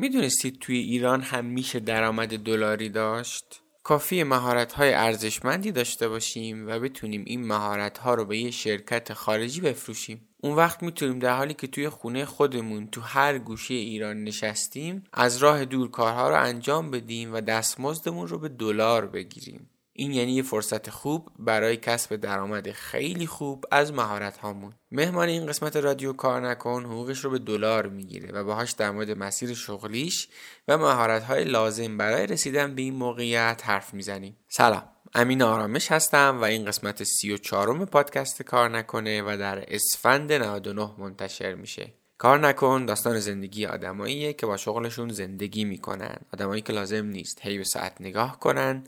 [0.00, 6.78] می‌دونستید توی ایران هم میشه درآمد دلاری داشت؟ کافی مهارت های ارزشمندی داشته باشیم و
[6.80, 10.28] بتونیم این مهارت ها رو به یه شرکت خارجی بفروشیم.
[10.42, 15.36] اون وقت می‌تونیم در حالی که توی خونه خودمون تو هر گوشه ایران نشستیم از
[15.36, 19.69] راه دور کارها رو انجام بدیم و دستمزدمون رو به دلار بگیریم.
[19.92, 25.46] این یعنی یه فرصت خوب برای کسب درآمد خیلی خوب از مهارت هامون مهمان این
[25.46, 30.28] قسمت رادیو کار نکن حقوقش رو به دلار می‌گیره و باهاش در مورد مسیر شغلیش
[30.68, 34.36] و مهارت های لازم برای رسیدن به این موقعیت حرف می‌زنیم.
[34.48, 34.82] سلام
[35.14, 40.90] امین آرامش هستم و این قسمت سی و پادکست کار نکنه و در اسفند 99
[40.98, 41.94] منتشر میشه.
[42.18, 46.16] کار نکن داستان زندگی آدماییه که با شغلشون زندگی می‌کنن.
[46.34, 48.84] آدمایی که لازم نیست هی به ساعت نگاه کنن.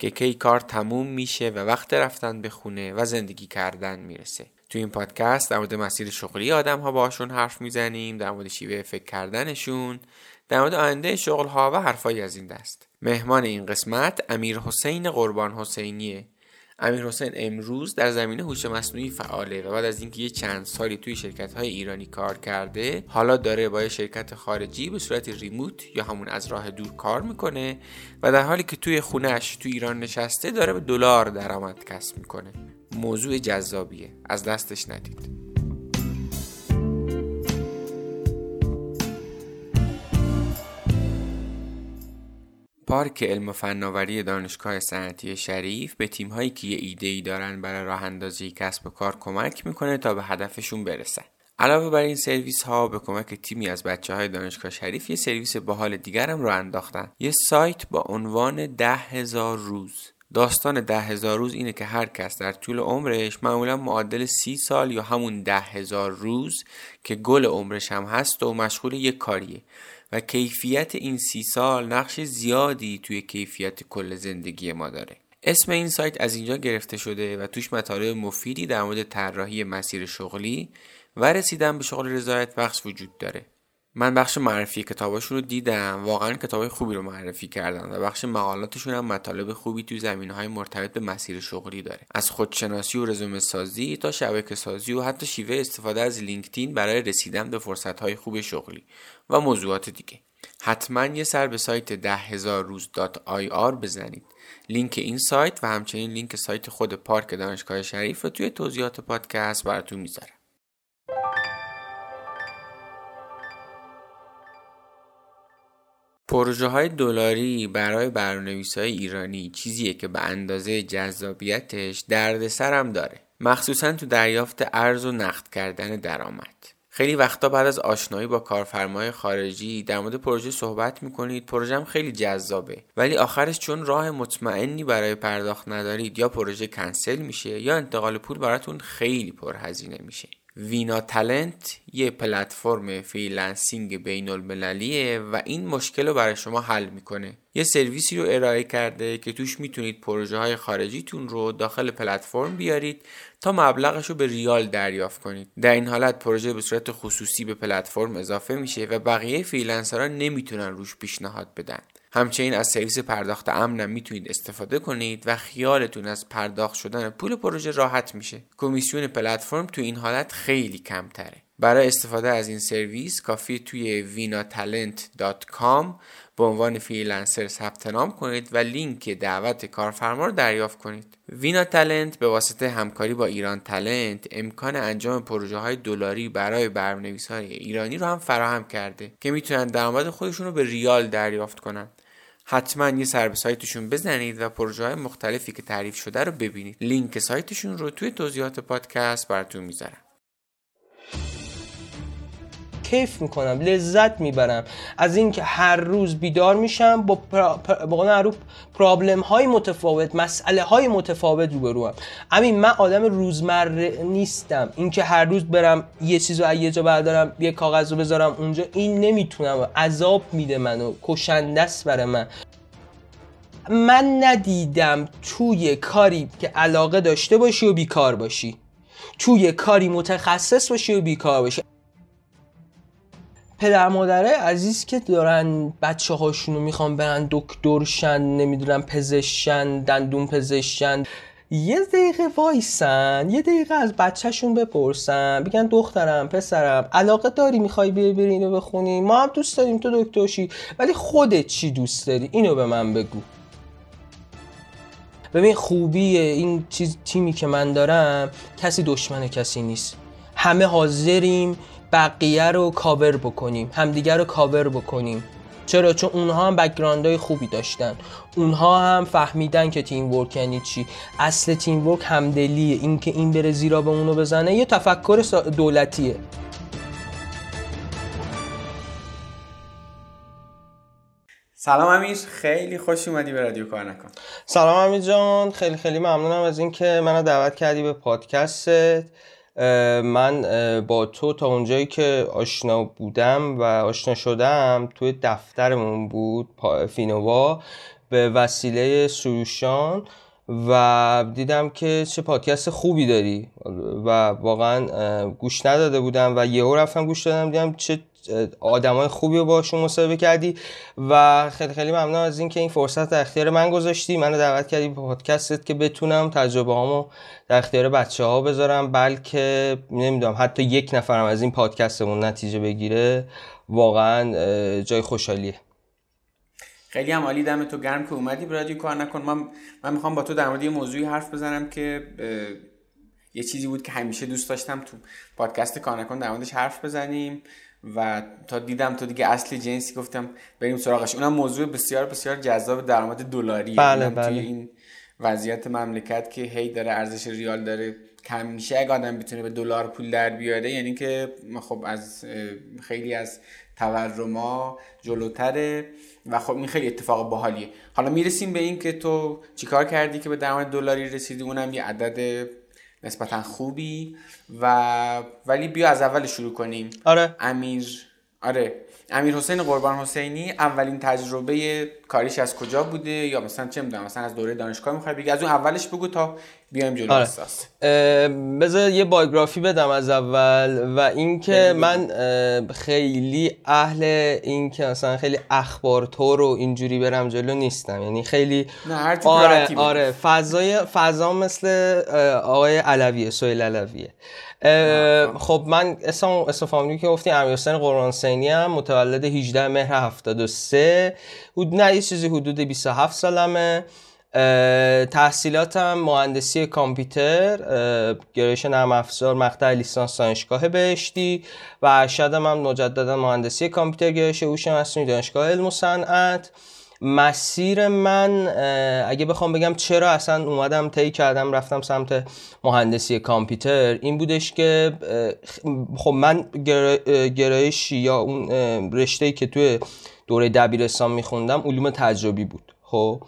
[0.00, 4.46] که کی کار تموم میشه و وقت رفتن به خونه و زندگی کردن می‌رسه.
[4.70, 8.82] تو این پادکست در مورد مسیر شغلی آدم ها باشون حرف می‌زنیم در مورد شیوه
[8.82, 10.00] فکر کردنشون
[10.48, 12.88] در مورد آینده شغل ها و حرفایی از این دست.
[13.02, 16.26] مهمان این قسمت امیر حسین قربان حسینیه.
[16.80, 20.96] امیر حسین امروز در زمینه هوش مصنوعی فعاله و بعد از اینکه یه چند سالی
[20.96, 25.96] توی شرکت های ایرانی کار کرده حالا داره با یه شرکت خارجی به صورت ریموت
[25.96, 27.78] یا همون از راه دور کار می‌کنه
[28.22, 32.52] و در حالی که توی خونهش توی ایران نشسته داره به دلار درآمد کسب می‌کنه.
[32.96, 34.12] موضوع جذابیه.
[34.28, 35.30] از دستش ندید.
[42.90, 47.84] پارک علم و فناوری دانشگاه صنعتی شریف به تیمهایی که یه ایده ای دارن برای
[47.84, 51.22] راه اندازی کسب و کار کمک می‌کنه تا به هدفشون برسن.
[51.58, 55.56] علاوه بر این سرویس ها به کمک تیمی از بچه های دانشگاه شریف یه سرویس
[55.56, 57.12] باحال دیگر هم رو انداختن.
[57.18, 62.38] یه سایت با عنوان ده هزار روز داستان ده هزار روز اینه که هر کس
[62.38, 66.64] در طول عمرش معمولا معادل سی سال یا همون ده هزار روز
[67.04, 69.62] که گل عمرش هم هست و مشغول یک کاریه
[70.12, 75.16] و کیفیت این سی سال نقش زیادی توی کیفیت کل زندگی ما داره.
[75.42, 80.06] اسم این سایت از اینجا گرفته شده و توش مطالب مفیدی در مورد طراحی مسیر
[80.06, 80.68] شغلی
[81.16, 83.46] و رسیدن به شغل رضایت بخش وجود داره.
[84.00, 86.04] من بخش معرفی کتاباشون رو دیدم.
[86.04, 90.48] واقعا کتاب خوبی رو معرفی کردن و بخش مقالاتشون هم مطالب خوبی توی زمین های
[90.48, 92.00] مرتبط به مسیر شغلی داره.
[92.14, 97.02] از خودشناسی و رزومه سازی تا شبکه سازی و حتی شیوه استفاده از لینکدین برای
[97.02, 98.84] رسیدن به فرصت های خوب شغلی
[99.30, 100.20] و موضوعات دیگه.
[100.62, 102.90] حتما یه سر به سایت ده هزار روز
[103.82, 104.24] بزنید.
[104.68, 109.64] لینک این سایت و همچنین لینک سایت خود پارک دانشگاه شریف رو توی توضیحات پادکست
[109.64, 110.39] براتون می‌ذارم.
[116.30, 123.20] پروژه های دلاری برای برنامه‌نویس های ایرانی چیزیه که به اندازه جذابیتش دردسر هم داره.
[123.40, 126.66] مخصوصا تو دریافت ارز و نقد کردن درآمد.
[126.88, 131.46] خیلی وقتا بعد از آشنایی با کارفرمای خارجی در مورد پروژه صحبت می‌کنید.
[131.46, 132.84] پروژه هم خیلی جذابه.
[132.96, 138.38] ولی آخرش چون راه مطمئنی برای پرداخت ندارید یا پروژه کنسل میشه یا انتقال پول
[138.38, 140.28] براتون خیلی پرهزینه میشه.
[140.60, 147.38] وینا تلنت یه پلتفرم freelancing بین المللیه و این مشکل رو برای شما حل می‌کنه.
[147.54, 153.02] یه سرویسی رو ارائه کرده که توش می‌تونید پروژه های خارجیتون رو داخل پلتفرم بیارید
[153.40, 155.48] تا مبلغش رو به ریال دریافت کنید.
[155.60, 160.06] در این حالت پروژه به صورت خصوصی به پلتفرم اضافه میشه و بقیه freelancer ها
[160.06, 161.80] نمی‌تونن روش پیشنهاد بدن.
[162.12, 167.70] همچنین از سرویس پرداخت امنم می‌تونید استفاده کنید و خیالتون از پرداخت شدن پول پروژه
[167.70, 173.58] راحت میشه کمیسیون پلتفرم تو این حالت خیلی کمتره برای استفاده از این سرویس کافی
[173.58, 175.86] توی vinatalent.com
[176.36, 181.18] به عنوان freelancer ثبت نام کنید و لینک دعوت کارفرما رو دریافت کنید.
[181.28, 187.30] وینا تلنت به واسطه همکاری با ایران تلنت امکان انجام پروژه های دلاری برای برنامه‌نویس
[187.30, 191.88] های ایرانی رو هم فراهم کرده که می‌تونن درآمد خودشون رو به ریال دریافت کنن.
[192.50, 196.76] حتما یه سر به سایتشون بزنید و پروژه های مختلفی که تعریف شده رو ببینید.
[196.80, 200.09] لینک سایتشون رو توی توضیحات پادکست براتون می‌ذارم.
[202.90, 204.64] کیف می‌کنم لذت می‌برم.
[204.98, 207.18] از اینکه هر روز بیدار میشم با
[207.88, 208.32] با
[208.74, 211.94] پرابلم های متفاوت مسئله های متفاوت روبرو هم
[212.32, 214.70] همین من آدم روزمره نیستم.
[214.76, 218.64] اینکه هر روز برم یه چیز رو یه جا بردارم یه کاغذ رو بذارم اونجا
[218.72, 219.68] این نمی‌تونم.
[219.76, 220.92] عذاب میده منو.
[221.02, 222.26] کشنده است برای من.
[223.68, 228.56] من ندیدم توی کاری که علاقه داشته باشی و بیکار باشی.
[229.18, 231.62] توی کاری متخصص باشی و بیکار باشی.
[233.60, 241.02] پدر مادره عزیز که دارن بچه هاشونو می‌خوان برن دکترشن نمی‌دونم پزشکن دندون پزشکن.
[241.50, 245.44] یه دقیقه وایسن یه دقیقه از بچهشون بپرسن.
[245.44, 250.04] بگن دخترم پسرم علاقه داری می‌خوای بیای بری اینو بخونی؟ ما هم دوست داریم تو
[250.04, 250.48] دکترشی
[250.78, 253.20] ولی خودت چی دوست داری؟ اینو به من بگو.
[255.34, 259.96] ببین خوبی این چیز تیمی که من دارم کسی دشمن کسی نیست.
[260.36, 261.58] همه حاضریم
[261.92, 265.24] بقیه رو کاور بکنیم همدیگر رو کاور بکنیم.
[265.66, 267.96] چرا؟ چون اونها هم background های خوبی داشتن.
[268.36, 270.86] اونها هم فهمیدن که teamwork یعنی چی.
[271.18, 272.76] اصل teamwork همدلیه.
[272.80, 275.24] اینکه این بره زیرآب اونو بزنه یه تفکر
[275.56, 276.16] دولتیه.
[281.54, 282.16] سلام امیر.
[282.16, 284.08] خیلی خوش اومدی به رادیو کار نکن
[284.46, 285.50] سلام امیر جان.
[285.50, 289.04] خیلی خیلی ممنونم از اینکه منو دعوت کردی به پادکستت.
[290.02, 290.44] من
[290.86, 296.48] با تو تا اونجایی که آشنا بودم و آشنا شدم توی دفترمون بود
[296.88, 297.62] فینووا
[298.10, 300.04] به وسیله سروشان
[300.68, 303.48] و دیدم که چه پادکست خوبی داری.
[304.04, 308.00] و واقعا گوش نداده بودم و یهو رفتم گوش دادم دیدم چه
[308.60, 310.54] آدمای خوبی رو باشون مصاحبه کردی
[310.98, 314.16] و خیلی خیلی ممنون از اینکه این فرصت در اختیار من گذاشتی.
[314.16, 317.06] منو دعوت کردی به پادکستت که بتونم تجربه هامو
[317.48, 323.28] در اختیار بچه ها بذارم بلکه نمی‌دونم حتی یک نفرم از این پادکستمون نتیجه بگیره.
[323.68, 325.54] واقعا جای خوشحالیه.
[326.88, 328.78] خیلی هم عالی دم تو گرم که اومدی به رادیو.
[328.78, 329.22] کار نکن.
[329.22, 329.48] من
[329.84, 332.06] من می‌خوام با تو در مورد یه موضوعی حرف بزنم که
[333.34, 334.96] یه چیزی بود که همیشه دوست داشتم تو
[335.36, 337.42] پادکست کار نکن در موردش حرف بزنیم.
[337.96, 340.30] و تا دیدم تو دیگه اصل جنسی گفتم
[340.60, 341.14] بریم سراغش.
[341.14, 343.74] اونم موضوع بسیار بسیار جذاب درآمد دلاری.
[343.74, 344.28] بله بله.
[344.28, 344.70] توی این
[345.20, 347.96] وضعیت مملکت که هی داره ارزش ریال داره.
[348.24, 352.24] کم میشه اگه آدم بتونه به دلار پول در بیاره یعنی که خب از
[352.82, 353.40] خیلی از
[353.76, 355.86] تورما جلوتره
[356.26, 357.68] و خب این خیلی اتفاق باحالیه.
[357.92, 361.84] حالا می‌رسیم به این که تو چیکار کردی که به درآمد دلاری رسیدی؟ اونم یه
[361.84, 362.48] عدد
[363.02, 364.16] نسبتا خوبی
[364.60, 366.90] و ولی بیا از اول شروع کنیم.
[367.04, 367.36] آره.
[367.40, 368.06] امیر.
[368.42, 368.80] آره.
[369.10, 374.22] امیر حسین قربان حسینی اولین تجربه کاریش از کجا بوده؟ یا مثلا چه می‌دونم مثلا
[374.22, 376.36] از دوره دانشگاه می‌خوای بگی؟ از اون اولش بگو تا
[376.72, 377.28] بیایم جلو آره.
[378.60, 382.08] بذار یه بایوگرافی بدم از اول و اینکه من
[382.74, 384.02] خیلی اهل
[384.42, 388.02] این که مثلا خیلی اخبار تو رو اینجوری برم جلو نیستم.
[388.02, 390.12] یعنی خیلی نه هر آره آره.
[390.12, 391.68] فضای فضا مثل
[392.44, 394.14] آقای علویه سویل علویه.
[395.38, 401.16] خب من اسم اسم فامیلی که گفتی امیر حسین قرانسینی هم متولد 18 مهر 73
[401.52, 403.84] حدود نه یه چیزی حدود 27 سالمه.
[405.10, 407.56] تحصیلاتم مهندسی کامپیوتر
[408.34, 411.44] گرایش نرم افزار مقطع لیسانس دانشگاه بهشتی
[411.82, 416.50] و ارشدم هم مجددا مهندسی کامپیوتر گرایش هوش مصنوعی دانشگاه علم و صنعت.
[417.00, 418.48] مسیر من
[419.08, 422.24] اگه بخوام بگم چرا اصلا اومدم طی کردم رفتم سمت
[422.64, 424.92] مهندسی کامپیوتر این بودش که
[425.96, 426.42] خب من
[427.34, 429.78] گرایش یا اون رشته که توی
[430.26, 433.22] دوره دبیرستان میخوندم علوم تجربی بود خب؟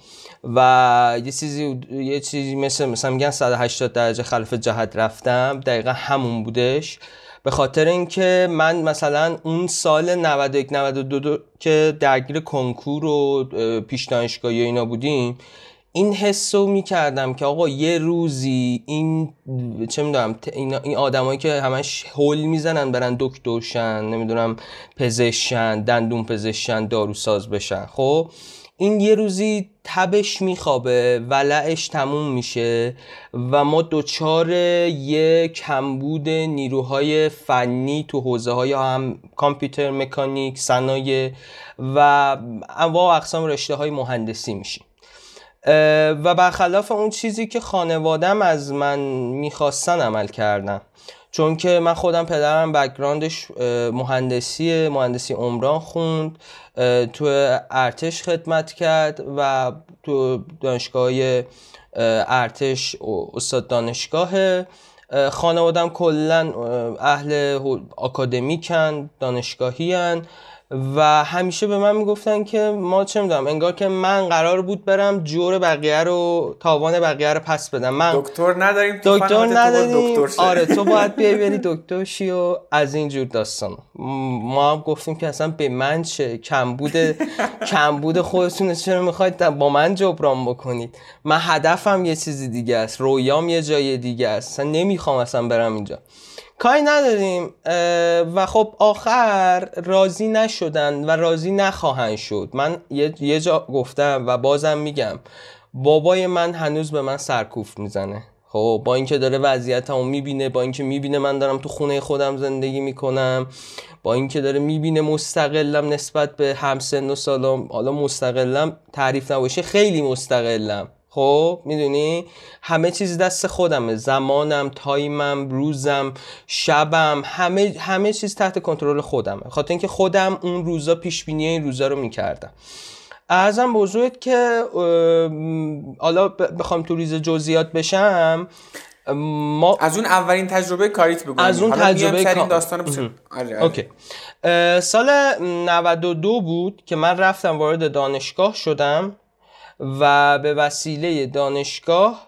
[0.45, 6.45] و یه چیزی یه چیزی مثل مثلا میگن 180 درجه خلف جهت رفتم دقیقا همون
[6.45, 6.99] بودش.
[7.45, 13.45] به خاطر اینکه من مثلا اون سال 91 92 که درگیر کنکور و
[13.81, 15.39] پیش دانشگاهی اینا بودیم
[15.93, 19.35] این حس رو می‌کردم که آقا یه روزی این
[19.89, 24.57] چه می‌دونم این آدمایی که همش هول می‌زنن برن دکترشن نمی‌دونم
[24.97, 27.87] پزشکن دندون پزشکن داروساز بشن.
[27.87, 28.31] خب؟
[28.83, 32.97] این یه روزی تبش میخوابه ولعش تموم میشه
[33.35, 41.31] و ما دچار یه کمبود نیروهای فنی تو حوزه های هم کامپیوتر مکانیک صنایع
[41.79, 41.99] و
[42.77, 44.85] انواع اقسام رشته های مهندسی میشیم.
[46.25, 48.99] و برخلاف اون چیزی که خانوادم از من
[49.31, 50.81] می‌خواستن عمل کردم
[51.33, 53.51] چون که من خودم پدرم بکگراندش
[53.93, 56.39] مهندسی مهندسی عمران خوند
[57.13, 57.25] تو
[57.71, 59.73] ارتش خدمت کرد و
[60.03, 61.11] تو دانشگاه
[62.27, 62.97] ارتش
[63.35, 64.31] استاد دانشگاه
[65.31, 66.53] خانوادم کلا
[67.01, 67.59] اهل
[67.97, 70.23] آکادمیکن دانشگاهی هن
[70.97, 75.25] و همیشه به من می‌گفتن که ما چه می‌دونم انگار که من قرار بود برم
[75.25, 77.95] جور بقیه رو تاوان بقیه رو پس بدم.
[77.95, 80.25] من دکتر نداریم دکتر نداریم.
[80.25, 83.77] دکتر آره تو باید بیای بری دکتر شی و از این جور داستان.
[84.43, 86.93] ما هم گفتیم که اصلا به من چه کمبود
[87.67, 93.49] کمبود خودتون چرا می‌خواید با من جبران بکنید؟ من هدفم یه چیزی دیگه است رویام
[93.49, 94.51] یه جای دیگه است.
[94.53, 95.99] اصلا نمی‌خوام اصلا برم اینجا.
[96.63, 97.55] کاری نداریم
[98.35, 102.49] و خب آخر راضی نشدن و راضی نخواهند شد.
[102.53, 105.19] من یه, جا گفتم و بازم میگم
[105.75, 108.23] بابای من هنوز به من سرکوف می‌زنه.
[108.49, 112.81] خب با اینکه داره وضعیتمو می‌بینه با اینکه می‌بینه من دارم تو خونه خودم زندگی
[112.81, 113.47] می‌کنم
[114.03, 120.03] با اینکه داره می‌بینه مستقلم نسبت به همسن و سالم حالا مستقلم تعریف نباشه خیلی
[120.03, 120.89] مستقلم.
[121.15, 122.27] خب می‌دونی؟
[122.63, 123.97] همه چیز دست خودمه.
[123.97, 126.13] زمانم time م روزم
[126.47, 129.43] شبم همه همه چیز تحت کنترل خودمه.
[129.51, 132.51] خاطر اینکه خودم اون روزا پیش بینی این روزا رو می‌کردم.
[133.29, 134.63] عرضم به حضورت که
[135.99, 138.49] حالا بخوام تو ریز جزئیات بشم
[139.07, 141.41] ما از اون اولین تجربه کاریت بگو.
[141.41, 142.47] از اون تجربه کار...
[142.49, 143.63] داستان آره, آره.
[143.63, 143.87] okay.
[144.81, 149.17] سال 92 بود که من رفتم وارد دانشگاه شدم.
[150.01, 152.27] و به وسیله دانشگاه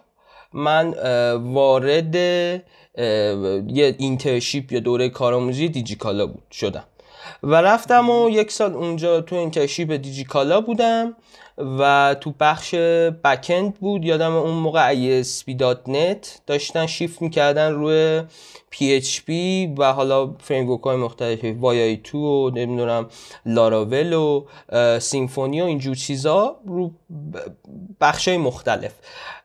[0.53, 0.89] من
[1.33, 6.83] وارد یه internship یا دوره کارآموزی دیجیکالا بود شدم.
[7.43, 11.15] و رفتم و یک سال اونجا تو internship دیجیکالا بودم
[11.79, 12.75] و تو بخش
[13.23, 14.05] backend بود.
[14.05, 14.93] یادم اون موقع
[15.23, 18.21] ASP.NET داشتن شیفت می‌کردن روی
[18.73, 19.29] PHP
[19.77, 23.09] و حالا framework های مختلفی Yii2 و نمی‌دونم
[23.45, 24.45] لاراول و
[24.99, 26.91] سیمفونی و اینجور چیزا رو
[28.01, 28.91] بخش های مختلف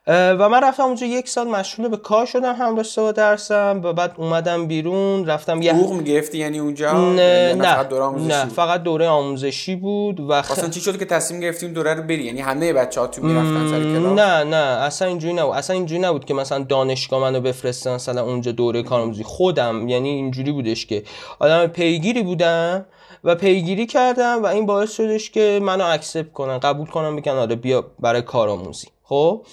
[0.07, 3.93] و من رفتم اونجا یک سال مشغول به کار شدم هم رشته و درسم و
[3.93, 8.45] بعد اومدم بیرون رفتم یه حقوق می‌گرفتی یعنی اونجا؟ نه نه فقط دوره آموزشی نه
[8.45, 12.23] فقط دوره آموزشی بود و اصلا چی شد که تصمیم گرفتی اون دوره رو بری؟
[12.23, 15.55] یعنی همه بچه‌ها تو می‌رفتن سر کلاس؟ نه نه اصلا اینجوری نبود.
[15.55, 19.23] اصلا اینجوری نبود که مثلا دانشگاه منو بفرستن مثلا اونجا دوره کارآموزی.
[19.23, 21.03] خودم یعنی اینجوری بودش که
[21.39, 22.85] آدم پیگیری بودم
[23.23, 27.55] و پیگیری کردم و این باعث شدش که منو accept کنن قبول کنم بگن آره
[27.55, 29.45] بیا برای کارآموزی خب؟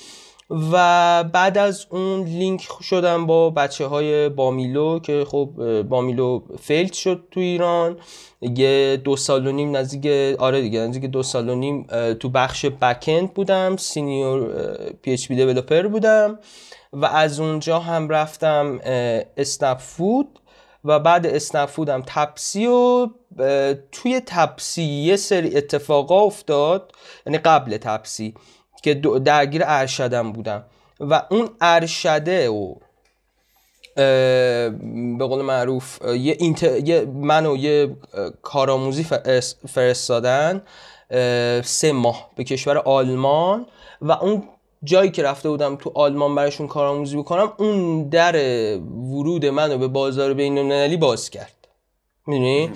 [0.50, 7.24] و بعد از اون لینک شدم با بچه های بامیلو که خب بامیلو failed شد
[7.30, 7.96] تو ایران.
[8.40, 10.06] یه دو سال و نیم نزدیک
[10.40, 11.86] آره دیگه نزدیک دو سال و نیم
[12.20, 14.50] تو بخش backend بودم senior
[15.02, 15.32] PHP
[15.90, 16.38] بودم.
[16.92, 18.80] و از اونجا هم رفتم
[19.36, 20.38] اسنپ فود
[20.88, 22.02] و بعد اسنپ فودم.
[22.06, 23.08] تپسی و
[23.92, 26.92] توی تپسی یه سری اتفاقا افتاد
[27.26, 28.34] یعنی قبل تپسی
[28.82, 30.64] که درگیر ارشدم بودم.
[31.00, 32.74] و اون ارشده و
[35.18, 36.62] به قول معروف یه, اینت...
[36.62, 37.96] یه منو یه
[38.42, 39.06] کارآموزی
[39.68, 40.62] فرستادن
[41.62, 43.66] سه ماه به کشور آلمان.
[44.02, 44.42] و اون
[44.84, 48.36] جایی که رفته بودم تو آلمان براشون کارآموزی بکنم اون در
[48.78, 51.54] ورود منو به بازار بین المللی باز کرد.
[52.26, 52.70] می‌دونی؟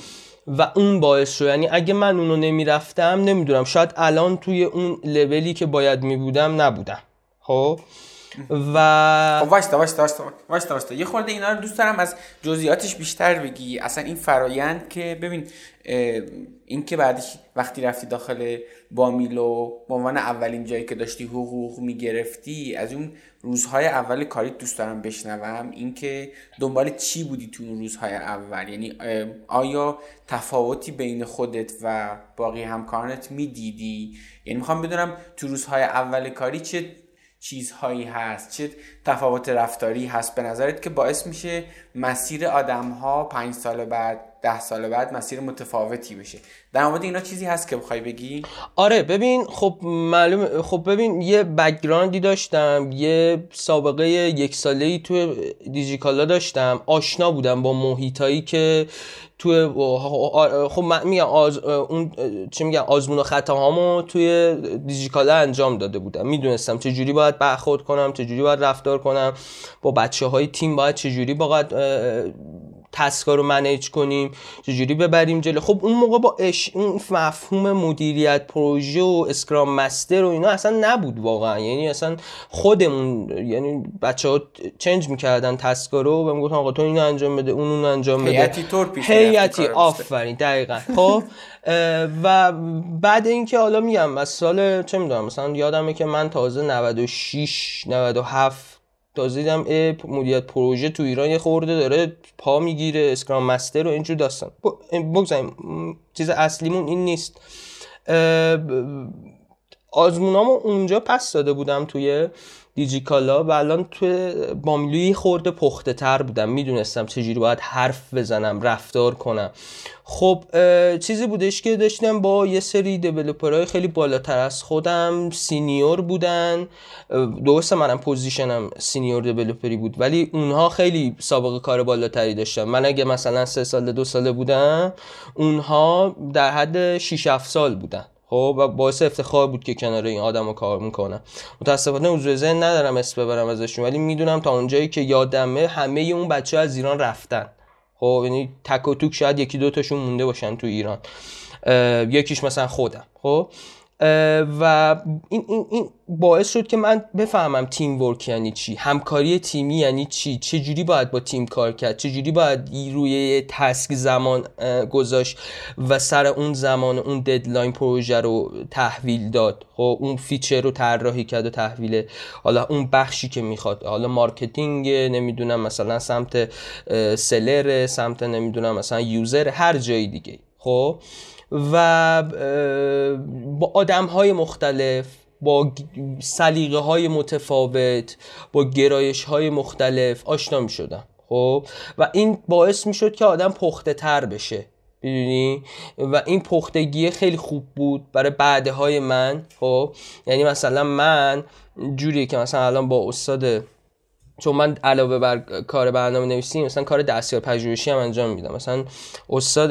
[0.46, 1.44] و اون باعث شد.
[1.44, 3.64] یعنی اگه من اونو نمی‌رفتم نمی‌دونم.
[3.64, 6.98] شاید الان توی اون لولی که باید میبودم نبودم.
[7.40, 7.80] خب؟
[8.74, 10.08] و خب واستا واستا
[10.48, 13.78] واستا واستا یه خورده اینا رو دوست دارم از جزئیاتش بیشتر بگی.
[13.78, 15.46] اصلا این فرایند که ببین
[16.72, 18.58] این که بعدش وقتی رفتی داخل
[18.90, 24.78] بامیلو به عنوان اولین جایی که داشتی حقوق می‌گرفتی از اون روزهای اول کاری دوست
[24.78, 28.98] دارم بشنوم اینکه دنبال چی بودی تو اون روزهای اول؟ یعنی
[29.48, 36.60] آیا تفاوتی بین خودت و باقی همکارانت می‌دیدی؟ یعنی می‌خوام بدونم تو روزهای اول کاری
[36.60, 36.96] چه
[37.40, 38.70] چیزهایی هست؟ چه
[39.04, 40.34] تفاوت رفتاری هست.
[40.34, 45.40] به نظرت که باعث میشه مسیر آدم ها پنج سال بعد ده سال بعد مسیر
[45.40, 46.38] متفاوتی بشه.
[46.72, 48.42] در مورد اینا چیزی هست که بخوای بگی؟
[48.76, 55.34] آره ببین خب معلوم خب ببین یه بکگراندی داشتم یه سابقه یک ساله تو
[55.72, 56.80] دیجیکالا داشتم.
[56.86, 58.86] آشنا بودم با محیطایی که
[59.38, 61.58] تو خب من میگم آز...
[61.58, 62.12] اون
[62.50, 64.56] چی میگم آزمون و خطاهامو توی
[64.86, 66.28] دیجیکالا انجام داده بودم.
[66.28, 69.32] می‌دونستم چه جوری باید برخورد کنم چه جوری باید رفتار کنم.
[69.82, 71.74] با بچه های تیم باید چه جوری باید
[72.92, 74.30] تسکا رو منیج کنیم؟
[74.62, 80.24] چجوری ببریم جلو؟ خب اون موقع با اش اون مفهوم مدیریت پروژه و اسکرام مستر
[80.24, 81.58] و اینا اصلا نبود واقعا.
[81.58, 82.16] یعنی اصلا
[82.48, 84.40] خودمون یعنی بچه ها
[84.78, 88.30] چنج می‌کردن تسکا رو و می‌گفتن آقا تو اینو انجام بده اون اون انجام بده.
[88.30, 90.78] هیئتی طور پیش هیئتی آفرین دقیقا.
[90.96, 91.22] خب
[92.22, 92.52] و
[93.00, 98.71] بعد اینکه حالا میگم از سال چه می‌دونم مثلا یادمه که من تازه 96 97
[99.14, 99.60] تازه دیدم
[100.08, 104.50] مدیریت پروژه تو ایران یه خورده داره پا می‌گیره scrum master و اینجور داستان.
[104.92, 105.56] بگذاریم
[106.14, 107.40] چیز اصلیمون این نیست.
[109.92, 112.28] آزمونامو اونجا پس داده بودم توی
[112.74, 116.48] دیجیکالا و الان توی بامیلو یه خورده پخته تر بودم.
[116.48, 119.50] می‌دونستم چجوری باید حرف بزنم رفتار کنم.
[120.04, 120.44] خب
[120.98, 126.68] چیزی بودش که داشتم با یه سری developer های خیلی بالاتر از خودم senior بودن.
[127.44, 132.64] درسته منم position م senior developer ی بود ولی اونها خیلی سابقه کار بالاتری داشتن.
[132.64, 134.92] من اگه مثلا سه سال دو ساله بودم
[135.34, 138.04] اونها در حد 6 7 سال بودن.
[138.32, 141.20] خب و باعث افتخار بود که کنار این آدما کار می‌کنم.
[141.60, 146.28] متاسفانه حضور ذهن ندارم اسم ببرم ازشون ولی می‌دونم تا اونجایی که یادمه همه اون
[146.28, 147.46] بچه از ایران رفتن.
[147.96, 150.98] خب یعنی تک و توک شاید یکی دوتاشون مونده باشن تو ایران.
[152.10, 153.04] یکیش مثلا خودم.
[153.22, 153.48] خب
[154.60, 154.96] و
[155.28, 160.38] این, این, این باعث شد که من بفهمم teamwork یعنی چی همکاری تیمی یعنی چی
[160.38, 162.60] چه جوری باید با تیم کار کرد چه جوری باید
[162.92, 164.44] روی task زمان
[164.90, 165.38] گذاشت
[165.88, 169.66] و سر اون زمان اون deadline پروژه رو تحویل داد.
[169.76, 172.04] خب اون feature رو طراحی کرد و تحویل
[172.42, 173.84] حالا اون بخشی که می‌خواد.
[173.84, 176.50] حالا marketing نمی‌دونم مثلا سمت
[177.14, 180.38] seller سمت نمی‌دونم مثلا user هر جایی دیگه.
[180.58, 180.98] خب؟
[181.52, 182.22] و
[183.58, 185.06] با آدم های مختلف
[185.40, 185.72] با
[186.20, 188.16] سلیقه های متفاوت
[188.52, 191.66] با گرایش های مختلف آشنا می شدم خب؟
[191.98, 194.66] و این باعث می شد که آدم پخته تر بشه
[195.02, 195.62] می‌دونی؟
[195.98, 199.94] و این پختگی خیلی خوب بود برای بعده های من خب؟
[200.26, 201.44] یعنی مثلا من
[201.96, 203.64] جوری که مثلا الان با استاد
[204.38, 208.54] چون من علاوه بر کار برنامه نویسی مثلا کار دستیار پژوهشی هم انجام میدم.
[208.54, 208.84] مثلا
[209.30, 209.70] استاد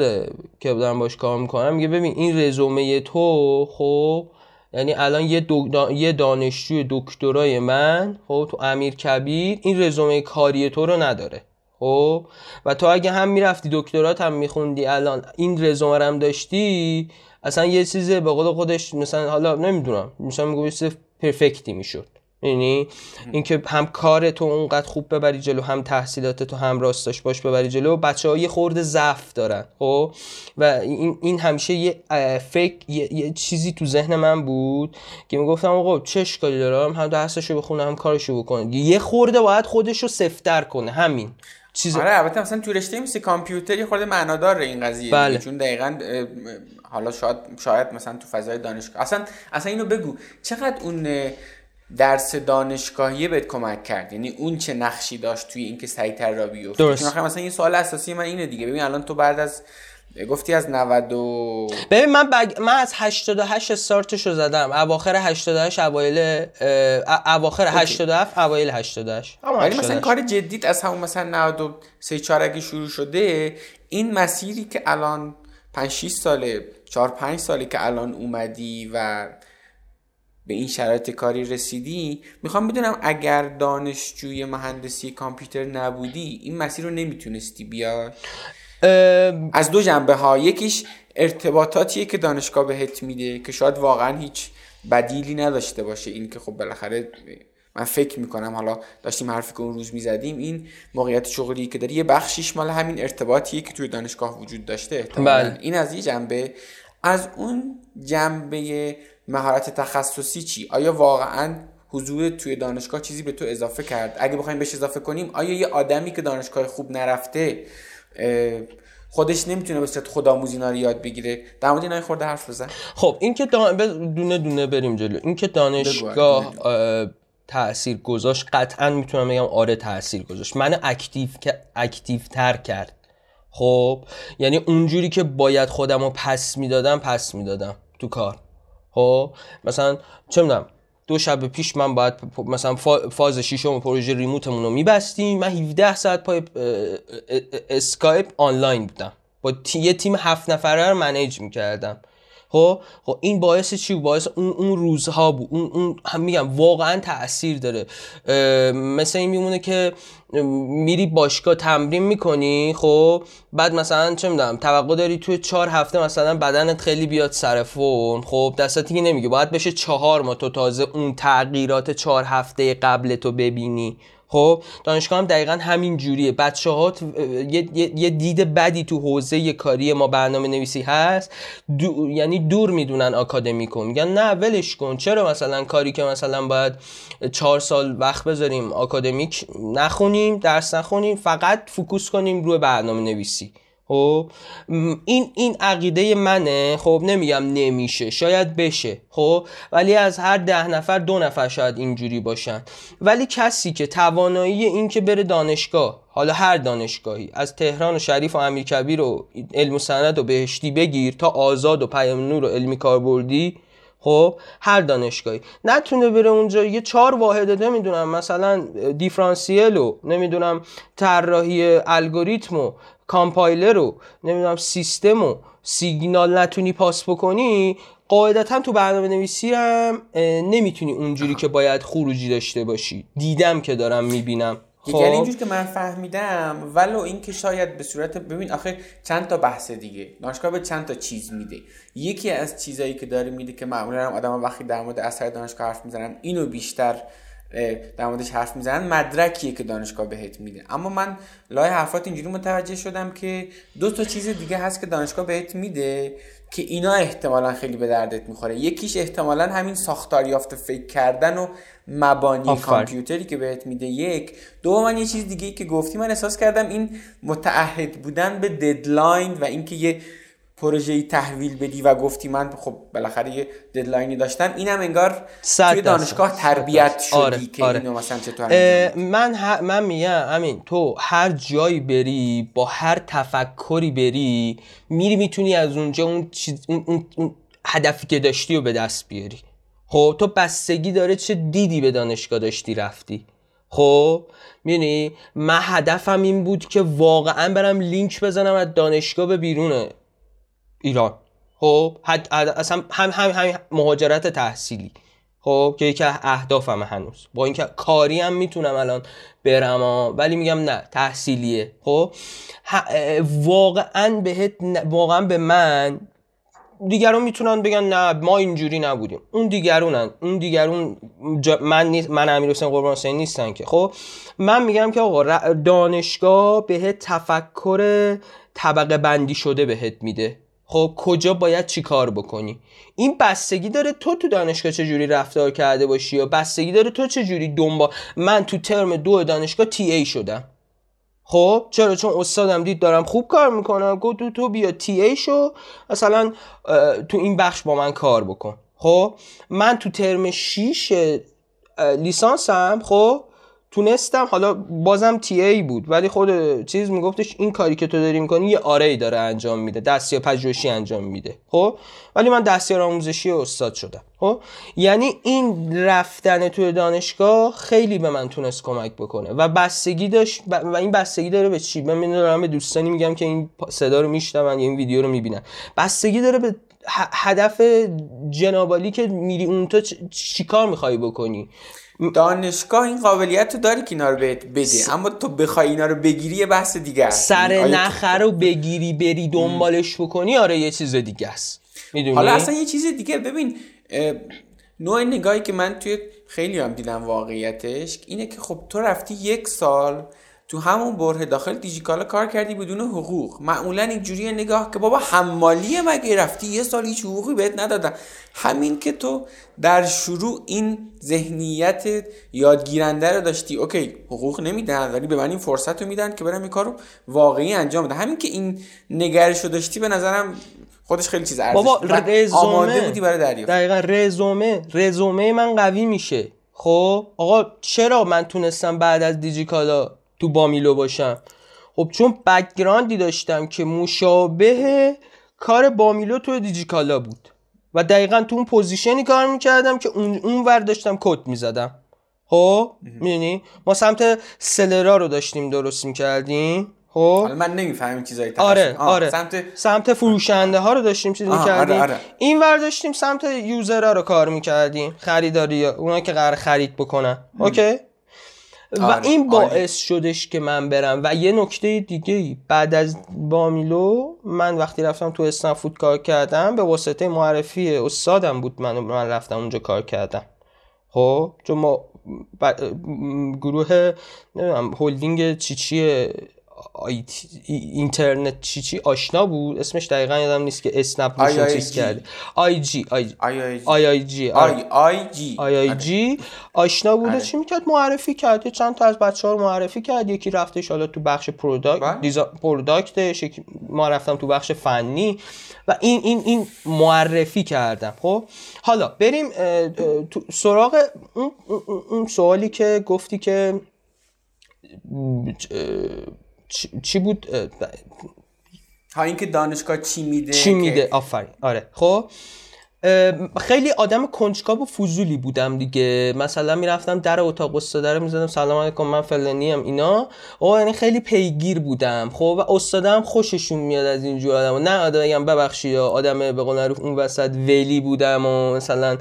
[0.60, 4.26] که دارم باش کار می‌کنم میگه ببین این رزومه تو خب
[4.72, 5.46] یعنی الان یه,
[5.90, 11.42] یه دانشجوی دکترای من خب تو امیر کبیر این رزومه کاری تو رو نداره.
[11.78, 12.26] خب
[12.66, 17.08] و تو اگه هم می‌رفتی دکترات هم میخوندی الان این رزومه هم داشتی
[17.42, 22.06] اصلا یه چیزه به قول خودش مثلا حالا نمی‌دونم مثلا میگه پرفکتی می‌شد.
[22.42, 22.88] یعنی
[23.32, 27.68] اینکه هم کار تو اونقدر خوب ببری جلو هم تحصیلات تو هم راستاش باش ببری
[27.68, 30.14] جلو بچه ها یه خورده ضعف دارن خب؟
[30.58, 32.02] و این, این همیشه یه
[32.50, 34.96] فکر یه،, چیزی تو ذهن من بود
[35.28, 38.76] که می‌گفتم آقا چه اشکالی دارم هم درسشو بخونه هم کارشو بکنه.
[38.76, 41.30] یه خورده باید خودشو سفتر کنه همین.
[41.72, 45.12] چیز آره البته مثلا تو رشته مثل کامپیوتر یه خورده معنادار این قضیه.
[45.12, 45.38] بله.
[45.38, 45.98] چون دقیقا
[46.82, 50.16] حالا شاید شاید مثلا تو فضای دانشگاه اصلا اصلا اینو بگو.
[50.42, 51.06] چقدر اون
[51.96, 54.12] درس دانشگاهی بهت کمک کرد.
[54.12, 56.82] یعنی اون چه نقشی داشت توی اینکه سریعتر را بیفتی.
[56.82, 57.16] درست.
[57.16, 58.66] مثلا یه سوال اساسی من اینه دیگه.
[58.66, 59.62] ببین الان تو بعد از
[60.30, 62.60] گفتی از 90 و ببین من بگ...
[62.60, 64.72] من از 88 استارتشو زدم.
[64.72, 66.46] اواخر 88 اوایل
[67.26, 72.88] اواخر 87 اوایل 88 ولی مثلا کار جدید از همون مثلا 93 4 اگه شروع
[72.88, 73.56] شده
[73.88, 75.34] این مسیری که الان
[75.72, 79.28] 5 6 ساله 4 5 ساله که الان اومدی و
[80.46, 86.90] به این شرایط کاری رسیدی؟ می‌خوام بدونم اگر دانشجوی مهندسی کامپیوتر نبودی این مسیر رو
[86.90, 88.12] نمی‌تونستی بیا
[89.52, 90.84] از دو جنبه ها یکیش
[91.16, 94.50] ارتباطاتیه که دانشگاه بهت میده که شاید واقعا هیچ
[94.90, 96.10] بدیلی نداشته باشه.
[96.10, 97.08] این که خب بالاخره
[97.76, 101.94] من فکر می‌کنم حالا داشتیم حرفی که اون روز می‌زدیم این موقعیت شغلی که داری
[101.94, 105.58] یه بخشیش مال همین ارتباطیه که توی دانشگاه وجود داشته بله.
[105.60, 106.54] این از یه جنبه.
[107.02, 108.96] از اون جنبه
[109.28, 111.54] مهارت تخصصی چی؟ آیا واقعا
[111.88, 115.66] حضور توی دانشگاه چیزی به تو اضافه کرد؟ اگه بخوایم بهش اضافه کنیم آیا یه
[115.66, 117.66] آدمی که دانشگاه خوب نرفته
[119.10, 122.66] خودش نمی‌تونه به صورت خودآموزی اینا رو یاد بگیره؟ در مورد اینا خورده حرف بزن.
[122.94, 125.18] خب این که دونه دونه بریم جلو.
[125.22, 126.54] این که دانشگاه
[127.48, 131.28] تاثیر گذاشت قطعا می‌تونم بگم آره تاثیر گذاشت من active
[131.76, 132.92] active تر کرد.
[133.50, 134.04] خب
[134.38, 138.38] یعنی اونجوری که باید خودم رو پس می‌دادم پس می‌دادم تو کار.
[138.92, 139.32] خب
[139.64, 140.66] مثلا چه می‌دونم
[141.06, 142.76] دو شب پیش من باید مثلا
[143.10, 145.38] فاز شیشم پروژه remote مون رو میبستیم.
[145.38, 146.42] من 17 ساعت پای
[147.70, 149.12] اسکایپ آنلاین بودم.
[149.42, 152.00] با یه تیم هفت نفره رو منیج می‌کردم.
[152.52, 155.48] خب؟ خب این باعث چی باعث اون اون روزها بود.
[155.50, 157.86] اون اون هم میگم واقعا تاثیر داره.
[158.72, 159.92] مثل این میمونه که
[160.32, 166.34] میری باشگاه تمرین می‌کنی خب؟ بعد مثلا چه می‌دونم توقع داری توی چهار هفته مثلا
[166.34, 169.28] بدنت خیلی بیاد سر فرم خب؟ دستت نمیگه.
[169.28, 173.96] باید بشه چهار ما تو تازه اون تغییرات چهار هفته قبل تو ببینی.
[174.32, 176.32] خب دانشگاه هم دقیقا همین جوریه.
[176.32, 176.92] بچه ها
[177.50, 181.32] یه،, یه،, دید بدی تو حوزه کاری ما برنامه نویسی هست.
[181.78, 182.10] دو...
[182.10, 184.96] یعنی دور می‌دونن آکادمی کن میگن نه ولش کن.
[184.96, 186.72] چرا مثلا کاری که مثلا باید
[187.32, 193.52] چهار سال وقت بذاریم آکادمیک نخونیم درس نخونیم فقط فوکوس کنیم روی برنامه نویسی؟
[193.88, 194.30] خب؟
[195.04, 196.76] این این عقیده منه.
[196.76, 198.10] خب نمیگم نمیشه.
[198.10, 199.00] شاید بشه.
[199.10, 202.62] خب؟ ولی از هر ده نفر دو نفر شاید اینجوری باشن.
[203.00, 208.34] ولی کسی که توانایی این که بره دانشگاه حالا هر دانشگاهی از تهران و شریف
[208.34, 212.48] و امیرکبیر و علم و سند و بهشتی بگیر تا آزاد و پیام نور و
[212.48, 213.58] علمی کاربردی
[214.00, 215.40] خب هر دانشگاهی.
[215.64, 216.64] نتونه بره اونجا.
[216.64, 218.66] یه چهار واحده نمی‌دونم مثلا
[218.98, 220.62] دیفرانسیل و نمی‌دونم
[220.96, 222.72] طراحی الگوریتم و
[223.12, 227.76] کامپایلر رو نمی‌دونم سیستم و سیگنال نتونی پاس بکنی
[228.08, 233.04] قاعدتا تو برنامه نویسی هم نمی‌تونی اونجوری که باید خروجی داشته باشی.
[233.16, 234.56] دیدم که دارم می‌بینم.
[234.80, 234.94] خب.
[234.94, 239.70] یعنی اینجوری که من فهمیدم ولو اینکه شاید به صورت ببین آخه چند تا بحث
[239.70, 240.08] دیگه.
[240.22, 241.56] دانشگاه به چند تا چیز میده.
[241.94, 245.66] یکی از چیزایی که داره میده که معمولا هم آدم وقتی در مورد اثر دانشگاه
[245.66, 247.02] حرف می‌زنن اینو بیشتر
[247.96, 250.64] در موردش حرف می‌زنن مدرکیه که دانشگاه بهت میده.
[250.70, 251.16] اما من
[251.50, 253.48] لای حرفات اینجوری متوجه شدم که
[253.80, 256.16] دو تا چیز دیگه هست که دانشگاه بهت میده
[256.50, 258.58] که اینا احتمالا خیلی به دردت می‌خوره.
[258.58, 261.46] یکیش احتمالا همین ساختار یافته فکر کردن و
[261.88, 263.86] مبانی کامپیوتری که بهت میده.
[263.86, 264.36] یک.
[264.62, 265.98] دو من یه چیز دیگه که گفتی.
[265.98, 270.00] من احساس کردم این متعهد بودن به ددلاین و اینکه یه
[270.62, 274.54] پروژه تحویل بدی و گفتی من خب بالاخره یه ددلاینی داشتم.
[274.56, 277.80] اینم انگار توی دانشگاه تربیت شدی آره، که آره.
[277.80, 278.46] اینو مثلا چطور
[278.96, 279.60] من ه...
[279.60, 284.56] من میگم همین تو هر جایی بری با هر تفکری بری
[284.88, 286.64] میری می‌تونی از اونجا اون, چیز...
[286.68, 286.84] اون...
[286.86, 287.06] اون...
[287.16, 287.34] اون
[287.66, 289.38] هدفی که داشتی رو به دست بیاری.
[289.86, 293.26] خب تو بستگی داره چه دیدی به دانشگاه داشتی رفتی.
[293.68, 294.26] خب
[294.64, 299.88] می‌دونی من هدفم این بود که واقعا برم لینک بزنم از دانشگاه به بیرون
[300.82, 301.14] ایران.
[301.60, 301.96] خب
[302.30, 304.90] اصلا هم هم هم مهاجرت تحصیلی.
[305.40, 307.26] خب که یکی اهدافم هنوز.
[307.34, 309.02] با اینکه کاری هم می‌تونم الان
[309.44, 309.82] برم
[310.16, 311.72] ولی میگم نه تحصیلیه.
[311.84, 312.14] خب
[313.22, 314.52] واقعا بهت
[314.84, 316.00] واقعا به من
[316.88, 319.20] دیگران می‌تونن بگن نه ما اینجوری نبودیم.
[319.30, 320.10] اون دیگرونن.
[320.22, 320.96] اون دیگرون
[321.60, 323.66] من نیست من امیر حسین قربان حسین نیستن که.
[323.66, 323.92] خب
[324.38, 328.16] من میگم که آقا دانشگاه بهت تفکر
[328.54, 330.38] طبقه بندی شده بهت میده.
[330.72, 332.58] خب کجا باید چی کار بکنی؟
[332.96, 337.48] این بستگی داره تو تو دانشگاه چجوری رفتار کرده باشی یا بستگی داره تو چجوری
[337.48, 340.44] دنبال من تو ترم دو دانشگاه تی ای شدم.
[341.24, 343.96] خب چرا؟ چون استادم دید دارم خوب کار می‌کنم.
[343.98, 345.52] گفت تو تو بیا تی ای شو
[345.90, 346.32] مثلا
[347.08, 348.56] تو این بخش با من کار بکن.
[348.76, 349.14] خب
[349.50, 351.18] من تو ترم 6
[351.98, 353.24] لیسانسم خب
[353.72, 358.20] تونستم حالا بازم تی ای بود ولی خود چیز میگفتش این کاری که تو داری
[358.20, 361.78] می‌کنی یه آره ای داره انجام میده دستیار پژوهشی انجام میده خب؟
[362.16, 364.40] ولی من دستیار آموزشی استاد شدم خب؟
[364.76, 370.76] یعنی این رفتن توی دانشگاه خیلی به من تونست کمک بکنه و بستگی داشت و
[370.76, 374.46] این بستگی داره به چی؟ من دارم به دوستانی میگم که این صدا رو میشنون
[374.46, 375.42] یا این ویدیو رو می‌بینن.
[375.76, 376.54] بستگی داره به
[377.12, 377.60] هدف
[378.30, 379.68] جنابالی که میری اون
[380.10, 381.48] چیکار می‌خوای بکنی؟
[382.14, 384.92] دانشگاه این قابلیت رو داری که اینا رو بهت بده.
[384.92, 387.28] اما تو بخوای اینا رو بگیری یه بحث دیگه است.
[387.28, 391.60] سر نخه رو بگیری بری دنبالش بکنی آره یه چیز دیگه است.
[391.92, 393.56] می‌دونی؟ حالا اصلا یه چیز دیگه ببین
[394.80, 399.48] نوع نگاهی که من توی خیلی هم دیدم واقعیتش اینه که خب تو رفتی یک
[399.48, 400.06] سال
[400.52, 403.42] تو همون بره داخل دیجیکالا کار کردی بدون حقوق.
[403.42, 407.92] معمولا اینجوری نگاه که بابا حمالیه مگه؟ رفتی یه سال هیچ حقوقی بهت ندادن.
[408.34, 409.26] همین که تو
[409.60, 413.56] در شروع این ذهنیت یادگیرنده رو داشتی.
[413.56, 416.74] اوکی حقوق نمیدن ولی به من این فرصت رو میدن که برم این کار رو
[417.08, 417.96] واقعی انجام بدم.
[417.96, 418.58] همین که این
[418.90, 420.34] نگرش رو داشتی به نظرم
[420.84, 422.42] خودش خیلی چیز ارزش بابا رزومه.
[422.42, 423.50] آماده بودی برای دریافت.
[423.50, 424.62] دقیقا رزومه.
[424.74, 426.32] رزومه من قوی میشه.
[426.52, 431.22] خب؟ آقا چرا من تونستم بعد از دیجیکالا تو بامیلو باشم.
[431.76, 434.96] خب چون background ی داشتم که مشابه
[435.36, 437.28] کار بامیلو تو دیجیکالا بود.
[437.74, 441.74] و دقیقا تو اون position ی کار می‌کردم که اون, اون ور داشتم کد می‌زدم.
[442.26, 446.74] خب؟ می‌دونی؟ ما سمت سلرا رو داشتیم درست می‌کردیم.
[446.88, 449.10] خب؟ حالا من نمی‌فهمم چیزایی آره آره.
[449.10, 451.96] سمت سمت فروشنده ها رو داشتیم چیز می‌کردیم آره آره.
[452.18, 454.94] این ور داشتیم سمت یوزرها رو کار می‌کردیم.
[454.98, 457.18] خریداری اونا که قرار خرید بکنن.
[457.38, 457.76] اوکی؟
[458.78, 461.00] و آره، این باعث شدش که من برم.
[461.04, 466.62] و یه نکته دیگه بعد از بامیلو من وقتی رفتم تو اسنفود کار کردم به
[466.62, 470.24] واسطه معرفی استادم بود من من رفتم اونجا کار کردم.
[470.88, 471.84] خب؟ چون ما
[473.42, 473.92] گروه
[474.36, 476.08] نمی‌دونم هلدینگ چیچی
[477.46, 482.02] اینترنت چی چی آشنا بود؟ اسمش دقیقا یادم نیست که اسنپ روشون چیز کرده
[482.34, 484.30] آی جی آی آی جی.
[484.30, 486.18] آی جی آی آی جی.
[486.54, 488.48] آشنا بوده چی می‌کرد؟ معرفی کرد.
[488.48, 490.10] چند تا از بچه ها رو معرفی کرد.
[490.10, 493.24] یکی رفتش حالا تو بخش product product ش.
[493.68, 495.18] ما رفتم تو بخش فنی.
[495.68, 497.94] و این این این معرفی کردم.
[498.02, 498.24] خب؟
[498.62, 499.26] حالا بریم
[500.32, 500.76] سراغ
[501.90, 503.60] اون سوالی که گفتی که
[506.82, 507.26] چی بود؟
[508.94, 511.30] ها اینکه دانشگاه چی میده چی میده؟ آفرین.
[511.40, 511.68] آره.
[511.72, 512.10] خب
[513.38, 516.12] خیلی آدم کنجکاو و فضولی بودم دیگه.
[516.16, 519.62] مثلا می‌رفتم در اتاق استاده رو می‌زدم سلام علیکم من فلانی ام.
[519.62, 520.08] اینا.
[520.38, 522.10] او یعنی خیلی پیگیر بودم.
[522.12, 526.58] خب و استادم خوششون میاد از اینجور آدم نه آدم بگم ببخشید آدم به قول
[526.58, 528.98] اون وسط ولی بودم و مثلا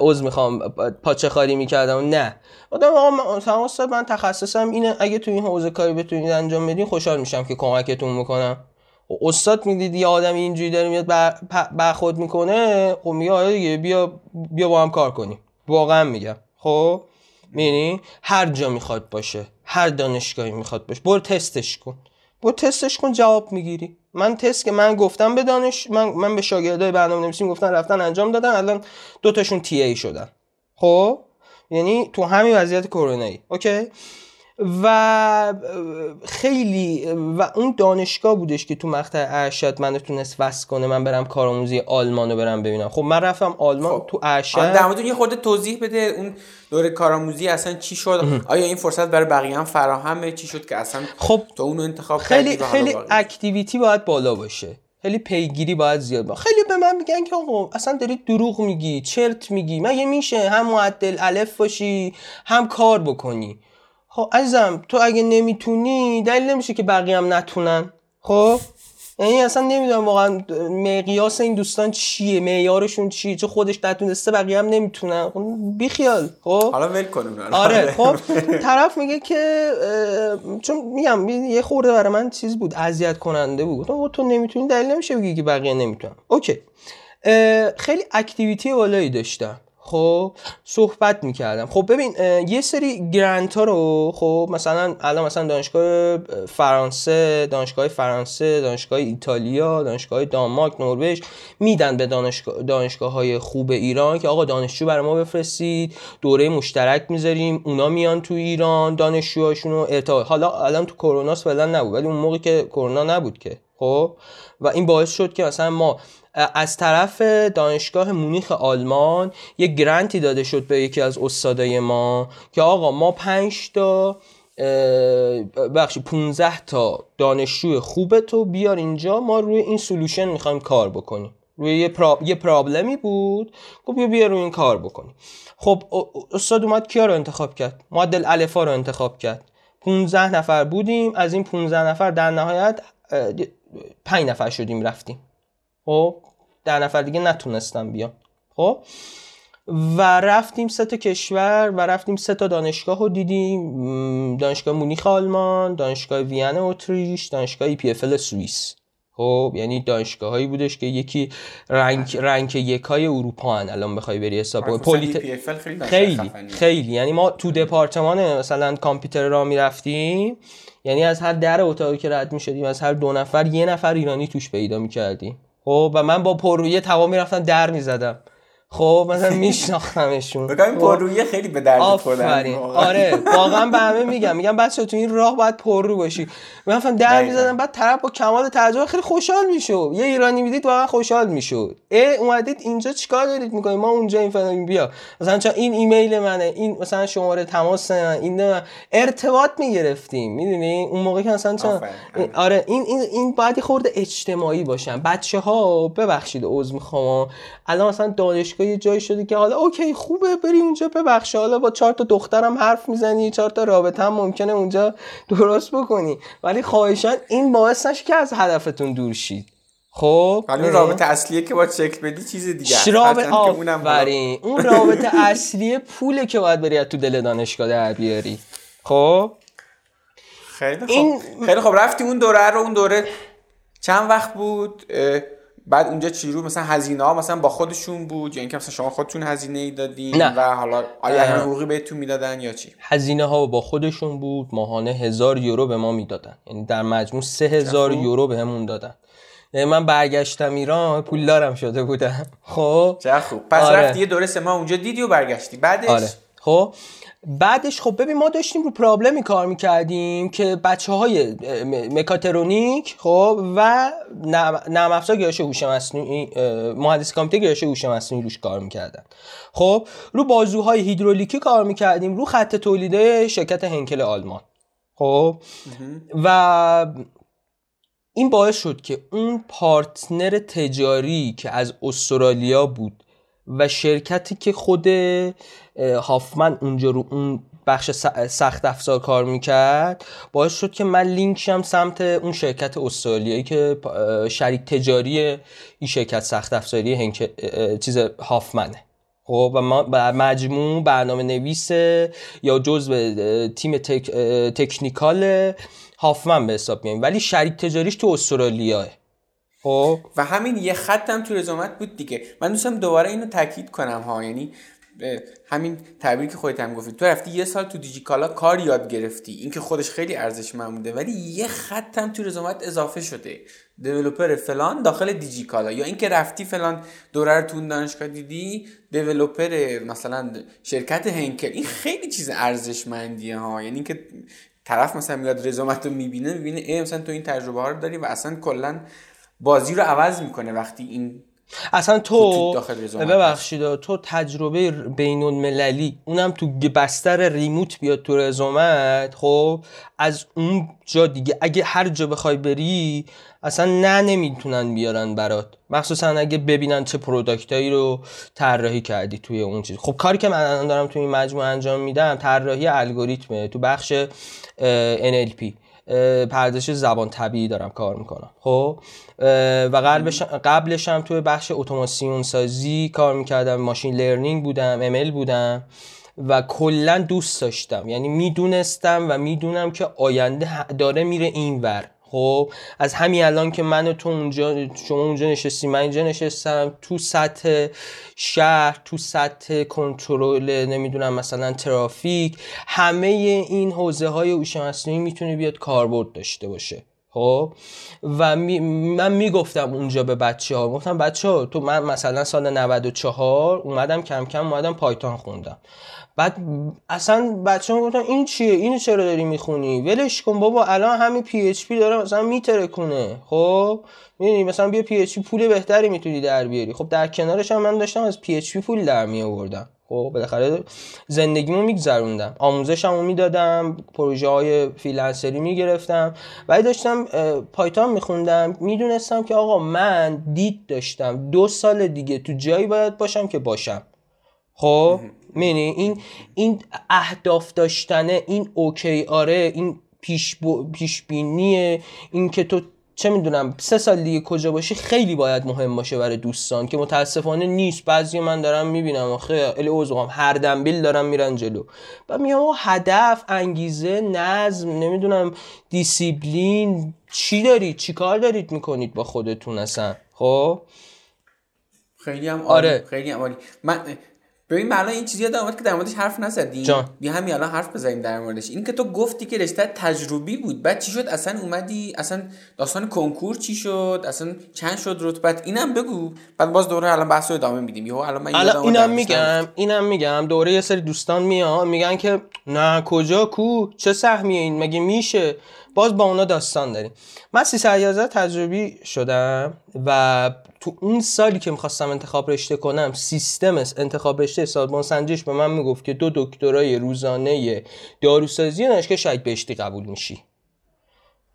[0.00, 0.58] عذر می‌خوام
[1.02, 2.08] پاچه خاری می‌کردم.
[2.08, 2.36] نه.
[2.70, 4.96] آدم آقا مثلا استاد من تخصصم اینه.
[4.98, 8.56] اگه تو این حوزه کاری بتونید انجام بدین خوشحال میشم که کمکتون می‌کنم
[9.20, 11.06] استاد می‌دید یه آدم اینجوری داره میاد
[11.72, 15.38] برخورد می‌کنه خب میگه آره دیگه بیا بیا با هم کار کنیم.
[15.68, 16.36] واقعا میگم.
[16.56, 17.02] خب؟
[17.52, 21.00] می‌بینی هر جا می‌خواد باشه هر دانشگاهی می‌خواد باشه.
[21.04, 21.98] برو تستش کن.
[22.42, 23.96] برو تستش کن جواب می‌گیری.
[24.14, 28.00] من تست که من گفتم به دانش من, من به شاگردای برنامه نویسی گفتن رفتن
[28.00, 28.48] انجام دادن.
[28.56, 28.84] الان
[29.22, 30.28] دو تاشون تی ای شدن.
[30.76, 31.18] خب؟
[31.70, 33.86] یعنی تو همین وضعیت کرونایی اوکی؟
[34.58, 35.54] و
[36.24, 41.24] خیلی و اون دانشگاه بودش که تو مقطع ارشد من تونست وصل کنه من برم
[41.24, 42.88] کارآموزی آلمان رو برم ببینم.
[42.88, 44.06] خب من رفتم آلمان خب.
[44.08, 44.72] تو ارشد.
[44.72, 46.34] در مورد یه خورده توضیح بده اون
[46.70, 50.76] دوره کارآموزی اصلا چی شد؟ آیا این فرصت برای بقیه هم فراهمه؟ چی شد که
[50.76, 54.76] اصلا خب تو اونو انتخاب خیلی خیلی اکتیویتی باید بالا باشه.
[55.02, 56.42] خیلی پیگیری باید زیاد باشه.
[56.42, 59.80] خیلی به من میگن که آقا اصلا داری دروغ میگی چرت میگی.
[59.80, 62.14] مگه میشه هم معدل الف باشی
[62.46, 63.58] هم کار بکنی.
[64.16, 67.92] خب عزیزم تو اگه نمی‌تونی دلیل نمیشه که بقیه هم نتونن.
[68.20, 68.60] خب؟
[69.18, 74.68] یعنی اصلا نمی‌دونم واقعا مقیاس این دوستان چیه معیارشون چیه چه خودش نتونسته بقیه هم
[74.68, 75.30] نمی‌تونن.
[75.34, 75.44] خب
[75.78, 76.28] بیخیال.
[76.40, 77.92] خب؟ حالا ول کنیم آره.
[77.96, 78.16] خب
[78.58, 79.70] طرف میگه که
[80.62, 83.86] چون میگم یه خورده برای من چیز بود اذیت کننده بود.
[83.86, 86.14] تو تو نمی‌تونی دلیل نمیشه بگی که بقیه نمی‌تونن.
[86.28, 86.58] OK.
[87.76, 89.60] خیلی activity بالایی داشتم.
[89.86, 90.32] خب
[90.64, 91.66] صحبت می‌کردم.
[91.66, 92.14] خب ببین
[92.48, 96.18] یه سری grant ها رو خب مثلا الان مثلا دانشگاه
[96.48, 101.20] فرانسه دانشگاه فرانسه دانشگاه ایتالیا دانشگاه دانمارک نروژ
[101.60, 107.06] میدن به دانشگاه دانشگاه های خوب ایران که آقا دانشجو برای ما بفرستید دوره مشترک
[107.08, 110.26] می‌ذاریم اونا میان تو ایران دانشجوهاشون رو ارتباط.
[110.26, 114.16] حالا الان تو کرونا فعلا نبود ولی اون موقع که کرونا نبود که خب؟
[114.60, 115.96] و این باعث شد که مثلا ما
[116.36, 117.22] از طرف
[117.54, 123.10] دانشگاه مونیخ آلمان یه گرانتی داده شد به یکی از استادای ما که آقا ما
[123.12, 124.16] پنج تا
[125.74, 131.34] بخشی 15 تا دانشجو خوب تو بیار اینجا ما روی این سولوشن می‌خوایم کار بکنیم.
[131.56, 133.52] روی یه, یه پرابلمی بود
[133.86, 135.14] خب بیا بیا روی این کار بکنیم.
[135.56, 135.82] خب
[136.32, 139.44] استاد اومد کیا رو انتخاب کرد؟ معدل الفا رو انتخاب کرد.
[139.80, 142.80] 15 نفر بودیم از این 15 نفر در نهایت
[144.04, 145.18] 5 نفر شدیم رفتیم.
[145.86, 146.16] خب
[146.64, 148.12] ده نفر دیگه نتونستم بیان.
[148.56, 148.78] خب
[149.68, 154.36] و رفتیم سه تا کشور و رفتیم سه تا دانشگاه رو دیدیم.
[154.36, 158.76] دانشگاه مونیخ آلمان دانشگاه وین اتریش دانشگاه EPFL سوئیس.
[159.12, 161.28] خب یعنی دانشگاه هایی بودش که یکی
[161.70, 163.68] rank rank یک های اروپا هن.
[163.68, 165.18] الان بخوای بری حساب پولیت
[165.82, 166.92] خیلی خیلی, خیلی.
[166.92, 170.36] یعنی ما تو دپارتمان مثلا کامپیوتر را می‌رفتیم.
[170.84, 174.28] یعنی از هر در اتاقی که رد می‌شدیم از هر دو نفر یه نفر ایرانی
[174.28, 175.38] توش پیدا می‌کردیم.
[175.66, 178.18] خب و من با پررویه تمام می‌رفتم در می‌زدم.
[178.70, 180.46] خب مثلا میشناختمشون.
[180.46, 182.56] بگم پررویه خیلی به درد آفرین.
[182.88, 184.36] آره واقعا به همه میگم.
[184.36, 186.28] میگم بچه تو این راه باید پررو باشی.
[186.66, 189.90] من در می‌زدم بعد طرف با کمال ترجمه خیلی خوشحال می‌شد.
[189.94, 191.76] یه ایرانی می‌دید واقعا خوشحال می‌شد.
[191.88, 194.90] ای اومدید اینجا چیکار دارید می‌کنید؟ ما اونجا این فلان بیا.
[195.20, 198.62] مثلا چون این ایمیل منه این مثلا شماره تماس من این من.
[198.92, 201.80] ارتباط می‌گرفتیم می‌دونی؟ اون موقع که مثلا چون
[202.34, 205.00] آره این این این باید خورده اجتماعی باشن.
[205.04, 207.28] بچه ها ببخشید عذر می‌خوام.
[207.66, 211.34] الان مثلا دانش دانشگاه یه جایی شده که حالا اوکی خوبه بری اونجا ببخش.
[211.34, 214.94] حالا با چهار تا دخترم حرف می‌زنی چهار تا رابطه هم ممکنه اونجا
[215.28, 216.18] درست بکنی.
[216.42, 219.46] ولی خواهشان این باعث نشه که از هدفتون دور شید.
[219.90, 223.34] خب؟ ولی رابطه اصلیه که باید شکل بدی چیز دیگه رابطه
[224.42, 228.38] اون رابطه اصلیه پوله که باید بری تو دل دانشگاه در بیاری.
[228.84, 229.32] خب؟
[230.58, 231.20] خیلی خوب این...
[231.46, 233.08] خیلی خوب رفتی اون دوره رو اون دوره
[233.80, 234.92] چند وقت بود؟
[235.66, 238.90] بعد اونجا چی رو مثلا هزینه ها مثلا با خودشون بود؟ یا اینکه مثلا شما
[238.90, 240.34] خودتون هزینه ای دادین نه.
[240.36, 245.38] و حالا آیا حقوقی بهتون می‌دادن یا چی؟ هزینه ها با خودشون بود ماهانه هزار
[245.38, 246.38] یورو به ما می‌دادن.
[246.46, 248.94] یعنی در مجموع سه هزار یورو بهمون دادن.
[249.52, 252.26] یعنی من برگشتم ایران پول دارم شده بودم.
[252.42, 253.48] خب؟ چه خوب.
[253.50, 253.78] پس آره.
[253.78, 255.56] رفتی یه دوره سه ماه اونجا دیدی و برگشتی.
[255.56, 256.08] بعدش؟ آره.
[256.40, 256.74] خب؟
[257.26, 261.36] بعدش خب ببین ما داشتیم رو پرابلمی کار می‌کردیم که بچه های
[261.90, 263.92] مکاترونیک خب و
[264.68, 266.30] نرم افزار گرایش هوش مصنوعی
[266.76, 269.04] مهندسی کامپیوتر گرایش هوش مصنوعی روش کار می‌کردن.
[269.52, 274.40] خب رو بازوهای هیدرولیکی کار می‌کردیم رو خط تولید شرکت هنکل آلمان.
[274.94, 275.42] خب
[276.14, 276.86] و
[278.12, 283.02] این باعث شد که اون پارتنر تجاری که از استرالیا بود
[283.48, 284.86] و شرکتی که خود
[285.78, 287.90] هافمن اونجا رو اون بخش
[288.28, 293.76] سخت افزار کار می‌کرد باعث شد که من لینکشم سمت اون شرکت استرالیایی که
[294.30, 295.18] شریک تجاری
[295.78, 297.30] این شرکت سخت افزاری هنک
[297.80, 298.82] چیز هافمنه.
[299.24, 299.52] خب
[299.92, 301.70] و مجموع برنامه نویس
[302.42, 304.10] یا جزء تیم تک،
[304.50, 305.52] تکنیکال
[305.98, 308.86] هافمن به حساب میایم ولی شریک تجاریش تو استرالیاه
[309.66, 310.00] خب.
[310.16, 312.22] و همین یه خطم تو رزومت بود دیگه.
[312.40, 314.24] من دوستم دوباره اینو تاکید کنم ها.
[314.24, 314.52] یعنی
[315.46, 316.92] همین تعبیری که خودت هم گفتی.
[316.92, 319.32] تو رفتی یه سال تو دیجیکالا کار یاد گرفتی.
[319.32, 320.92] این که خودش خیلی ارزشمند بوده.
[320.92, 323.40] ولی یه خط هم تو رزومت اضافه شده.
[323.78, 325.72] دیولپر فلان داخل دیجیکالا.
[325.72, 331.50] یا اینکه رفتی فلان دوره رو تو دانشگاه دیدی دیولپر مثلا شرکت هنکل.
[331.52, 333.62] این خیلی چیز ارزشمندیه ها.
[333.62, 334.04] یعنی که
[334.64, 337.96] طرف مثلا میاد رزومت رو می‌بینه می‌بینه ای مثلا تو این تجربه ها رو داری
[337.96, 338.80] و اصلا کلا
[339.40, 341.22] بازی رو عوض می‌کنه وقتی این
[341.72, 342.52] اصلا تو
[343.00, 349.64] ببخشید تو تجربه بین المللی اونم تو بستر ریموت بیاد تو رزومت خب؟
[349.98, 353.04] از اون جا دیگه اگه هر جا بخوای بری
[353.42, 355.46] اصلا نه نمی‌تونن بیارن برات.
[355.70, 358.00] مخصوصا اگه ببینن چه پروداکتایی رو
[358.34, 359.76] طراحی کردی توی اون چیز.
[359.78, 363.92] خب کاری که من دارم توی این مجموعه انجام میدم طراحی الگوریتمه تو بخش
[365.02, 365.52] NLP
[366.30, 368.30] پردازش زبان طبیعی دارم کار می‌کنم.
[368.40, 368.80] خب؟
[369.72, 373.56] و قبلش قبلش هم توی بخش اتوماسیون سازی کار می‌کردم.
[373.56, 375.62] ماشین لرنینگ بودم امل بودم
[376.28, 377.88] و کلا دوست داشتم.
[377.88, 381.84] یعنی می‌دونستم و می‌دونم که آینده داره میره اینور.
[382.10, 386.98] خب از همین الان که من تو اونجا شما اونجا نشستی من اینجا نشستم تو
[386.98, 387.66] سطح
[388.16, 396.12] شهر تو سطح کنترل نمی‌دونم مثلا ترافیک همه این حوزه های هوش می‌تونه بیاد کاربرد
[396.12, 397.52] داشته باشه خب؟
[398.02, 403.58] و من می‌گفتم اونجا به بچه ها گفتم بچه ها تو من مثلا سال 94
[403.58, 405.58] اومدم کم کم اومدم پایتان خوندم.
[406.16, 406.36] بعد
[406.88, 411.22] اصلا بچه هم گفتن این چیه؟ اینو چرا داری می‌خونی؟ ولش کن بابا الان همین
[411.22, 413.16] پی اچ پی داره مثلا میترکونه.
[413.26, 413.80] خب؟
[414.18, 416.72] می‌دونی مثلا بیا PHP پول بهتری می‌تونی در بیاری.
[416.72, 420.58] خب در کنارش هم من داشتم از PHP پول در می آوردم خب؟ بالاخره
[421.08, 422.36] زندگیمو میگذروندم.
[422.38, 426.14] آموزشمو می‌دادم پروژه های freelancer ی می‌گرفتم.
[426.48, 427.04] ولی داشتم
[427.52, 428.56] Python میخوندم.
[428.60, 431.30] می‌دونستم که آقا من دید داشتم.
[431.30, 433.82] دو سال دیگه تو جایی باید باشم که باشم.
[434.58, 435.00] خب
[435.34, 436.00] می‌دونی؟ این
[436.34, 440.36] این اهداف داشتنه این OK آره این پیش,
[440.72, 442.60] پیش بینیه این که تو
[442.94, 447.46] چه می‌دونم سه سال دیگه کجا باشی خیلی باید مهم باشه برای دوستان که متاسفانه
[447.46, 447.84] نیست.
[447.84, 451.64] بعضی من دارم می‌بینم خیلی اوزوام هر دنبیل دارم میرن جلو.
[452.08, 455.34] و میام هدف انگیزه نظم نمی‌دونم
[455.70, 460.62] دیسیپلین چی دارید؟ چی کار دارید می‌کنید با خودتون اصلا؟ خب؟
[462.04, 462.84] خیلی هم آره.
[462.90, 463.36] خیلی هم عالی.
[463.62, 463.98] من
[464.50, 466.66] ببین الان این چیزی یادم که در موردش حرف نزدیم.
[467.00, 468.50] بیا همین الان حرف بزنیم در موردش.
[468.50, 470.62] این که تو گفتی که رشته تجربی بود.
[470.62, 472.22] بعد چی شد؟ اصلا اومدی اصلا
[472.56, 476.12] داستان کنکور چی شد؟ اصلا چند شد رتبت؟ اینم بگو.
[476.38, 477.86] بعد باز دوره الان بحث رو ادامه میدیم.
[477.86, 480.26] یهو الان من الان اینم میگم اینم میگم.
[480.26, 485.36] دوره یه سری دوستان میان میگن که نه کجا؟ کو؟ چه سهمیه این؟ مگه میشه؟
[485.76, 486.90] باز با اونا داستان داریم.
[487.32, 489.54] من 311 تجربی شدم
[489.86, 495.32] و تو اون سالی که می‌خواستم انتخاب رشته کنم سیستم انتخاب رشته سازمان سنجش به
[495.32, 497.64] من می‌گفت که دو دکترای روزانه
[498.00, 500.22] داروسازی دانشگاه شهید بهشتی قبول میشی.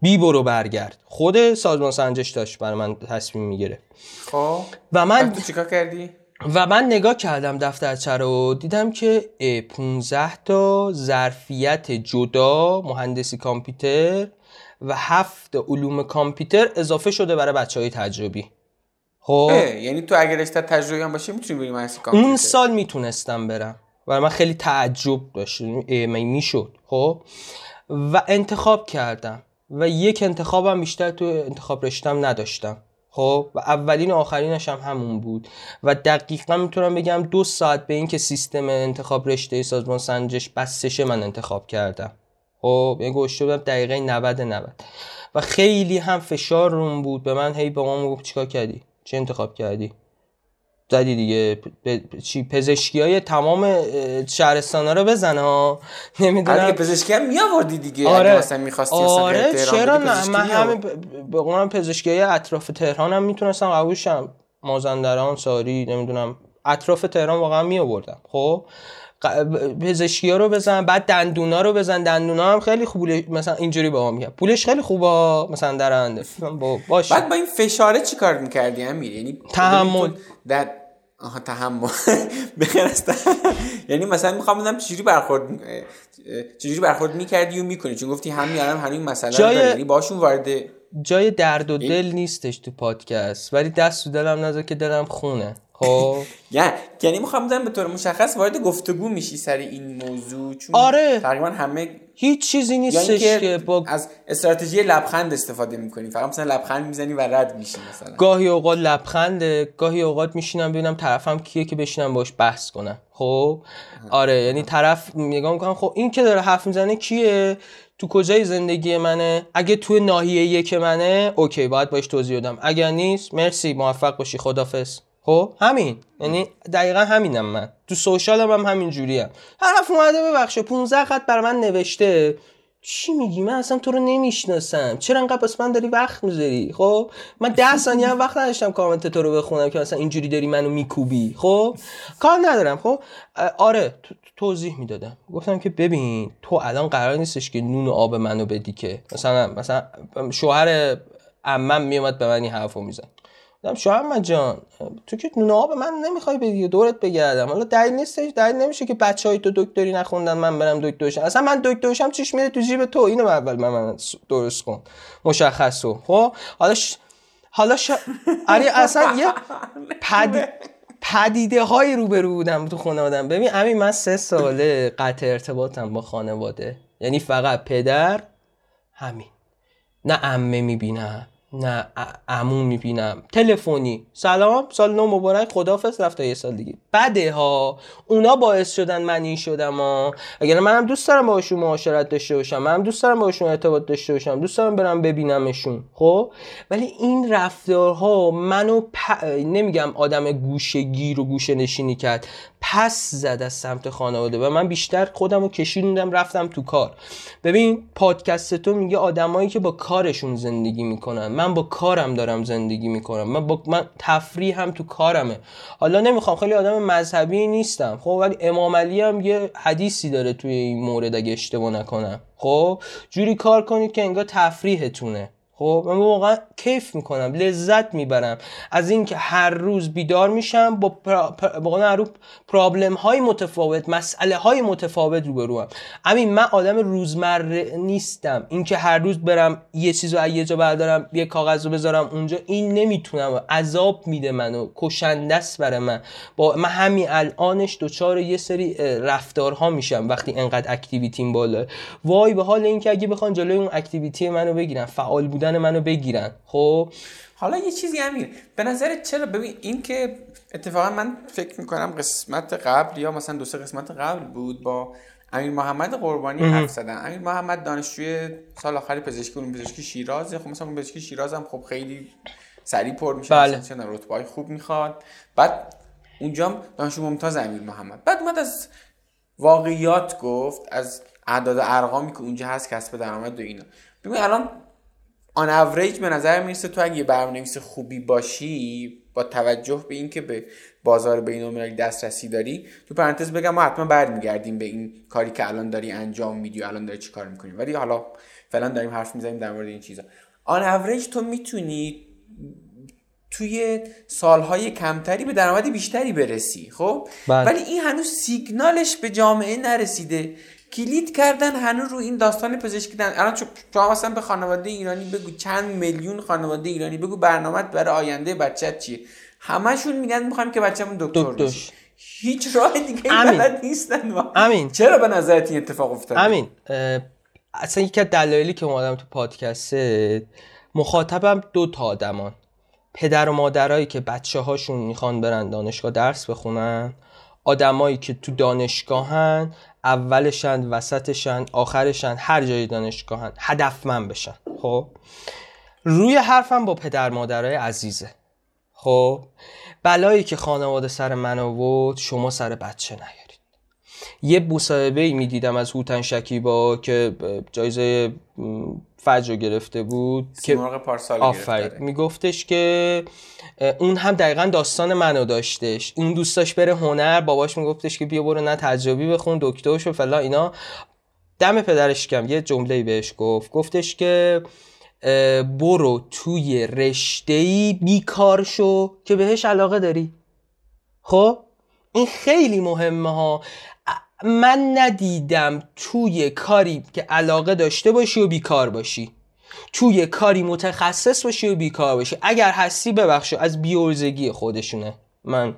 [0.02, 0.98] بی برو برگرد.
[1.06, 3.84] خود سازمان سنجش داشت برای من تصمیم می‌گرفت.
[4.32, 4.62] خب.
[4.94, 6.10] و من تو چیکار کردی؟
[6.56, 9.30] و من نگاه کردم دفترچه رو دیدم که
[9.70, 14.28] 15 تا ظرفیت جدا مهندسی کامپیوتر
[14.82, 18.52] و هفت علوم کامپیوتر اضافه شده برای بچه های تجربی.
[19.20, 19.52] خب؟
[19.82, 22.28] یعنی تو اگر رشته تجربی هم باشی می‌تونی بری مهندسی کامپیوتر.
[22.28, 23.76] اون سال می‌تونستم برم.
[24.08, 25.62] و من خیلی تعجب داشت.
[25.62, 26.78] می‌شد.
[26.88, 27.22] خب؟
[27.90, 29.44] و انتخاب کردم.
[29.70, 32.78] و یک انتخابم بیشتر تو انتخاب رشتم نداشتم.
[33.14, 35.48] خب و اولین و آخرینش هم همون بود.
[35.84, 41.24] و دقیقا می‌تونم بگم دو ساعت به اینکه سیستم انتخاب رشته سازمان سنجش بستشه من
[41.24, 42.12] انتخاب کردم.
[42.62, 44.72] خب یه گوشته بودم دقیقه 90 90
[45.36, 47.24] و خیلی هم فشار روم بود.
[47.24, 49.92] به من هی به ما گفت چیکار کردی؟ چه انتخاب کردی؟
[50.92, 51.56] زدی دیگه.
[51.56, 52.18] پ...
[52.24, 53.76] چی پزشکی های تمام
[54.28, 55.80] شهرستان ها رو بزن ها.
[56.20, 56.64] نمی‌دونم.
[56.64, 58.08] اگه پزشکی هم میآوردی دیگه.
[58.10, 58.38] آره.
[58.38, 60.76] مثلا می‌خواستی آره چرا نه؟ من همه
[61.32, 64.30] به قولم پزشکی های اطراف تهران هم می‌تونستم قبولشم.
[64.64, 66.36] مازندران ساری نمی‌دونم.
[66.66, 68.66] اطراف تهران واقعا می آوردم خب؟
[69.82, 72.04] پزشکی ها رو بزن بعد دندونا رو بزن.
[72.04, 76.24] دندونا هم خیلی خوبه مثلا اینجوری با ما میگه پولش خیلی خوبه مثلا درنده
[76.90, 77.16] باشه.
[77.16, 80.10] بعد با این فشاره چی کار می‌کردی امیر؟ یعنی تحمل.
[80.48, 80.70] در
[81.22, 81.90] آها تحمل.
[82.60, 83.12] بخیر است
[83.90, 85.42] یعنی مثلا می‌خوام بدونم چجوری برخورد
[86.58, 89.56] چجوری برخورد می‌کردی و می‌کنی؟ چون گفتی همین الان همین مسئله جای...
[89.56, 90.48] یعنی باشون وارد
[91.02, 95.56] جای درد و دل نیستش تو پادکست ولی دست تو دلم نذار که دلم خونه.
[95.82, 96.18] خب.
[97.04, 101.20] یعنی می‌خوام بدم به طور مشخص وارد گفتگو میشی سر این موضوع چون آره.
[101.20, 103.84] تقریبا همه هیچ چیزی نیستش که با...
[103.88, 106.10] از استراتژی لبخند استفاده می‌کنی.
[106.10, 108.16] فقط مثلا لبخند می‌زنی و رد میشی مثلا.
[108.16, 112.98] گاهی اوقات لبخنده گاهی اوقات میشینم ببینم طرفم کیه که بشینم باش بحث کنم.
[113.12, 113.62] خب؟
[114.10, 117.58] آره یعنی طرف نگاه می‌کنم خب این که داره حرف می‌زنه کیه؟
[117.98, 122.58] تو کجای زندگی منه؟ اگه تو ناحیه یک منه اوکی باید باش توضیح بدم.
[122.62, 125.98] اگر نیست مرسی موفق باشی خدافظ خب همین.
[126.20, 127.70] یعنی دقیقا همینم من.
[127.88, 129.30] تو سوشالم هم همین جوریم.
[129.60, 132.38] طرف اومده ببخشه 15 خط بر من نوشته.
[132.84, 134.98] چی میگی؟ من اصلا تو رو نمی‌شناسم.
[134.98, 139.08] چرا انقدر پس من داری وقت می‌ذاری؟ خب من ده ثانیه هم وقت نداشتم کامنت
[139.08, 141.36] تو رو بخونم که مثلا اینجوری داری منو میکوبی.
[141.38, 141.78] خب
[142.20, 142.78] کار ندارم.
[142.78, 143.00] خب
[143.58, 143.96] آره
[144.36, 145.18] توضیح می‌دادم.
[145.34, 149.02] گفتم که ببین تو الان قرار نیستش که نون و آب منو بدی که.
[149.14, 149.84] مثلا مثلا
[150.32, 150.98] شوهر
[151.46, 153.08] عمم میومد به من این حرفو میزن
[153.64, 154.62] گفتم شوهر جان
[155.08, 157.48] تو که نون آب من نمی‌خوای بدی دورت بگردم.
[157.48, 161.22] حالا دلیل نیستش دلیل نمیشه که بچه های تو دکتری نخوندن من برم دکترشم.
[161.22, 163.98] اصلا من دکترشم چیش میره تو جیب تو؟ اینو اول من, من
[164.30, 164.82] درست کن.
[165.26, 166.98] مشخص خب؟ حالا ش...
[167.52, 167.92] حالا ش...
[168.48, 169.34] آره اصلا یه
[170.02, 170.54] پد...
[171.02, 173.28] پدیده های روبرو بودم تو خانوادم.
[173.28, 176.76] ببین همین من سه ساله قطع ارتباطم با خانواده.
[177.00, 178.24] یعنی فقط پدر
[178.94, 179.28] همین.
[180.06, 181.28] نه امه می‌بینم.
[181.54, 181.88] نه
[182.28, 183.24] عمو می‌بینم.
[183.34, 184.06] تلفنی.
[184.14, 185.52] سلام سال نو مبارک.
[185.52, 186.74] خدافظ رفت تا یه سال دیگه.
[186.94, 187.80] بده ها.
[188.08, 190.12] اونا باعث شدن من این شدم ها.
[190.42, 194.40] اگر منم دوست دارم باشون معاشرت داشته باشم منم دوست دارم باشون ارتباط داشته باشم
[194.40, 195.84] دوست دارم برم ببینمشون.
[195.94, 196.32] خب؟
[196.72, 199.26] ولی این رفتارها منو پ...
[199.26, 202.28] نمیگم آدم گوشه گیر و گوشه نشینی کرد.
[202.62, 206.92] پس زد از سمت خانواده و من بیشتر خودم رو کشیدوندم رفتم تو کار.
[207.44, 211.28] ببین پادکست تو میگه آدمایی که با کارشون زندگی می‌کنن.
[211.42, 213.24] من با کارم دارم زندگی می‌کنم.
[213.24, 215.40] من با من تفریح هم تو کارمه.
[215.80, 218.00] حالا نمی‌خوام خیلی آدم مذهبی نیستم.
[218.02, 222.22] خب ولی امام علی هم یه حدیثی داره توی این مورد اگه اشتباه نکنم.
[222.36, 225.30] خب جوری کار کنید که انگار تفریحتونه.
[225.62, 228.38] خب من واقعا کیف می‌کنم لذت می‌برم.
[228.72, 231.36] از اینکه هر روز بیدار میشم با پرا...
[232.48, 235.68] پرابلم های متفاوت مسئله های متفاوت روبروم
[236.06, 238.46] همین من آدم روزمره نیستم.
[238.50, 242.38] اینکه هر روز برم یه چیزو از یه جا بردارم یه کاغذ رو بذارم اونجا
[242.46, 243.44] این نمی‌تونم.
[243.50, 246.02] عذاب میده منو کشنده است برای من.
[246.38, 251.66] با من همین الانش دوچار یه سری رفتارها میشم وقتی انقدر اکتیویتیم بالا.
[252.06, 256.32] وای به حال اینکه اگه بخوان جلوی اون اکتیویتی منو بگیرن فعال بودن منو بگیرن.
[256.46, 256.94] خب؟
[257.36, 260.16] حالا یه چیزی امیر به نظر چرا؟ ببین این که
[260.54, 264.96] اتفاقا من فکر می‌کنم قسمت قبل یا مثلا دو سه قسمت قبل بود با
[265.34, 268.30] امیر محمد قربانی حرف زدن امیر محمد دانشجوی
[268.62, 270.40] سال آخر پزشکی اون پزشکی شیرازه.
[270.40, 272.12] خب مثلا پزشکی شیراز هم خب خیلی
[272.64, 273.62] سریع پر میشه بله.
[273.70, 275.04] رتبه خوب می‌خواد.
[275.36, 275.76] بعد
[276.20, 278.04] اونجا دانشجو ممتاز امیر محمد.
[278.04, 278.68] بعد اومد از
[279.40, 283.64] واقعیات گفت از اعداد ارقامی که اونجا هست کسب درآمد و اینا.
[284.04, 284.50] ببین الان
[285.34, 290.46] on average به نظر می‌رسه تو اگه برنامه‌نویس خوبی باشی با توجه به اینکه به
[290.84, 295.48] بازار بین المللی دسترسی داری تو پرانتز بگم ما حتما برمیگردیم به این کاری که
[295.48, 297.52] الان داری انجام میدی و الان داری چی کار می‌کنی.
[297.52, 298.06] ولی حالا
[298.50, 300.04] فعلا داریم حرف می‌زنیم در مورد این چیزا.
[300.44, 302.08] on average تو می‌تونی
[303.32, 307.46] توی سالهای کمتری به درآمد بیشتری برسی خب؟ بله.
[307.46, 310.36] ولی این هنوز سیگنالش به جامعه نرسیده.
[310.74, 315.32] کلید کردن هنوز رو این داستان پزشکی دن الان شما مثلا به خانواده ایرانی بگو
[315.32, 319.00] چند میلیون خانواده ایرانی بگو برنامه برای آینده بچت چیه؟
[319.40, 321.74] همشون میگن می‌خوایم که بچه‌مون دکتر بشه.
[321.96, 324.72] هیچ راه دیگه بلد نیستن امین.
[324.72, 326.48] چرا به نظرت این اتفاق افتاد امین
[327.54, 329.74] اصلا یکی از دلایلی که اومدم تو پادکست
[330.76, 332.34] مخاطبم دو تا آدمان.
[332.94, 336.94] پدر و مادرایی که بچه هاشون می‌خوان برن دانشگاه درس بخونن
[337.44, 344.36] آدمایی که تو دانشگاهن اولشن وسطشن آخرشن هر جای دانشگاهن هدفمند بشن.
[344.62, 344.88] خب؟
[345.84, 348.12] روی حرفم با پدر مادرای عزیزه.
[348.74, 349.24] خب؟
[349.84, 353.42] بلایی که خانواده سر من آورد شما سر بچه نیارید.
[354.22, 357.16] یه مصاحبه ای می‌دیدم از هوتن شکیبا که
[357.52, 358.14] جایزه
[359.04, 360.58] فجر گرفته بود که
[361.20, 361.70] آفرین.
[361.80, 363.04] میگفتش که
[363.80, 365.94] اون هم دقیقا داستان منو داشتش.
[365.96, 369.94] اون دوست داشت بره هنر باباش میگفتش که بیا برو نه تجربی بخون دکتر شو
[369.94, 370.52] فلا اینا.
[371.40, 373.52] دم پدرش کم یه جمله بهش گفت.
[373.52, 374.42] گفتش که
[375.60, 380.14] برو توی رشته ای بیکار شو که بهش علاقه داری.
[381.02, 381.40] خب؟
[381.94, 383.42] این خیلی مهمه ها.
[384.24, 389.12] من ندیدم توی کاری که علاقه داشته باشی و بیکار باشی.
[389.74, 392.18] توی کاری متخصص باشی و بیکار باشی.
[392.22, 394.94] اگر هستی ببخشو از بیورزگی خودشونه.
[395.24, 395.56] من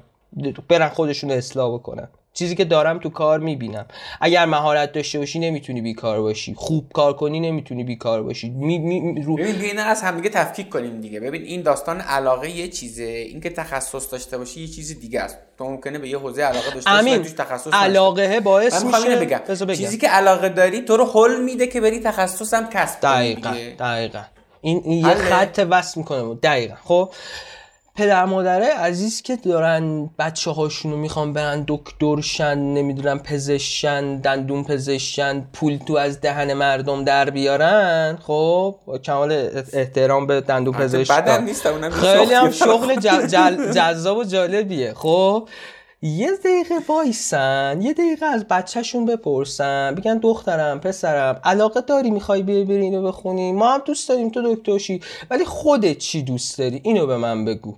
[0.69, 3.85] برن خودشون اصلاح بکنن چیزی که دارم تو کار می‌بینم.
[4.21, 6.53] اگر مهارت داشته باشی نمی‌تونی بیکار باشی.
[6.57, 8.49] خوب کار کنی نمی‌تونی بیکار باشی.
[8.49, 9.35] می, می رو...
[9.35, 11.19] ببین ببین از همدیگه تفکیک کنیم دیگه.
[11.19, 13.03] ببین این داستان علاقه یه چیزه.
[13.03, 15.37] اینکه تخصص داشته باشی یه چیز دیگه است.
[15.57, 19.37] تو ممکنه به یه حوزه علاقه داشته باشی توش تخصص علاقه باعث میشه بگم.
[19.37, 19.73] بگم.
[19.73, 23.55] چیزی که علاقه داری تو رو حل میده که بری تخصص هم کسب کنی دقیقاً
[23.79, 24.21] دقیقاً.
[24.61, 26.35] این, این یه خط وصل می‌کنه.
[26.35, 26.75] دقیقاً.
[26.83, 27.13] خب؟
[27.95, 35.77] پدر مادره عزیز که دارن بچه هاشونو می‌خوان برن دکترشن نمی‌دونم پزشکن دندون پزشکن پول
[35.77, 41.41] تو از دهن مردم در بیارن خب کمال احترام به دندون پزشک
[41.91, 42.95] خیلی هم شغل
[43.75, 44.93] جذاب و جالبیه.
[44.93, 45.47] خب
[46.01, 49.95] یه دقیقه وایسن یه دقیقه از بچهشون بپرسن.
[49.95, 54.55] بگن دخترم پسرم علاقه داری می‌خوای بیای بری اینو بخونی؟ ما هم دوست داریم تو
[54.55, 57.75] دکترشی ولی خودت چی دوست داری؟ اینو به من بگو.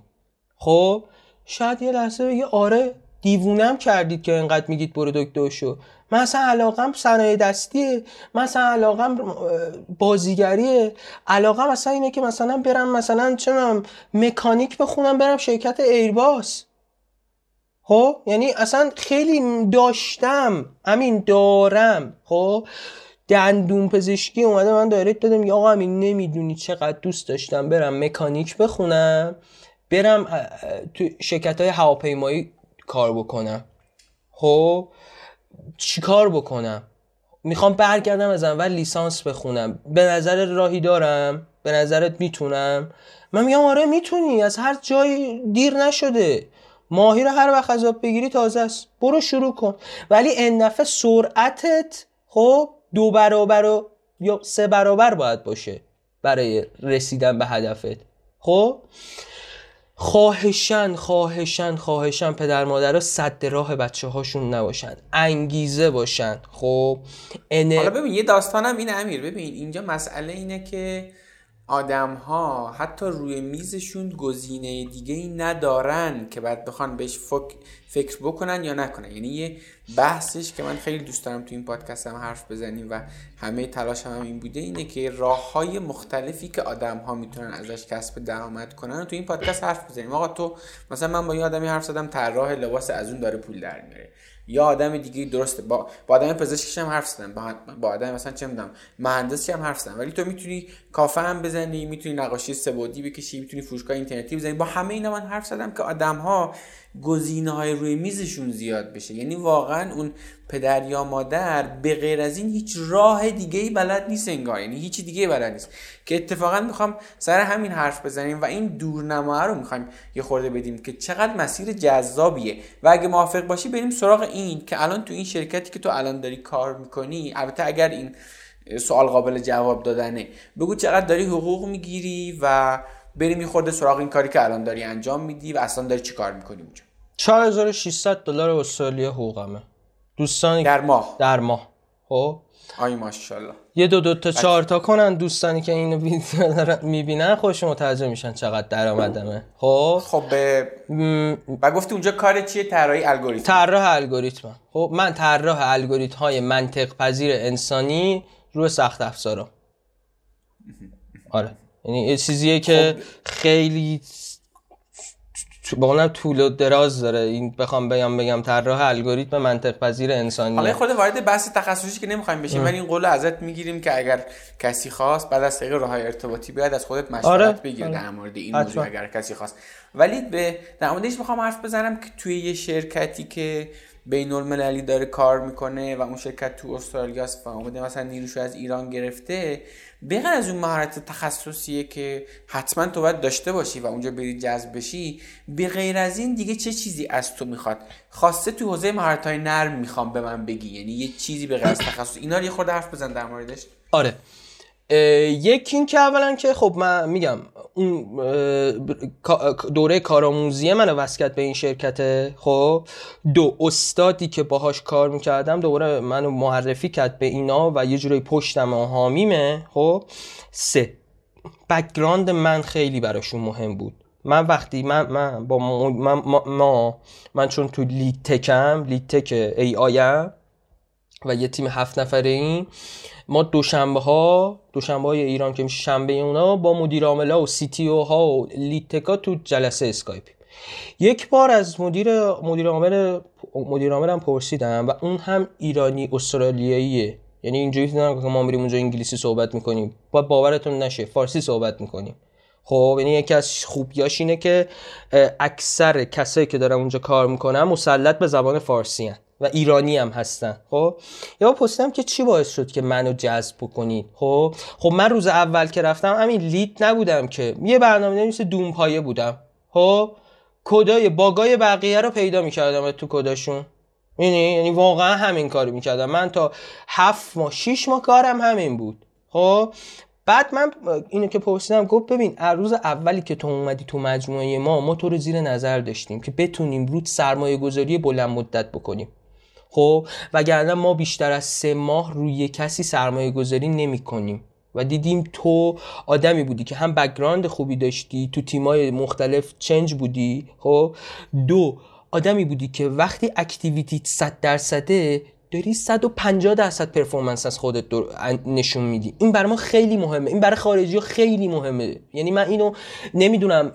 [0.66, 1.04] خب
[1.44, 5.76] شاید یه لحظه بگی آره دیوونم کردید که اینقدر میگید برو دکتر شو
[6.10, 8.02] من اصلا علاقم صنایع دستیه
[8.34, 9.18] من اصلا علاقم
[9.98, 10.92] بازیگریه.
[11.26, 13.82] علاقم اصلا اینه که مثلا برم مثلا چه
[14.14, 16.64] مکانیک بخونم برم شرکت ایرباس.
[17.82, 22.16] خب؟ یعنی اصلا خیلی داشتم همین دارم.
[22.24, 22.68] خب؟
[23.28, 28.56] دندون پزشکی اومده من دایرکت دادم یا آقا همین نمی‌دونی چقدر دوست داشتم برم مکانیک
[28.56, 29.36] بخونم.
[29.90, 30.48] برم
[30.94, 32.52] تو شرکت های هواپیمایی
[32.86, 33.64] کار بکنم.
[34.30, 34.88] خب؟
[35.76, 36.82] چیکار بکنم؟
[37.44, 39.78] می‌خوام برگردم از اول لیسانس بخونم.
[39.86, 42.90] به نظر راهی دارم؟ به نظرت می‌تونم؟
[43.32, 44.42] من میگم آره می‌تونی.
[44.42, 46.48] از هر جای دیر نشده.
[46.90, 48.88] ماهی رو هر وقت از بگیری تازه است.
[49.00, 49.74] برو شروع کن.
[50.10, 55.80] ولی این سرعتت خب دو برابر و یا سه برابر باید باشه
[56.22, 57.98] برای رسیدن به هدفت.
[58.38, 58.82] خب؟
[59.98, 64.96] خواهشن خواهشن خواهشن پدر مادر صد راه بچه هاشون نباشن.
[65.12, 66.40] انگیزه باشن.
[66.50, 66.98] خب
[67.52, 69.20] حالا ببین یه داستانم این امیر.
[69.20, 71.12] ببین اینجا مسئله اینه که
[71.66, 77.18] آدم ها حتی روی میزشون گزینه دیگه ای ندارن که بعد بخوان بهش
[77.88, 79.10] فکر بکنن یا نکنن.
[79.10, 79.56] یعنی یه
[79.94, 83.00] بحثش که من خیلی دوست دارم تو این پادکست هم حرف بزنیم و
[83.36, 87.86] همه تلاش هم, این بوده اینه که راه های مختلفی که آدم ها می‌تونن ازش
[87.86, 90.12] کسب درآمد کنن تو این پادکست حرف بزنیم.
[90.12, 90.56] آقا تو
[90.90, 94.08] مثلا من با یه آدمی حرف زدم طراح لباس از اون داره پول در میاره.
[94.48, 98.32] یا آدم دیگه درسته با, با آدم پزشکش هم حرف زدم با, با آدم مثلا
[98.32, 99.98] چه می‌دونم مهندسی هم حرف زدم.
[99.98, 104.52] ولی تو می‌تونی کافه هم بزنی می‌تونی نقاشی سبودی بکشی می‌تونی فروشگاه اینترنتی بزنی.
[104.52, 106.54] با همه اینا من حرف زدم که آدم ها
[107.02, 109.14] گزینه های روی میزشون زیاد بشه.
[109.14, 110.12] یعنی واقعا اون
[110.48, 114.60] پدر یا مادر به غیر از این هیچ راه دیگه ای بلد نیست انگار.
[114.60, 115.68] یعنی هیچ دیگه بلد نیست.
[116.06, 120.78] که اتفاقا می‌خوام سر همین حرف بزنیم و این دورنما رو می‌خوایم یه خورده بدیم
[120.78, 122.56] که چقدر مسیر جذابیه.
[122.82, 126.20] و اگه موافق باشی بریم سراغ این که الان تو این شرکتی که تو الان
[126.20, 128.14] داری کار می‌کنی البته اگر این
[128.80, 130.28] سوال قابل جواب دادنه.
[130.58, 132.78] بگو چقدر داری حقوق می‌گیری و
[133.16, 136.14] بریم یه خورده سراغ این کاری که الان داری انجام میدی و اصلا داری چی
[136.14, 136.82] کار می‌کنی اونجا؟
[137.16, 139.62] 4600 دلار استرالیا حقوقمه.
[140.16, 141.16] دوستانی در ماه.
[141.18, 141.68] در ماه.
[142.08, 142.40] خب؟
[142.78, 143.52] آی ماشاءالله.
[143.74, 146.00] یه دو دو تا چهار تا کنن دوستانی که اینو
[146.82, 149.44] می‌بینن خوش متوجه میشن چقدر درآمدمه.
[149.56, 150.68] خب؟ خب به
[151.62, 153.46] و گفتی اونجا کار چیه؟ طراحی الگوریتم.
[153.46, 158.24] طراح الگوریتم خب؟ من طراح الگوریتم های منطق پذیر انسانی
[158.56, 159.50] روی سخت افزارا.
[161.30, 161.56] آره.
[161.84, 163.30] یعنی یه چیزیه که خب.
[163.32, 164.00] خیلی
[165.76, 167.18] به طول و دراز داره.
[167.18, 172.06] این بخوام بگم بگم طراح الگوریتم منطق پذیر انسانی حالا خود وارد بحث تخصصی که
[172.06, 174.24] نمی‌خوایم بشیم ولی این قول ازت می‌گیریم که اگر
[174.58, 177.52] کسی خواست بعد از طریق راه ارتباطی بیاد از خودت مشورت آره.
[177.52, 177.94] بگیر آره.
[177.94, 179.56] در مورد این موضوع اگر کسی خواست.
[179.94, 183.70] ولی به در موردش می‌خوام حرف بزنم که توی یه شرکتی که
[184.06, 188.54] بین المللی داره کار می‌کنه و اون شرکت تو استرالیاست و اومده مثلا نیروشو از
[188.54, 189.62] ایران گرفته
[190.10, 194.76] بغیر از اون مهارت تخصصیه که حتما تو باید داشته باشی و اونجا بری جذب
[194.76, 197.78] بشی به غیر از این دیگه چه چیزی از تو می‌خواد؟
[198.10, 201.66] خواسته تو حوزه مهارت های نرم می‌خوام به من بگی یعنی یه چیزی به غیر
[201.66, 202.16] از تخصص.
[202.16, 203.66] اینا رو یه خورده حرف بزن در موردش.
[203.90, 204.14] آره.
[204.90, 207.38] یکی این که اولا که خب من میگم
[207.74, 208.06] اون
[209.74, 212.88] دوره کارآموزی من وسکت به این شرکته خب؟
[213.34, 218.20] دو استادی که باهاش کار می‌کردم دوباره منو معرفی کرد به اینا و یه جوری
[218.20, 220.04] پشتم و حامیمه خب؟
[220.50, 220.96] سه
[221.70, 223.94] background من خیلی براشون مهم بود.
[224.24, 226.14] من وقتی من من با من,
[226.46, 226.98] ما
[227.34, 230.32] من چون تو lead tech م lead tech AI م
[231.24, 232.66] و یه تیم هفت نفره این
[233.28, 238.04] ما دوشنبه ها دوشنبه های ایران که میشه شنبه اونا با مدیر عامل و CTO
[238.04, 240.32] ها و lead tech ا تو جلسه اسکایپی
[241.00, 243.20] یک بار از مدیر مدیر عامل
[243.54, 249.16] مدیر عاملم پرسیدم و اون هم ایرانی استرالیاییه یعنی اینجوری که ما میریم اونجا انگلیسی
[249.16, 249.94] صحبت می‌کنیم.
[250.10, 252.14] با باورتون نشه فارسی صحبت می‌کنیم.
[252.64, 254.68] خب یعنی یکی از خوبیاش اینه که
[255.40, 259.18] اکثر کسایی که دارن اونجا کار می‌کنن مسلط به زبان فارسی هن.
[259.40, 260.96] و ایرانی هم هستن خب؟
[261.40, 265.66] یا پرسیدم که چی باعث شد که منو جذب بکنید خب؟ خب من روز اول
[265.66, 269.38] که رفتم همین لید نبودم که یه برنامه نویس دوم پایه بودم
[269.70, 270.16] خب؟
[270.64, 273.66] کدای باگای بقیه رو پیدا می‌کردم تو کداشون.
[274.18, 276.10] یعنی یعنی واقعا همین کارو می‌کردم.
[276.10, 276.52] من تا
[276.88, 279.74] هفت ماه شیش ماه کارم همین بود خب؟
[280.26, 280.70] بعد من
[281.08, 285.08] اینو که پرسیدم گفت ببین روز اولی که تو اومدی تو مجموعه ما ما تو
[285.08, 289.08] رو زیر نظر داشتیم که بتونیم رود سرمایه گذاری بلند مدت بکنیم.
[289.76, 295.24] خب وگرنه ما بیشتر از سه ماه روی کسی سرمایه گذاری نمی کنیم و دیدیم
[295.32, 300.96] تو آدمی بودی که هم background خوبی داشتی تو تیمای مختلف change بودی خب.
[301.46, 301.76] دو
[302.10, 307.84] آدمی بودی که وقتی activity 100 درصده داری 150 درصد performance از خودت
[308.46, 309.14] نشون میدی.
[309.18, 310.30] این برای ما خیلی مهمه.
[310.30, 311.96] این برای خارجی ها خیلی مهمه.
[312.14, 312.72] یعنی من اینو
[313.14, 313.70] نمی‌دونم.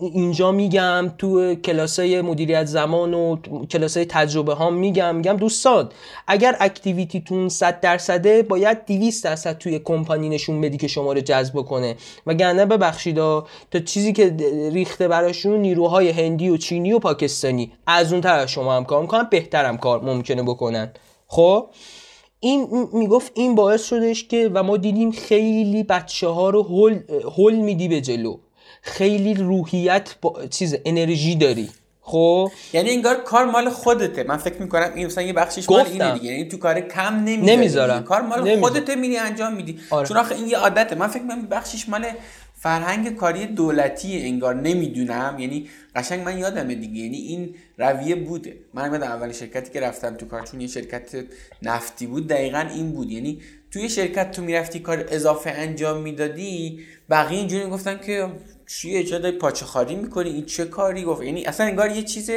[0.00, 3.36] اینجا میگم تو کلاسای مدیریت زمان و
[3.70, 5.16] کلاسای تجربه ها میگم.
[5.16, 5.88] میگم دوستان
[6.26, 11.54] اگر اکتیویتیتون 100 درصده باید 200 درصد توی کمپانی نشون بدی که شما رو جذب
[11.54, 11.96] کنه.
[12.26, 14.36] و گرنه ببخشید تا چیزی که
[14.72, 17.72] ریخته براشون نیروهای هندی و چینی و پاکستانی.
[17.86, 20.92] از اون طرف شما هم کار می‌کنن بهترم کار ممکنه بکنن.
[21.32, 21.66] خب
[22.40, 26.98] این می‌گفت این باعث شدش که و ما دیدیم خیلی بچه ها رو هل,
[27.38, 28.38] هل میدی به جلو.
[28.82, 31.68] خیلی روحیت با چیز انرژی داری.
[32.00, 34.22] خب؟ یعنی انگار کار مال خودته.
[34.22, 36.32] من فکر می‌کنم این مثلا یه بخشش مال اینه دیگه.
[36.32, 38.04] یعنی تو کار کم نمی‌ذارم.
[38.04, 39.78] کار مال خودته میری انجام میدی.
[39.90, 40.08] آره.
[40.08, 40.94] چون آخه این یه عادته.
[40.94, 42.06] من فکر می‌کنم بخشش مال
[42.62, 45.36] فرهنگ کاری دولتی انگار نمی‌دونم.
[45.38, 47.00] یعنی قشنگ من یادمه دیگه.
[47.00, 48.56] یعنی این رویه بوده.
[48.74, 51.24] من یادم اول شرکتی که رفتم تو کار چون یه شرکت
[51.62, 53.10] نفتی بود دقیقا این بود.
[53.10, 53.40] یعنی
[53.70, 58.28] توی شرکت تو می‌رفتی کار اضافه انجام می‌دادی بقیه اینجوری می‌گفتن که
[58.66, 62.30] چیه چه داری پاچه خاری می‌کنی؟ این چه کاری؟ گفت یعنی اصلا انگار یه چیز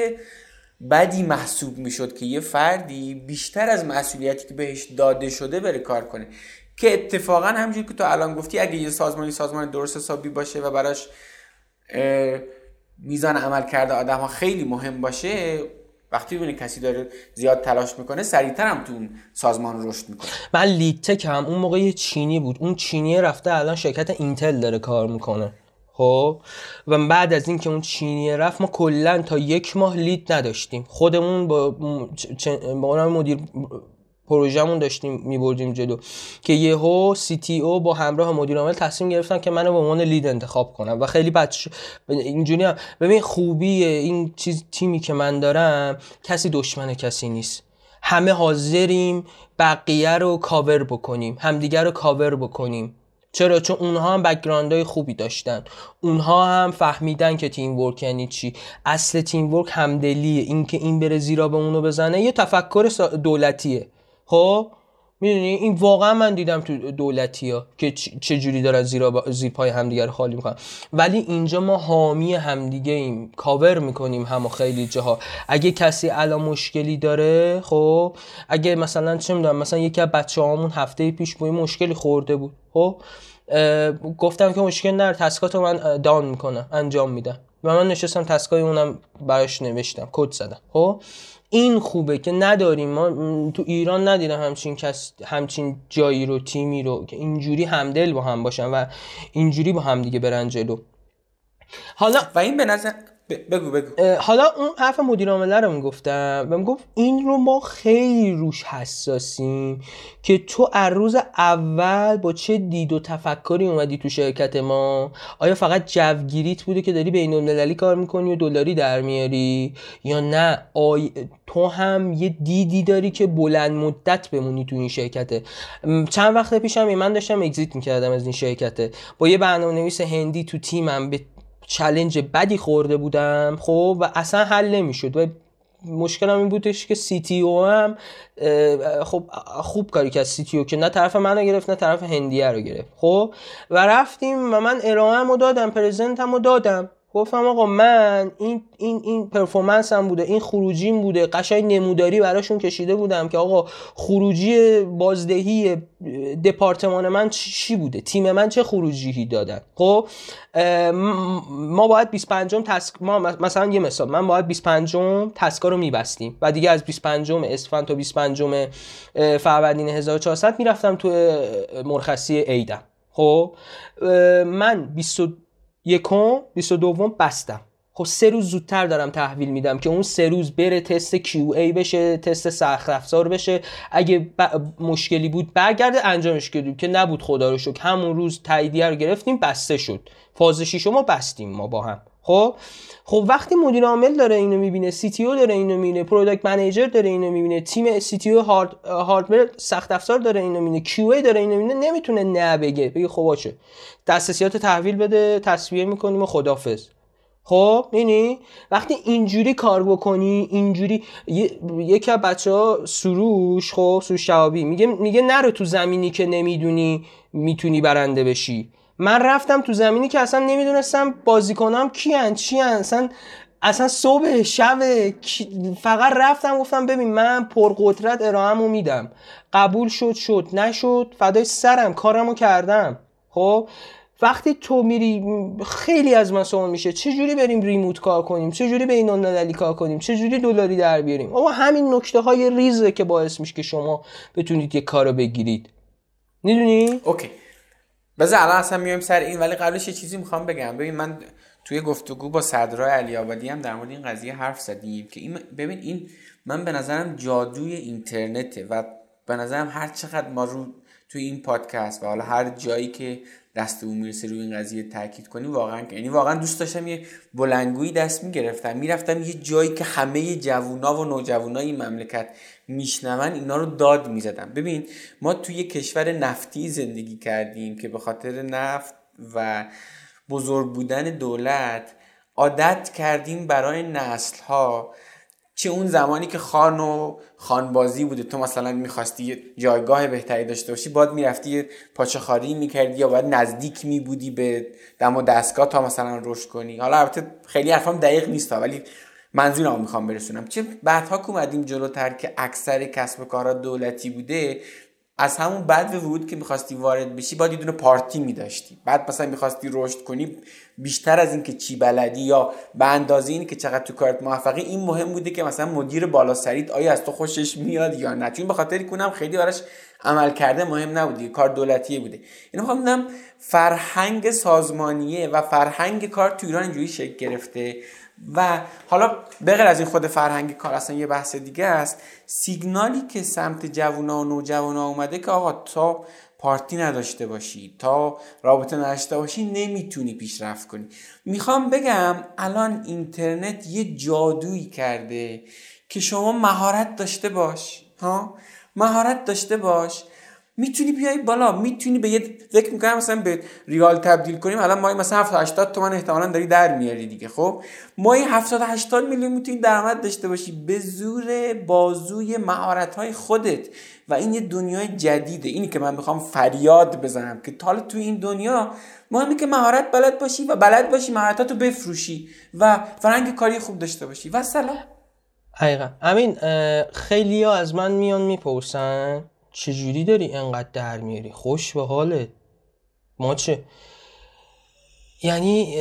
[0.91, 6.05] بدی محسوب می‌شد که یه فردی بیشتر از مسئولیتی که بهش داده شده بره کار
[6.05, 6.27] کنه.
[6.77, 10.71] که اتفاقا همونجوری که تو الان گفتی اگه یه سازمانی سازمان درست حسابی باشه و
[10.71, 11.07] براش
[12.99, 15.59] میزان عمل کرده آدم ها خیلی مهم باشه
[16.11, 20.29] وقتی ببینی کسی داره زیاد تلاش می‌کنه سریعتر هم تو اون سازمان رشد می‌کنه.
[20.53, 22.57] من لیتک هم اون موقع یه چینی بود.
[22.59, 25.53] اون چینی رفته الان شرکت اینتل داره کار می‌کنه.
[25.93, 26.41] خب؟
[26.87, 30.85] و بعد از اینکه اون چینی رفت ما کلا تا یک ماه لید نداشتیم.
[30.87, 31.71] خودمون با
[32.81, 33.39] با مدیر
[34.27, 35.97] پروژهمون داشتیم میبردیم جلو.
[36.41, 40.01] که یهو سی تی او با همراه مدیر عامل تصمیم گرفتن که منو به عنوان
[40.01, 41.55] لید انتخاب کنم و خیلی بد
[42.09, 42.75] اینجوری هم.
[43.01, 47.63] ببین خوبی این چیز تیمی که من دارم کسی دشمن کسی نیست.
[48.01, 49.25] همه حاضریم
[49.59, 51.37] بقیه رو کاور بکنیم.
[51.39, 52.95] همدیگر رو کاور بکنیم.
[53.31, 55.63] چرا؟ چون اونها هم background های خوبی داشتن.
[56.01, 58.53] اونها هم فهمیدن که teamwork یعنی چی.
[58.85, 60.43] اصل teamwork همدلیه.
[60.43, 62.89] اینکه این بره زیرآب اونو بزنه یه تفکر
[63.23, 63.87] دولتیه.
[64.25, 64.71] خب؟
[65.21, 69.23] می‌دونی؟ این واقعا من دیدم تو دولتی ها که چه جوری دارن زیر, با...
[69.27, 70.55] زیر پای همدیگه رو خالی می‌کنن.
[70.93, 73.31] ولی اینجا ما حامی همدیگه ایم.
[73.35, 75.19] کاور می‌کنیم همه خیلی جاها.
[75.47, 78.15] اگه کسی الان مشکلی داره خب؟
[78.49, 82.53] اگه مثلا چه می‌دونم مثلا یکی از بچه هامون هفته پیش با مشکلی خورده بود
[82.73, 83.01] خب؟
[84.17, 87.39] گفتم که مشکل نر تسکات رو من دان می‌کنم انجام میدم.
[87.63, 91.01] و من نشستم تسکای اونم براش نوشتم کد زدم خب؟
[91.55, 92.89] این خوبه که نداریم.
[92.89, 98.21] ما تو ایران ندیدم همچین کس همچین جایی رو تیمی رو که اینجوری همدل با
[98.21, 98.85] هم باشن و
[99.31, 100.77] اینجوری با هم دیگه برن جلو.
[101.95, 102.91] حالا و این به نظر
[103.29, 103.87] بگو بگو.
[104.19, 109.81] حالا اون حرف مدیر عامله رو می‌گفتم و گفت این رو ما خیلی روش حساسیم
[110.23, 115.55] که تو از روز اول با چه دید و تفکری اومدی تو شرکت ما؟ آیا
[115.55, 119.73] فقط جوگیریت بوده که داری بین المللی کار می‌کنی و دلاری در میاری؟
[120.03, 121.11] یا نه آی...
[121.47, 125.43] تو هم یه دیدی داری که بلند مدت بمونی تو این شرکته؟
[126.09, 128.91] چند وقت پیشم من داشتم اگزیت می‌کردم از این شرکته.
[129.17, 131.19] با یه برنامه نویس هندی تو تیمم یه
[131.67, 135.17] challenge بدی خورده بودم خب و اصلا حل نمی‌شد.
[135.17, 135.25] و
[135.85, 137.97] مشکلم این بودش که CTO هم
[139.03, 142.87] خب خوب کاری کرد CTO که نه طرف منو گرفت نه طرف هندیه رو گرفت
[142.97, 143.33] خب.
[143.69, 146.89] و رفتیم و من ارائه رو دادم present م رو دادم.
[147.15, 152.57] گفتم آقا من این این این performance م بوده این خروجیم بوده قشنگ نموداری براشون
[152.57, 155.75] کشیده بودم که آقا خروجی بازدهی
[156.43, 160.07] دپارتمان من چی بوده؟ تیم من چه خروجی دادن؟ خب
[161.49, 164.97] ما باید 25 تسک ما مثلا یه مثال من باید 25
[165.35, 168.43] تسکا رو میبستیم و دیگه از 25 اسفند تا 25
[169.39, 171.37] فروردین 1400 می‌رفتم تو
[171.85, 173.55] مرخصی عیدم خب
[174.45, 174.89] من
[175.85, 177.61] 21 22 بستم.
[177.93, 182.17] خب سه روز زودتر دارم تحویل میدم که اون سه روز بره تست QA بشه
[182.17, 183.61] تست سخت افزار بشه.
[183.91, 184.29] اگه
[184.79, 187.81] مشکلی بود برگرده انجامش کردیم که نبود خدا رو شکر.
[187.81, 190.09] همون روز تاییدیه رو گرفتیم بسته شد.
[190.33, 192.01] فازش رو بستیم ما با هم.
[192.27, 192.55] خب؟
[193.03, 197.31] خب وقتی مدیر عامل داره اینو می‌بینه CTO داره اینو می‌بینه product manager داره اینو
[197.31, 202.23] می‌بینه تیم CTO هارد hardware سخت افزار داره اینو می‌بینه QA داره اینو می‌بینه نمی‌تونه
[202.23, 203.55] نه بگه بگه خب باشه.
[204.07, 206.87] دسترسیات تحویل بده تسویه می‌کنیم و خدافظ
[207.43, 208.39] خب؟ یعنی
[208.71, 211.03] وقتی اینجوری کار بکنی اینجوری
[211.77, 212.51] یکی از بچه
[212.85, 218.69] سروش خب؟ سروش شوابی میگه میگه نرو تو زمینی که نمی‌دونی می‌تونی برنده بشی.
[218.99, 223.09] من رفتم تو زمینی که اصلا نمی‌دونستم بازیکنام کیان چی اصلا
[223.61, 224.79] اصلا صبح شب
[225.81, 229.11] فقط رفتم گفتم ببین من پرقدرت ارائهمو میدم.
[229.53, 230.47] قبول شد شد.
[230.53, 232.99] نشد فدای سرم کارمو کردم.
[233.29, 233.67] خب؟
[234.21, 235.23] وقتی تو میری
[235.65, 239.53] خیلی از من سوال میشه چه جوری بریم ریموت کار کنیم؟ چه جوری بین المللی
[239.53, 243.53] کار کنیم؟ چه جوری دلاری در بیاریم؟ اما همین نکته های ریزه که باعث میشه
[243.53, 244.01] که شما
[244.35, 245.69] بتونید یه کارو بگیرید.
[246.43, 247.29] می‌دونی؟ اوکی.
[248.19, 250.77] بذار الان اصلا میایم سر این ولی قبلش یه چیزی می‌خوام بگم.
[250.77, 251.17] ببین من
[251.65, 255.39] توی گفتگو با صدرای علی آبادی هم در مورد این قضیه حرف زدیم که این
[255.57, 256.09] ببین این
[256.45, 258.83] من به نظرم جادوی اینترنته و
[259.25, 260.67] به نظرم هر چقدر ما رو
[261.09, 263.21] توی این پادکست و حالا هر جایی که
[263.55, 268.23] دستمون می‌رسه روی این قضیه تاکید کنیم واقعا یعنی واقعا دوست داشتم یه بلنگویی دست
[268.23, 268.77] می‌گرفتم.
[268.77, 272.27] می‌رفتم یه جایی که همه جوونا و نوجوانای مملکت
[272.67, 274.87] میشنون اینا رو داد می‌زدم ببین
[275.21, 278.95] ما توی کشور نفتی زندگی کردیم که به خاطر نفت
[279.35, 279.65] و
[280.29, 281.95] بزرگ بودن دولت
[282.35, 284.95] عادت کردیم برای نسل ها
[285.55, 290.89] چه اون زمانی که خان و خانبازی بوده تو مثلا می‌خواستی جایگاه بهتری داشته باشی
[290.89, 291.63] باید می‌رفتی
[291.95, 294.67] پاچه خاری می‌کردی یا باید نزدیک میبودی به
[294.99, 296.77] دم و دستگاه تا مثلا رشد کنی.
[296.77, 298.83] حالا البته خیلی حرفام دقیق نیست ولی
[299.35, 300.47] منظورم می‌خوام برسونم.
[300.47, 304.61] چه بعدها که اومدیم جلوتر که اکثر کسب کارها دولتی بوده
[305.17, 308.77] از همون بعد ورود که می‌خواستی وارد بشی باید یه دونه پارتی میداشتی.
[308.85, 310.37] بعد مثلا می‌خواستی رشد کنی
[310.77, 314.79] بیشتر از اینکه چی بلدی یا به اندازه این که چقدر تو کارت موفقی این
[314.79, 318.31] مهم بوده که مثلا مدیر بالا سریت آیا از تو خوشش میاد یا نه.
[318.31, 319.61] چون به خاطر کنم خیلی براش
[320.03, 322.19] عمل کرده مهم نبودی کار دولتیه بوده.
[322.51, 323.07] اینو می‌خوام
[323.39, 327.75] فرهنگ سازمانیه و فرهنگ کار تو ایران اینجوری شکل گرفته؟
[328.35, 332.01] و حالا بغیر از این خود فرهنگ کار اصلا یه بحث دیگه است.
[332.25, 336.05] سیگنالی که سمت جوونا و نوجوانا اومده که آقا تا
[336.39, 340.87] پارتی نداشته باشی تا رابطه نداشته باشی نمی‌تونی پیشرفت کنی.
[341.25, 345.43] می‌خوام بگم الان اینترنت یه جادویی کرده
[345.89, 348.37] که شما مهارت داشته باش ها؟
[348.75, 350.03] مهارت داشته باش
[350.57, 354.59] می‌تونی بیای بالا می‌تونی به یه فکر می‌کنم مثلا به ریال تبدیل کنیم.
[354.59, 357.63] الان ما مثلا 70 80 تومن احتمالا داری در میاری دیگه خب؟
[357.97, 363.67] ما این 70 80 میلیون می‌تونی درآمد داشته باشی به زور بازوی مهارت های خودت
[364.09, 365.49] و این یه دنیای جدیده.
[365.49, 368.71] اینی که من می‌خوام فریاد بزنم که حالا تو این دنیا
[369.11, 374.05] مهمه که مهارت بلد باشی و بلد باشی مهارتاتو بفروشی و فرنگ کاری خوب داشته
[374.05, 374.29] باشی.
[374.29, 374.77] و سلام.
[375.53, 375.89] حقیقا.
[376.01, 376.37] امین
[376.93, 379.23] خیلی ها از من میان می‌پرسن
[379.57, 382.27] چجوری داری انقدر در میاری؟ خوش به حالت.
[383.19, 383.63] ما چه؟
[385.23, 385.75] یعنی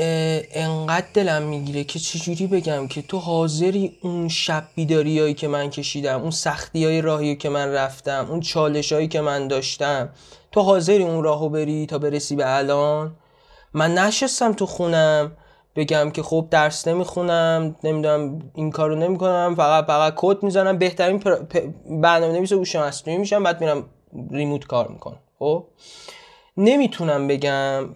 [0.52, 6.20] انقدر دلم می‌گیره که چجوری بگم که تو حاضری اون شب بیداریایی که من کشیدم
[6.20, 10.08] اون سختی های راهی که من رفتم اون چالش هایی که من داشتم
[10.52, 13.16] تو حاضری اون راهو بری تا برسی به الان؟
[13.72, 15.36] من نشستم تو خونم
[15.76, 20.78] بگم که خب درس نمی‌خونم نمی‌دونم این کارو نمی‌کنم فقط فقط کد می‌زنم.
[20.78, 21.22] بهترین
[22.02, 23.84] برنامه نویس هوش مصنوعی میشم بعد میرم
[24.30, 25.18] ریموت کار می‌کنم.
[25.38, 25.66] خب؟
[26.56, 27.88] نمی‌تونم بگم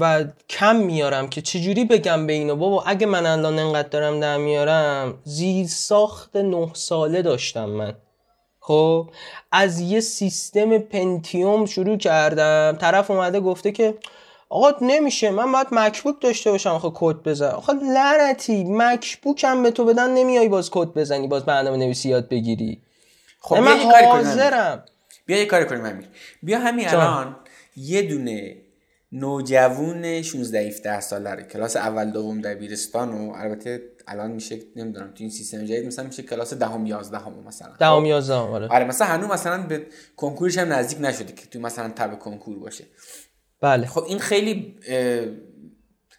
[0.00, 4.36] و کم میارم که چجوری بگم به اینو بابا اگه من الان انقدر دارم در
[4.36, 7.94] میارم زیر ساخت نه ساله داشتم من.
[8.60, 9.10] خب؟
[9.52, 12.76] از یه سیستم پنتیوم شروع کردم.
[12.80, 13.94] طرف اومده گفته که
[14.52, 17.48] آقا نمیشه من باید مکبوک داشته باشم آخه کد بزن.
[17.48, 22.28] آخه لعنتی مکبوک هم به تو بدن نمیای باز کد بزنی باز برنامه نویسی یاد
[22.28, 22.82] بگیری.
[23.40, 24.84] خب من حاضرم.
[25.26, 26.08] بیا یه کاری کنیم امیر.
[26.42, 27.36] بیا همین الان
[27.76, 28.56] یه دونه
[29.12, 35.14] نوجوون 16 17 ساله رو کلاس اول دوم دبیرستان و البته الان میشه نمی‌دونم تو
[35.16, 37.72] این سیستم جدید مثلا میشه کلاس دهم 11 هم مثلا.
[37.80, 38.68] دهم 11 آره.
[38.68, 39.86] آره مثلا هنوز مثلا به
[40.16, 42.84] کنکورش هم نزدیک نشده که تو مثلا تب کنکور باشه.
[43.62, 43.86] بله.
[43.86, 44.76] خب این خیلی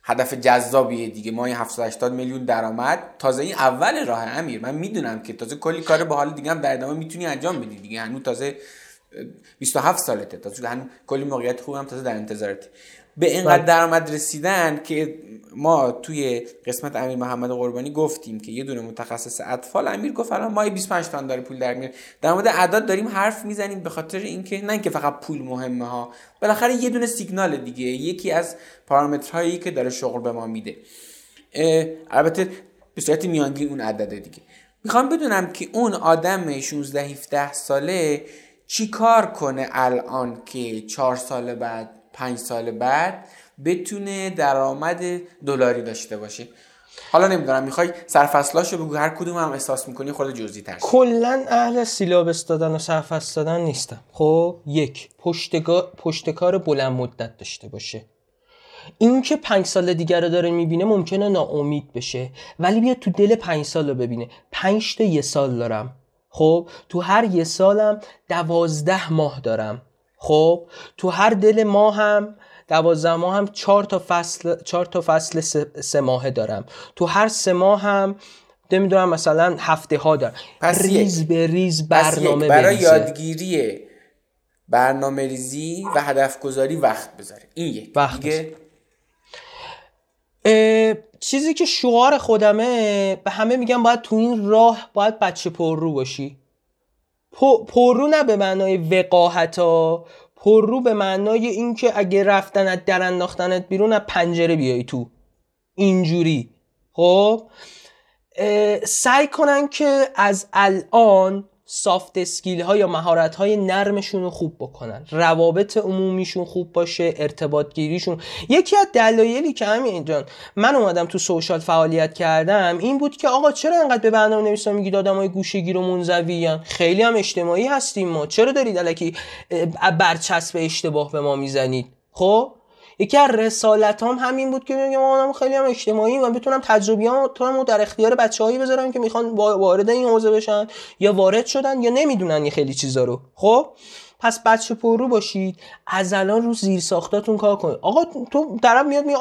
[0.04, 1.32] هدف جذابیه دیگه.
[1.32, 4.62] ما 780 میلیون درآمد تازه این اول راه امیر.
[4.62, 7.76] من می‌دونم که تازه کلی کار با حال دیگه هم در ادامه می‌تونی انجام بدی
[7.76, 8.02] دیگه.
[8.02, 8.58] هنوز تازه
[9.60, 10.38] 27 سالته.
[10.38, 12.70] تازه هنوز کلی موقعیت خوب هم تازه در انتظارته.
[13.18, 13.66] به اینقدر بله.
[13.66, 15.20] درآمد رسیدن که
[15.56, 20.54] ما توی قسمت امیر محمد قربانی گفتیم که یه دونه متخصص اطفال امیر گفت الان
[20.54, 21.94] ما 25 تومن داره پول در میاره.
[22.22, 26.12] در مورد اعداد داریم حرف می‌زنیم به خاطر اینکه نه اینکه فقط پول مهمه ها
[26.42, 28.56] بالاخره یه دونه سیگنال دیگه یکی از
[28.88, 30.76] پارامترهایی که داره شغل به ما میده.
[32.12, 32.50] البته
[32.96, 34.42] به صورت میانگین اون عدده دیگه.
[34.84, 38.26] می‌خوام بدونم که اون آدم 16 17 ساله
[38.68, 43.26] چی کار کنه الان که 4 سال بعد 5 سال بعد
[43.66, 45.02] بتونه درآمد
[45.46, 46.48] دلاری داشته باشه.
[47.12, 51.84] حالا نمی‌دونم می‌خوای سرفصلاشو بگو هر کدوم هم احساس می‌کنی خود جزئی تر کلا اهل
[51.84, 54.00] سیلابس دادن و سرفصل دادن نیستم.
[54.12, 55.10] خب یک
[55.98, 58.06] پشتکار بلند مدت داشته باشه.
[58.98, 63.36] این که پنج سال دیگر رو داره می‌بینه ممکنه ناامید بشه ولی بیا تو دل
[63.36, 64.30] پنج سال رو ببینه.
[64.52, 65.96] پنج تا یه سال دارم.
[66.30, 68.00] خب تو هر یه سالم
[68.30, 69.82] دوازده ماه دارم.
[70.24, 70.68] خب
[70.98, 72.36] تو هر دل ماه هم
[72.68, 75.40] دوازده ماه هم چهار تا فصل چهار تا فصل
[75.82, 76.66] سه, ماهه دارم.
[76.96, 78.16] تو هر سه ماه هم
[78.72, 80.34] نمی‌دونم مثلا هفته ها دارم.
[80.62, 83.80] پس ریز به ریز برنامه برای یادگیری
[84.70, 87.44] برنامه ریزی و هدف گذاری وقت بذاره.
[87.54, 87.92] این یک.
[87.96, 88.56] وقت دیگه؟
[91.20, 95.94] چیزی که شعار خودمه به همه میگم باید تو این راه باید بچه پر رو
[95.94, 96.43] باشی.
[97.68, 100.06] پررو نه به معنای وقاحت ها
[100.36, 105.10] پررو به معنای اینکه اگه رفتنت در انداختنت بیرون از پنجره بیای تو.
[105.76, 106.50] اینجوری.
[106.94, 107.42] خب؟
[108.86, 115.06] سعی کنن که از الان سافت اسکیل ها یا مهارت های نرمشون رو خوب بکنن.
[115.12, 120.24] روابط عمومیشون خوب باشه ارتباط گیریشون یکی از دلایلی که همین جان
[120.56, 124.72] من اومدم تو سوشال فعالیت کردم این بود که آقا چرا انقدر به برنامه نویسا
[124.72, 128.26] میگید آدمای گوشه‌گیر و منزویان؟ خیلی هم اجتماعی هستیم ما.
[128.26, 129.16] چرا دارید الکی
[130.00, 132.52] برچسب اشتباه به ما می‌زنید؟ خب؟
[133.00, 137.64] یکی از رسالت هم همین بود که میگم آدم خیلی هم اجتماعی و بتونم تجربیاتمو
[137.64, 140.68] در اختیار بچه‌هایی بذارم که می‌خوان وارد این حوزه بشن
[141.00, 143.22] یا وارد شدن یا نمی‌دونن یه خیلی چیزا رو.
[143.36, 143.68] خب؟
[144.20, 145.60] پس بچه پررو باشید.
[145.88, 147.78] از الان رو زیر ساختاتون کار کنید.
[147.82, 149.14] آقا تو طرف میاد می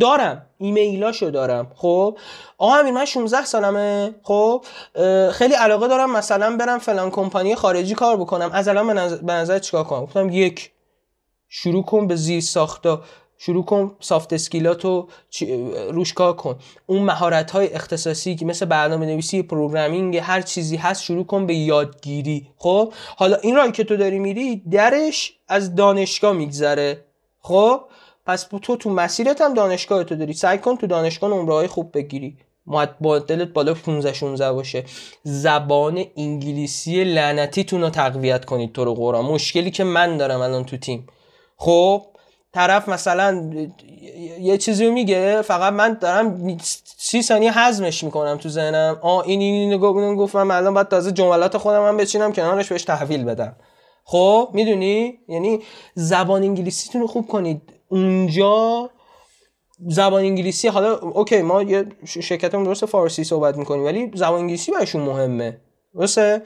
[0.00, 0.46] دارم.
[0.58, 1.70] ایمیلاشو دارم.
[1.76, 2.16] خب؟
[2.58, 4.14] آقا همین من 16 سالمه.
[4.22, 4.64] خب؟
[5.32, 8.50] خیلی علاقه دارم مثلا برم فلان کمپانی خارجی کار بکنم.
[8.52, 10.70] از الان به نظر چیکار کنم؟ گفتم یک.
[11.54, 13.02] شروع کن به زیر ساختا
[13.38, 15.08] شروع کن soft skill اتو
[15.90, 16.58] روش کار کن.
[16.86, 21.54] اون مهارت های اختصاصی که مثل برنامه نویسی programming هر چیزی هست شروع کن به
[21.54, 22.48] یادگیری.
[22.56, 27.04] خب؟ حالا این راه که تو داری میری درش از دانشگاه میگذره.
[27.40, 27.80] خب؟
[28.26, 30.32] پس تو تو مسیرت هم دانشگاه تو داری.
[30.32, 32.36] سعی کن تو دانشگاه نمره های خوب بگیری.
[33.00, 34.84] با دلت بالا 15 16 باشه.
[35.22, 39.24] زبان انگلیسی لعنتیتون رو تقویت کنید تو رو قرآن.
[39.24, 41.06] مشکلی که من دارم الان تو تیم.
[41.64, 42.02] خب
[42.52, 43.50] طرف مثلا
[44.40, 46.58] یه چیزی رو میگه فقط من دارم
[46.98, 48.98] سی ثانیه هضمش می‌کنم تو ذهنم.
[49.02, 52.84] آ این این اینو گفت من الان باید تازه جملات خودم هم بچینم کنارش بهش
[52.84, 53.56] تحویل بدم.
[54.04, 55.60] خب می‌دونی؟ یعنی
[55.94, 57.62] زبان انگلیسیتون رو خوب کنید.
[57.88, 58.90] اونجا
[59.88, 65.02] زبان انگلیسی حالا اوکی ما یه شرکتمون درست فارسی صحبت می‌کنیم ولی زبان انگلیسی برشون
[65.02, 65.60] مهمه.
[65.94, 66.42] درسته؟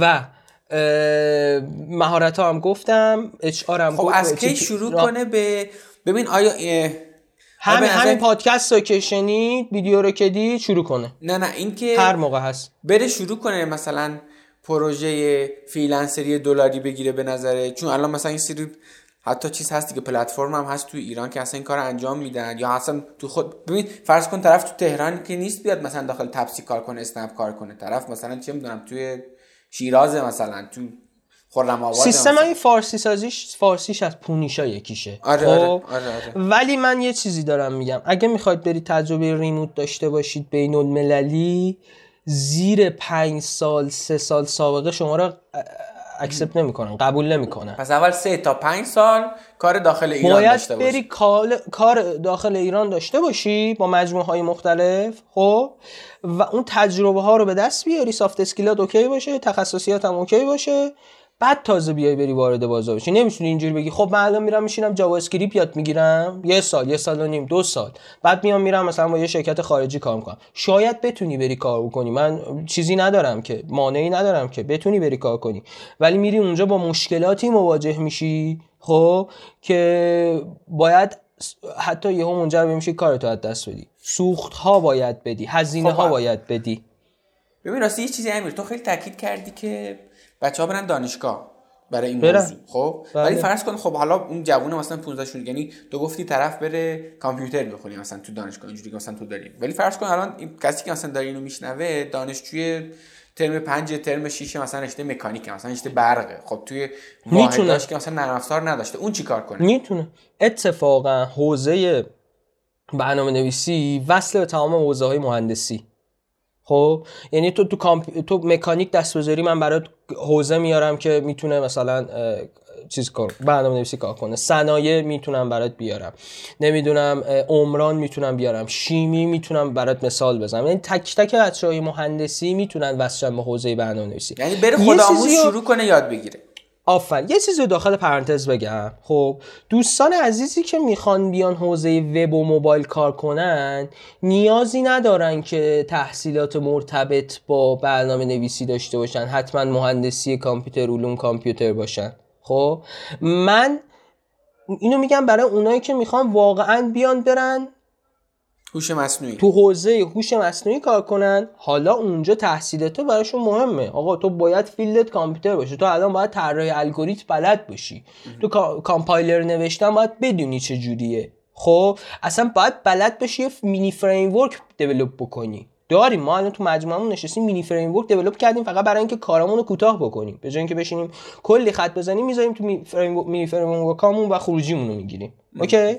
[0.00, 0.20] و
[1.88, 5.70] مهارت ها هم گفتم اچ آر هم خب از کی شروع کنه به
[6.06, 6.52] ببین آیا
[7.60, 11.12] همین همین پادکست رو که شنید ویدیو رو که دید شروع کنه.
[11.22, 12.70] نه نه این که هر موقع هست.
[12.84, 14.18] بره شروع کنه مثلا
[14.62, 18.66] پروژه freelancer ی دلاری بگیره به نظرت چون الان مثلا این سری
[19.20, 22.58] حتی چیز هستی که پلتفرم هم هست تو ایران که اصلا این کار انجام میدن.
[22.58, 26.26] یا اصلا تو خود ببین فرض کن طرف تو تهران که نیست بیاد مثلا داخل
[26.26, 27.74] تپسی کار کنه اسنپ کار کنه.
[27.74, 29.22] طرف مثلا چه می‌دونم توی
[29.74, 30.80] شیراز مثلا تو
[31.50, 35.18] خرم آباد سیستم این فارسی سازیش فارسیش از پونیشا یکیشه.
[35.22, 38.02] آره, آره, خب؟ آره, آره, ولی من یه چیزی دارم میگم.
[38.04, 41.78] اگه می‌خواید برید تجربه remote داشته باشید بین المللی
[42.24, 45.40] زیر پنج سال سه سال سابقه شما را
[46.22, 47.74] accept نمی‌کنن قبول نمی‌کنن.
[47.74, 49.24] پس اول سه تا پنج سال
[49.58, 50.92] کار داخل ایران باید داشته باشی.
[50.92, 51.02] بری
[51.70, 55.70] کار داخل ایران داشته باشی با مجموعه های مختلف خب؟
[56.24, 60.14] و اون تجربه ها رو به دست بیاری soft skill ات اوکی باشه تخصصیات هم
[60.14, 60.92] اوکی باشه.
[61.42, 63.10] بعد تازه بیای بری وارد بازار بشی.
[63.10, 66.42] نمی‌تونی اینجوری بگی خب من الان میرم میشینم JavaScript یاد می‌گیرم.
[66.44, 67.92] یه سال یه سال و نیم دو سال.
[68.22, 70.36] بعد میام میرم مثلا با یه شرکت خارجی کار می‌کنم.
[70.54, 75.36] شاید بتونی بری کار بکنی من چیزی ندارم که مانعی ندارم که بتونی بری کار
[75.36, 75.62] کنی.
[76.00, 79.30] ولی میری اونجا با مشکلاتی مواجه میشی خب
[79.62, 81.18] که باید
[81.78, 83.88] حتی یهو منجر به میشه کارتو از دست بدی.
[84.02, 85.46] سوخت ها باید بدی.
[85.46, 86.84] هزینه خب، ها باید بدی.
[87.64, 89.98] ببین راستی یه چیزی امیر تو خیلی تاکید کردی که
[90.42, 91.52] بچه ها برن دانشگاه
[91.90, 92.40] برای این برن.
[92.40, 92.56] موضوع.
[92.66, 93.24] خب؟ بله.
[93.24, 97.12] ولی فرض کن خب حالا اون جوون مثلا 15 16 یعنی تو گفتی طرف بره
[97.20, 99.50] کامپیوتر بخونی مثلا تو دانشگاه اینجوری که مثلا تو داری.
[99.60, 102.90] ولی فرض کن الان این کسی که مثلا داره اینو میشنوه دانشجوی
[103.36, 106.88] ترم 5 ترم 6 مثلا رشته مکانیک مثلا رشته برقه خب توی.
[107.26, 108.98] واحداش که مثلا نرم افزار نداشته.
[108.98, 110.08] اون چیکار کنه؟ می‌تونه.
[110.40, 112.06] اتفاقا حوزه
[112.92, 115.86] برنامه نویسی وصل به تمام حوزه های مهندسی.
[116.64, 118.20] خب یعنی تو تو, کامپ...
[118.26, 119.84] تو مکانیک دست بذاری من برات
[120.16, 122.06] حوزه میارم که می‌تونه مثلا
[122.88, 124.36] چیز کن برنامه نویسی کار کنه.
[124.36, 126.12] صنایع می‌تونم برات بیارم.
[126.60, 128.66] نمی‌دونم عمران می‌تونم بیارم.
[128.66, 130.66] شیمی می‌تونم برات مثال بزنم.
[130.66, 135.32] یعنی تک تک بچه های مهندسی می‌تونن وصل به حوزه برنامه نویسی یعنی بره خودآموز
[135.42, 136.40] شروع کنه یاد بگیره.
[136.86, 137.30] آفرین.
[137.30, 138.92] یه چیزی داخل پرانتز بگم.
[139.02, 139.36] خب
[139.68, 143.88] دوستان عزیزی که می‌خوان بیان حوزه وب و موبایل کار کنن
[144.22, 149.24] نیازی ندارن که تحصیلات مرتبط با برنامه نویسی داشته باشن.
[149.24, 152.12] حتما مهندسی کامپیوتر علوم کامپیوتر باشن.
[152.40, 152.82] خب
[153.20, 153.78] من
[154.80, 157.68] اینو میگم برای اونایی که می‌خوان واقعا بیان برن
[158.74, 159.36] هوش مصنوعی.
[159.36, 163.88] تو حوزه هوش مصنوعی کار کنن حالا اونجا تحصیلات تو براشون مهمه.
[163.90, 165.76] آقا تو باید فیلدت کامپیوتر باشه.
[165.76, 168.04] تو الان باید طراحی الگوریتم بلد باشی.
[168.40, 171.32] تو کا- کامپایلر نوشتن باید بدونی چه جوریه.
[171.54, 175.68] خب اصلا باید بلد باشی یه mini framework develop بکنی.
[175.88, 179.62] داریم ما الان تو مجموعمون نشستیم mini framework develop کردیم فقط برای اینکه کارامون رو
[179.62, 180.38] کوتاه بکنیم.
[180.42, 181.10] به جای اینکه بشینیم
[181.42, 185.96] کلی خط بزنیم می‌ذاریم تو mini framework امون و خروجیمون رو می‌گیریم اوکی؟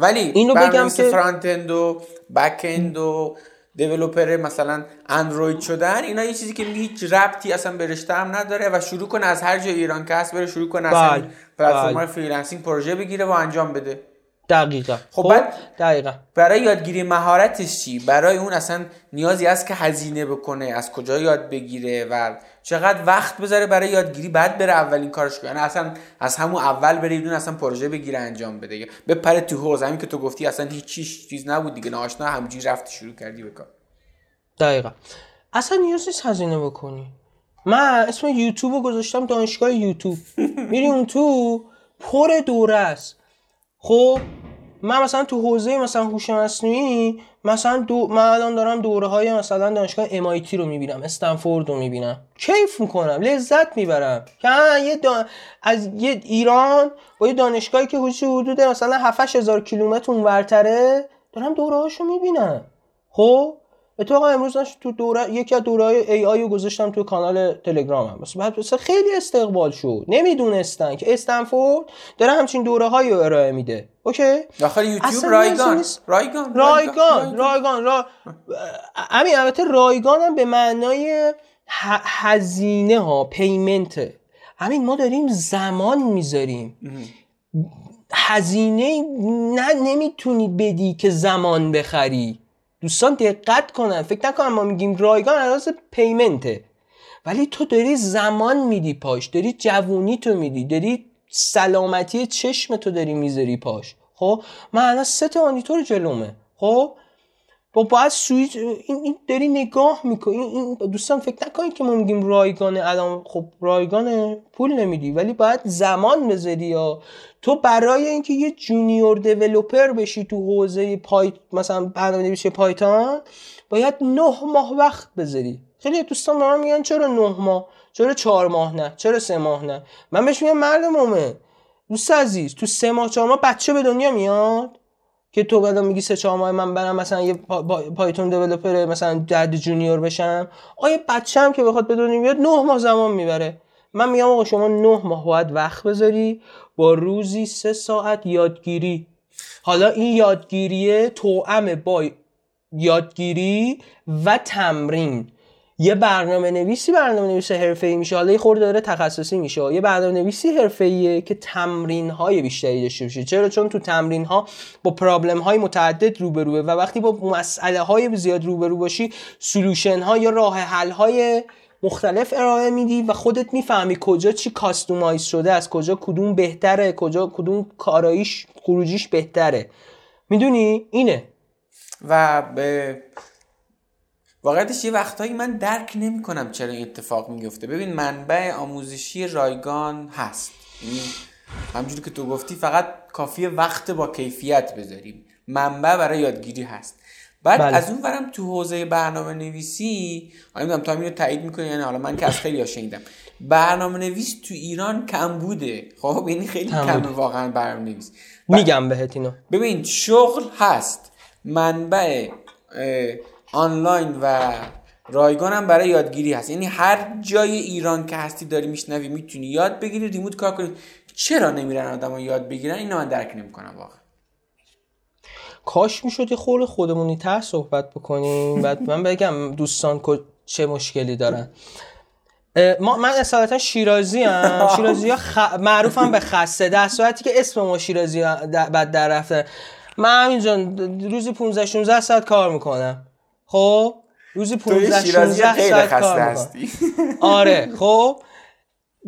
[0.00, 2.02] ولی اینو بگم که- front-end و
[2.36, 3.36] back-end و
[3.74, 8.68] developer مثلا اندروید شدن اینا یه چیزی که هیچ ربطی اصلا به رشته هم نداره
[8.72, 11.28] و شروع کنه از هر جای ایران که هست بره شروع کنه بله، اصلا
[11.58, 12.06] پلتفرم بله.
[12.06, 14.00] freelancing پروژه بگیره و انجام بده.
[14.48, 14.96] دقیقا.
[15.10, 16.12] خب بعد- دقیقا.
[16.34, 21.50] برای یادگیری مهارتش چی؟ برای اون اصلا نیازی هست که هزینه بکنه از کجا یاد
[21.50, 25.50] بگیره و چقدر وقت بذاره برای یادگیری بعد بره اولین کارش کنه.
[25.50, 28.88] یعنی اصلا از همون اول بره یه دونه اصلا پروژه بگیره انجام بده.
[29.08, 30.84] بپره تو حوزه همین که تو گفتی اصلا هیچ
[31.28, 31.90] چیز نبود دیگه.
[31.90, 33.66] ناآشنا همینجوری رفتی شروع کردی به کار.
[34.60, 34.90] دقیقا.
[35.52, 37.06] اصلا نیاز نیست هزینه بکنی.
[37.66, 40.18] من اسم یوتیوب رو گذاشتم دانشگاه یوتیوب.
[40.70, 41.64] میری اون تو
[42.00, 43.16] پر دوره است.
[43.78, 44.20] خب
[44.82, 49.70] من مثلا تو حوزه مثلا هوش مصنوعی مثلا دو من الان دارم دوره های مثلا
[49.70, 52.20] دانشگاه MIT رو می‌بینم استنفورد رو می‌بینم.
[52.38, 54.24] کیف می‌کنم لذت می‌برم.
[54.42, 54.48] که
[54.84, 55.24] یه دا...
[55.62, 61.76] از یه ایران با یه دانشگاهی که حدود مثلا 7 هزار کیلومتر اونورتره دارم دوره
[61.76, 62.64] هاشو می‌بینم.
[63.10, 63.59] خب؟
[64.00, 68.18] اتفاقا امروز داشت تو دوره یکی از دوره ای آی رو گذاشتم تو کانال تلگرامم
[68.22, 70.04] بس بعد بس خیلی استقبال شد.
[70.08, 71.86] نمی‌دونستن که استنفورد
[72.18, 73.88] داره همچین دوره هایی رو ارائه میده.
[74.02, 75.84] اوکی؟ داخل یوتیوب رایگان.
[76.06, 77.84] رایگان رایگان رایگان.
[77.84, 78.06] را
[78.96, 81.34] همین البته رایگان هم به معنای
[82.02, 84.14] هزینه ها پیمنته
[84.56, 86.76] همین ما داریم زمان می‌ذاریم.
[88.12, 89.02] هزینه
[89.54, 92.38] نه نمی‌تونی بدی که زمان بخری.
[92.80, 94.02] دوستان دقت کنن.
[94.02, 96.64] فکر نکنم ما میگیم رایگان از پیمنته
[97.26, 99.26] ولی تو داری زمان میدی پاش.
[99.26, 100.64] داری جوونی تو میدی.
[100.64, 103.94] داری سلامتی چشم تو داری می‌ذاری پاش.
[104.14, 106.34] خب؟ من الان سه تا مانیتور جلومه.
[106.56, 106.92] خب؟
[107.72, 112.82] با باید سویچ این, داری نگاه می‌کنی این, دوستان فکر نکنید که ما میگیم رایگانه
[112.84, 117.02] الان خب رایگانه پول نمیدی ولی باید زمان بذاری یا
[117.42, 123.20] تو برای اینکه یه junior developer بشی تو حوزه پای- مثلا برنامه نویسی Python
[123.70, 125.60] باید نه ماه وقت بذاری.
[125.78, 129.82] خیلی دوستان به میگن چرا نه ماه؟ چرا چهار ماه نه؟ چرا سه ماه نه؟
[130.12, 131.34] من بهش میگم مرد مومن
[131.88, 134.79] دوست عزیز تو سه ماه چهار ماه بچه به دنیا میاد؟
[135.32, 138.84] که تو بعدا میگی سه چهار ماه من برم مثلا یه پا- پا- Python developer
[138.84, 140.48] مثلا درد junior بشم.
[140.76, 143.60] آیا بچه هم که بخواد به دنیا بیاد نه ماه زمان می‌بره؟
[143.94, 146.40] من میگم آقا شما نه ماه باید وقت بذاری
[146.76, 149.06] با روزی سه ساعت یادگیری.
[149.62, 152.04] حالا این یادگیریه توأم با
[152.72, 153.78] یادگیری
[154.24, 155.28] و تمرین.
[155.82, 159.74] یه برنامه نویسی برنامه نویس حرفه‌ای میشه حالا یه خورده داره تخصصی میشه.
[159.74, 163.24] یه برنامه نویسی حرفه‌ایه که تمرین های بیشتری داشته باشه.
[163.24, 164.46] چرا؟ چون تو تمرین ها
[164.82, 170.18] با پرابلم های متعدد روبروه و وقتی با مسئله های زیاد روبرو باشی سلوشن ها
[170.18, 171.42] یا راه حل های
[171.82, 177.26] مختلف ارائه میدی و خودت می‌فهمی کجا چی کاستومایز شده از کجا کدوم بهتره کجا
[177.26, 179.70] کدوم کاراییش خروجیش بهتره.
[180.30, 181.22] می‌دونی؟ اینه.
[182.08, 182.96] و به
[184.42, 190.08] واقعیتش یه وقتهایی من درک نمی کنم چرا این اتفاق میفته ببین منبع آموزشی رایگان
[190.08, 190.50] هست.
[190.82, 191.00] یعنی
[191.74, 195.24] همجوری که تو گفتی فقط کافی وقت با کیفیت بذاریم.
[195.48, 197.00] منبع برای یادگیری هست.
[197.42, 197.76] بعد بله.
[197.76, 202.16] از اون ورم تو حوزه برنامه نویسی نمی‌دونم تا اینو تایید می‌کنی یعنی حالا من
[202.16, 203.00] که از خیلی شنیدم.
[203.40, 205.88] برنامه نویس تو ایران کم بوده.
[206.02, 208.12] خب یعنی خیلی کم واقعا برنامه نویس
[208.48, 209.32] میگم بهت اینو.
[209.52, 211.12] ببین شغل هست.
[211.44, 212.28] منبع
[213.52, 214.52] آنلاین و
[215.08, 216.50] رایگان هم برای یادگیری هست.
[216.50, 220.70] یعنی هر جای ایران که هستی داری میشنوی می‌تونی یاد بگیری ریموت کار کنی.
[221.14, 223.98] چرا نمیرن آدم یاد بگیرن؟ اینو من درک نمی‌کنم واقعا.
[225.64, 228.62] کاش می‌شد یه خور خودمونی تر صحبت بکنیم.
[228.62, 230.00] بعد من بگم دوستان
[230.46, 231.50] چه مشکلی دارن.
[232.80, 235.38] ما من اصالتا شیرازی هم شیرازی ها خ...
[235.38, 236.68] معروفم به خسته.
[236.68, 238.22] در صورتی که اسم ما شیرازی
[238.52, 239.46] بعد در رفته.
[239.96, 240.54] من همینجا
[241.10, 243.06] روزی 15 16 ساعت کار می‌کنم.
[243.50, 243.94] خب
[244.34, 248.22] روزی 15 16 ساعت کار می‌کنم آره خب.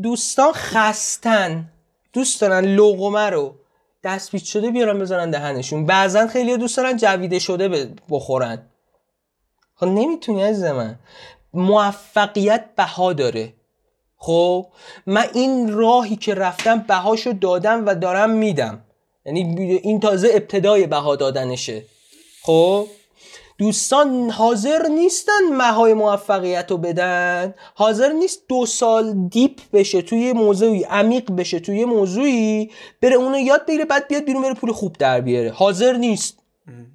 [0.02, 1.72] دوستان خستن.
[2.12, 3.54] دوست دارن لغمه رو
[4.04, 5.86] دست شده بیارن بزنن دهنشون.
[5.86, 8.62] بعضا خیلی دوست دارن جویده شده بخورن.
[9.74, 10.98] خب نمی‌تونی از من
[11.54, 13.52] موفقیت بها داره.
[14.16, 14.66] خب
[15.06, 18.84] من این راهی که رفتم بهاشو دادم و دارم میدم.
[19.26, 19.40] یعنی
[19.82, 21.84] این تازه ابتدای بها دادنشه.
[22.42, 22.86] خب؟
[23.62, 30.82] دوستان حاضر نیستن مهای موفقیت رو بدن؟ حاضر نیست دو سال دیپ بشه توی موضوعی
[30.82, 32.70] عمیق بشه توی موضوعی
[33.02, 35.50] بره اونو یاد بگیره بعد بیاد بیرون بره پول خوب در بیاره.
[35.50, 36.38] حاضر نیست.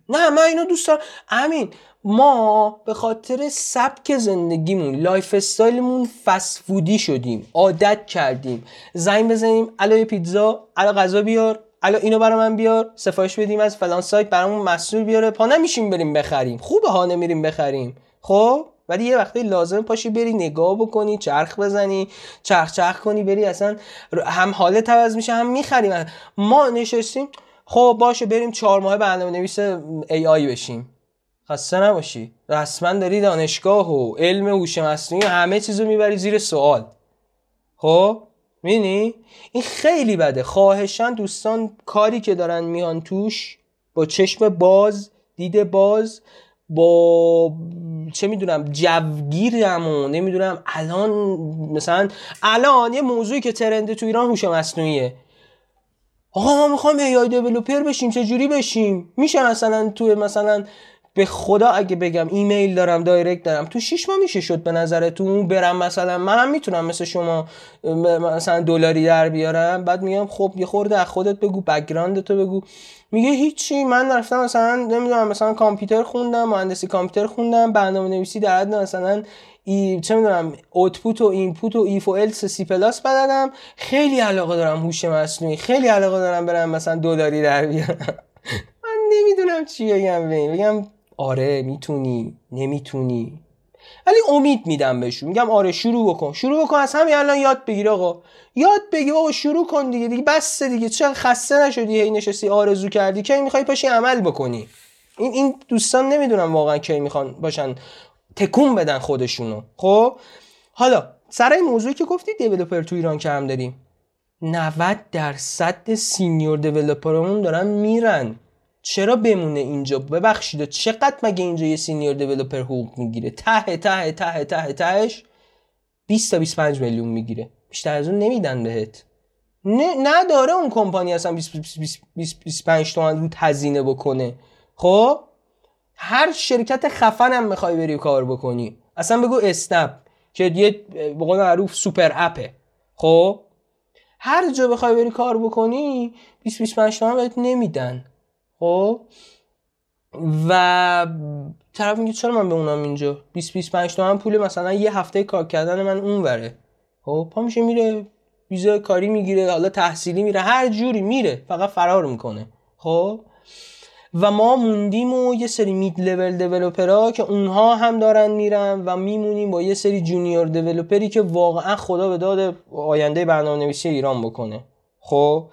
[0.09, 0.99] نه من اینو دوست دارم.
[1.29, 1.69] امین
[2.03, 8.63] ما به خاطر سبک زندگیمون lifestyle مون fast food ی شدیم عادت کردیم.
[8.93, 11.66] زنگ بزنیم الو پیتزا الو غذا بیار.
[11.81, 15.31] الان اینو برای من بیار سفارش بدیم از فلان سایت برامون محصول بیاره.
[15.31, 16.57] پا نمیشیم بریم بخریم.
[16.57, 17.95] خوبه ها نمیریم بخریم.
[18.21, 22.07] خب؟ ولی یه وقتی لازم پاشی بری نگاه بکنی چرخ بزنی
[22.43, 23.75] چرخ چرخ کنی بری اصلا
[24.25, 26.05] هم حالت عوض میشه هم می‌خریم.
[26.37, 27.27] ما نشستیم.
[27.65, 29.59] خب باشه بریم چهار ماه برنامه نویس
[30.09, 30.89] ای آی بشیم.
[31.49, 32.33] خسته نباشی.
[32.49, 36.85] رسما داری دانشگاه و علم هوش مصنوعی همه چیزو می‌بری زیر سوال.
[37.77, 38.26] خب؟
[38.67, 39.13] می‌دونی
[39.51, 40.43] این خیلی بده.
[40.43, 43.57] خواهشان دوستان کاری که دارن میان توش
[43.93, 46.21] با چشم باز دید باز
[46.69, 47.51] با
[48.13, 51.09] چه می‌دونم جوگیرم و نمی‌دونم الان
[51.71, 52.07] مثلا
[52.43, 55.13] الان یه موضوعی که trend ه تو ایران هوش مصنوعیه.
[56.31, 60.63] آقا ما می‌خوام AI developer بشیم چه جوری بشیم؟ میشه مثلا تو مثلا
[61.17, 65.47] به خدا اگه بگم ایمیل دارم direct دارم تو شش ماه میشه شد به نظرتون
[65.47, 67.45] برم مثلا؟ منم می‌تونم مثل شما
[68.21, 69.83] مثلا دلاری در بیارم.
[69.83, 72.61] بعد میگم خب یه خورده از خودت بگو background تو بگو.
[73.11, 78.59] میگه هیچی من رفتم مثلا نمی‌دونم مثلا کامپیوتر خوندم مهندسی کامپیوتر خوندم برنامه نویسی در
[78.59, 79.23] حد مثلا
[79.63, 83.51] ای چه می‌دونم output و input و if و else سی پلاس بلدم.
[83.77, 87.97] خیلی علاقه دارم هوش مصنوعی خیلی علاقه دارم برم مثلا دلاری در بیارم.
[88.83, 93.39] من نمی‌دونم چی بگم بگم آره می‌تونی نمی‌تونی.
[94.07, 95.29] ولی امید میدم بهشون.
[95.29, 96.33] میگم آره شروع بکن.
[96.33, 98.21] شروع بکن از همین الان یاد بگیر آقا.
[98.55, 100.07] یاد بگیر آقا شروع کن دیگه.
[100.07, 100.89] دیگه بس دیگه.
[100.89, 104.67] چه خسته نشدی؟ هی نشستی آرزو کردی کی می‌خوای پاشی عمل بکنی.
[105.17, 107.75] این این دوستان نمی‌دونم واقعا کی می‌خوان پاشن
[108.35, 109.61] تکون بدن خودشونو.
[109.77, 110.17] خب؟
[110.71, 113.75] حالا سر این موضوعی که گفتی developer تو ایران کم داریم.
[114.41, 118.35] 90 درصد senior developer مون دارن میرن.
[118.89, 124.43] چرا بمونه اینجا؟ ببخشید چقدر مگه اینجا یه senior developer حقوق می‌گیره؟ ته ته ته
[124.43, 125.23] ته تهش
[126.07, 127.49] 20 تا 25 میلیون می‌گیره.
[127.69, 129.03] بیشتر از اون نمیدن بهت.
[129.65, 131.51] نه نداره اون کمپانی اصلا 20
[132.15, 134.33] 25 تومن رو هزینه بکنه.
[134.75, 135.19] خب؟
[135.95, 138.77] هر شرکت خفن هم می‌خوای بری کار بکنی.
[138.97, 139.91] اصلا بگو اسنپ
[140.33, 142.53] که یه به قول معروف سوپر اپه.
[142.95, 143.39] خب؟
[144.19, 146.13] هر جا بخوای بری کار بکنی
[146.43, 148.05] 20 25 تومن بهت نمیدن.
[148.59, 149.01] خب؟
[150.49, 151.07] و
[151.73, 155.81] طرف میگه چرا من بمونم اینجا؟ 20 25 تومن پول مثلا یه هفته کار کردن
[155.81, 156.57] من اون وره
[157.01, 158.07] خب؟ پا میشه میره
[158.51, 162.47] ویزا کاری می‌گیره حالا تحصیلی میره هر جوری میره فقط فرار می‌کنه.
[162.77, 163.19] خب؟
[164.13, 168.83] و ما موندیم و یه سری mid level developer ها که اونها هم دارن میرن
[168.85, 173.63] و میمونیم با یه سری junior developer ی که واقعا خدا به داد آینده برنامه
[173.63, 174.59] نویسی ایران بکنه.
[174.99, 175.45] خب؟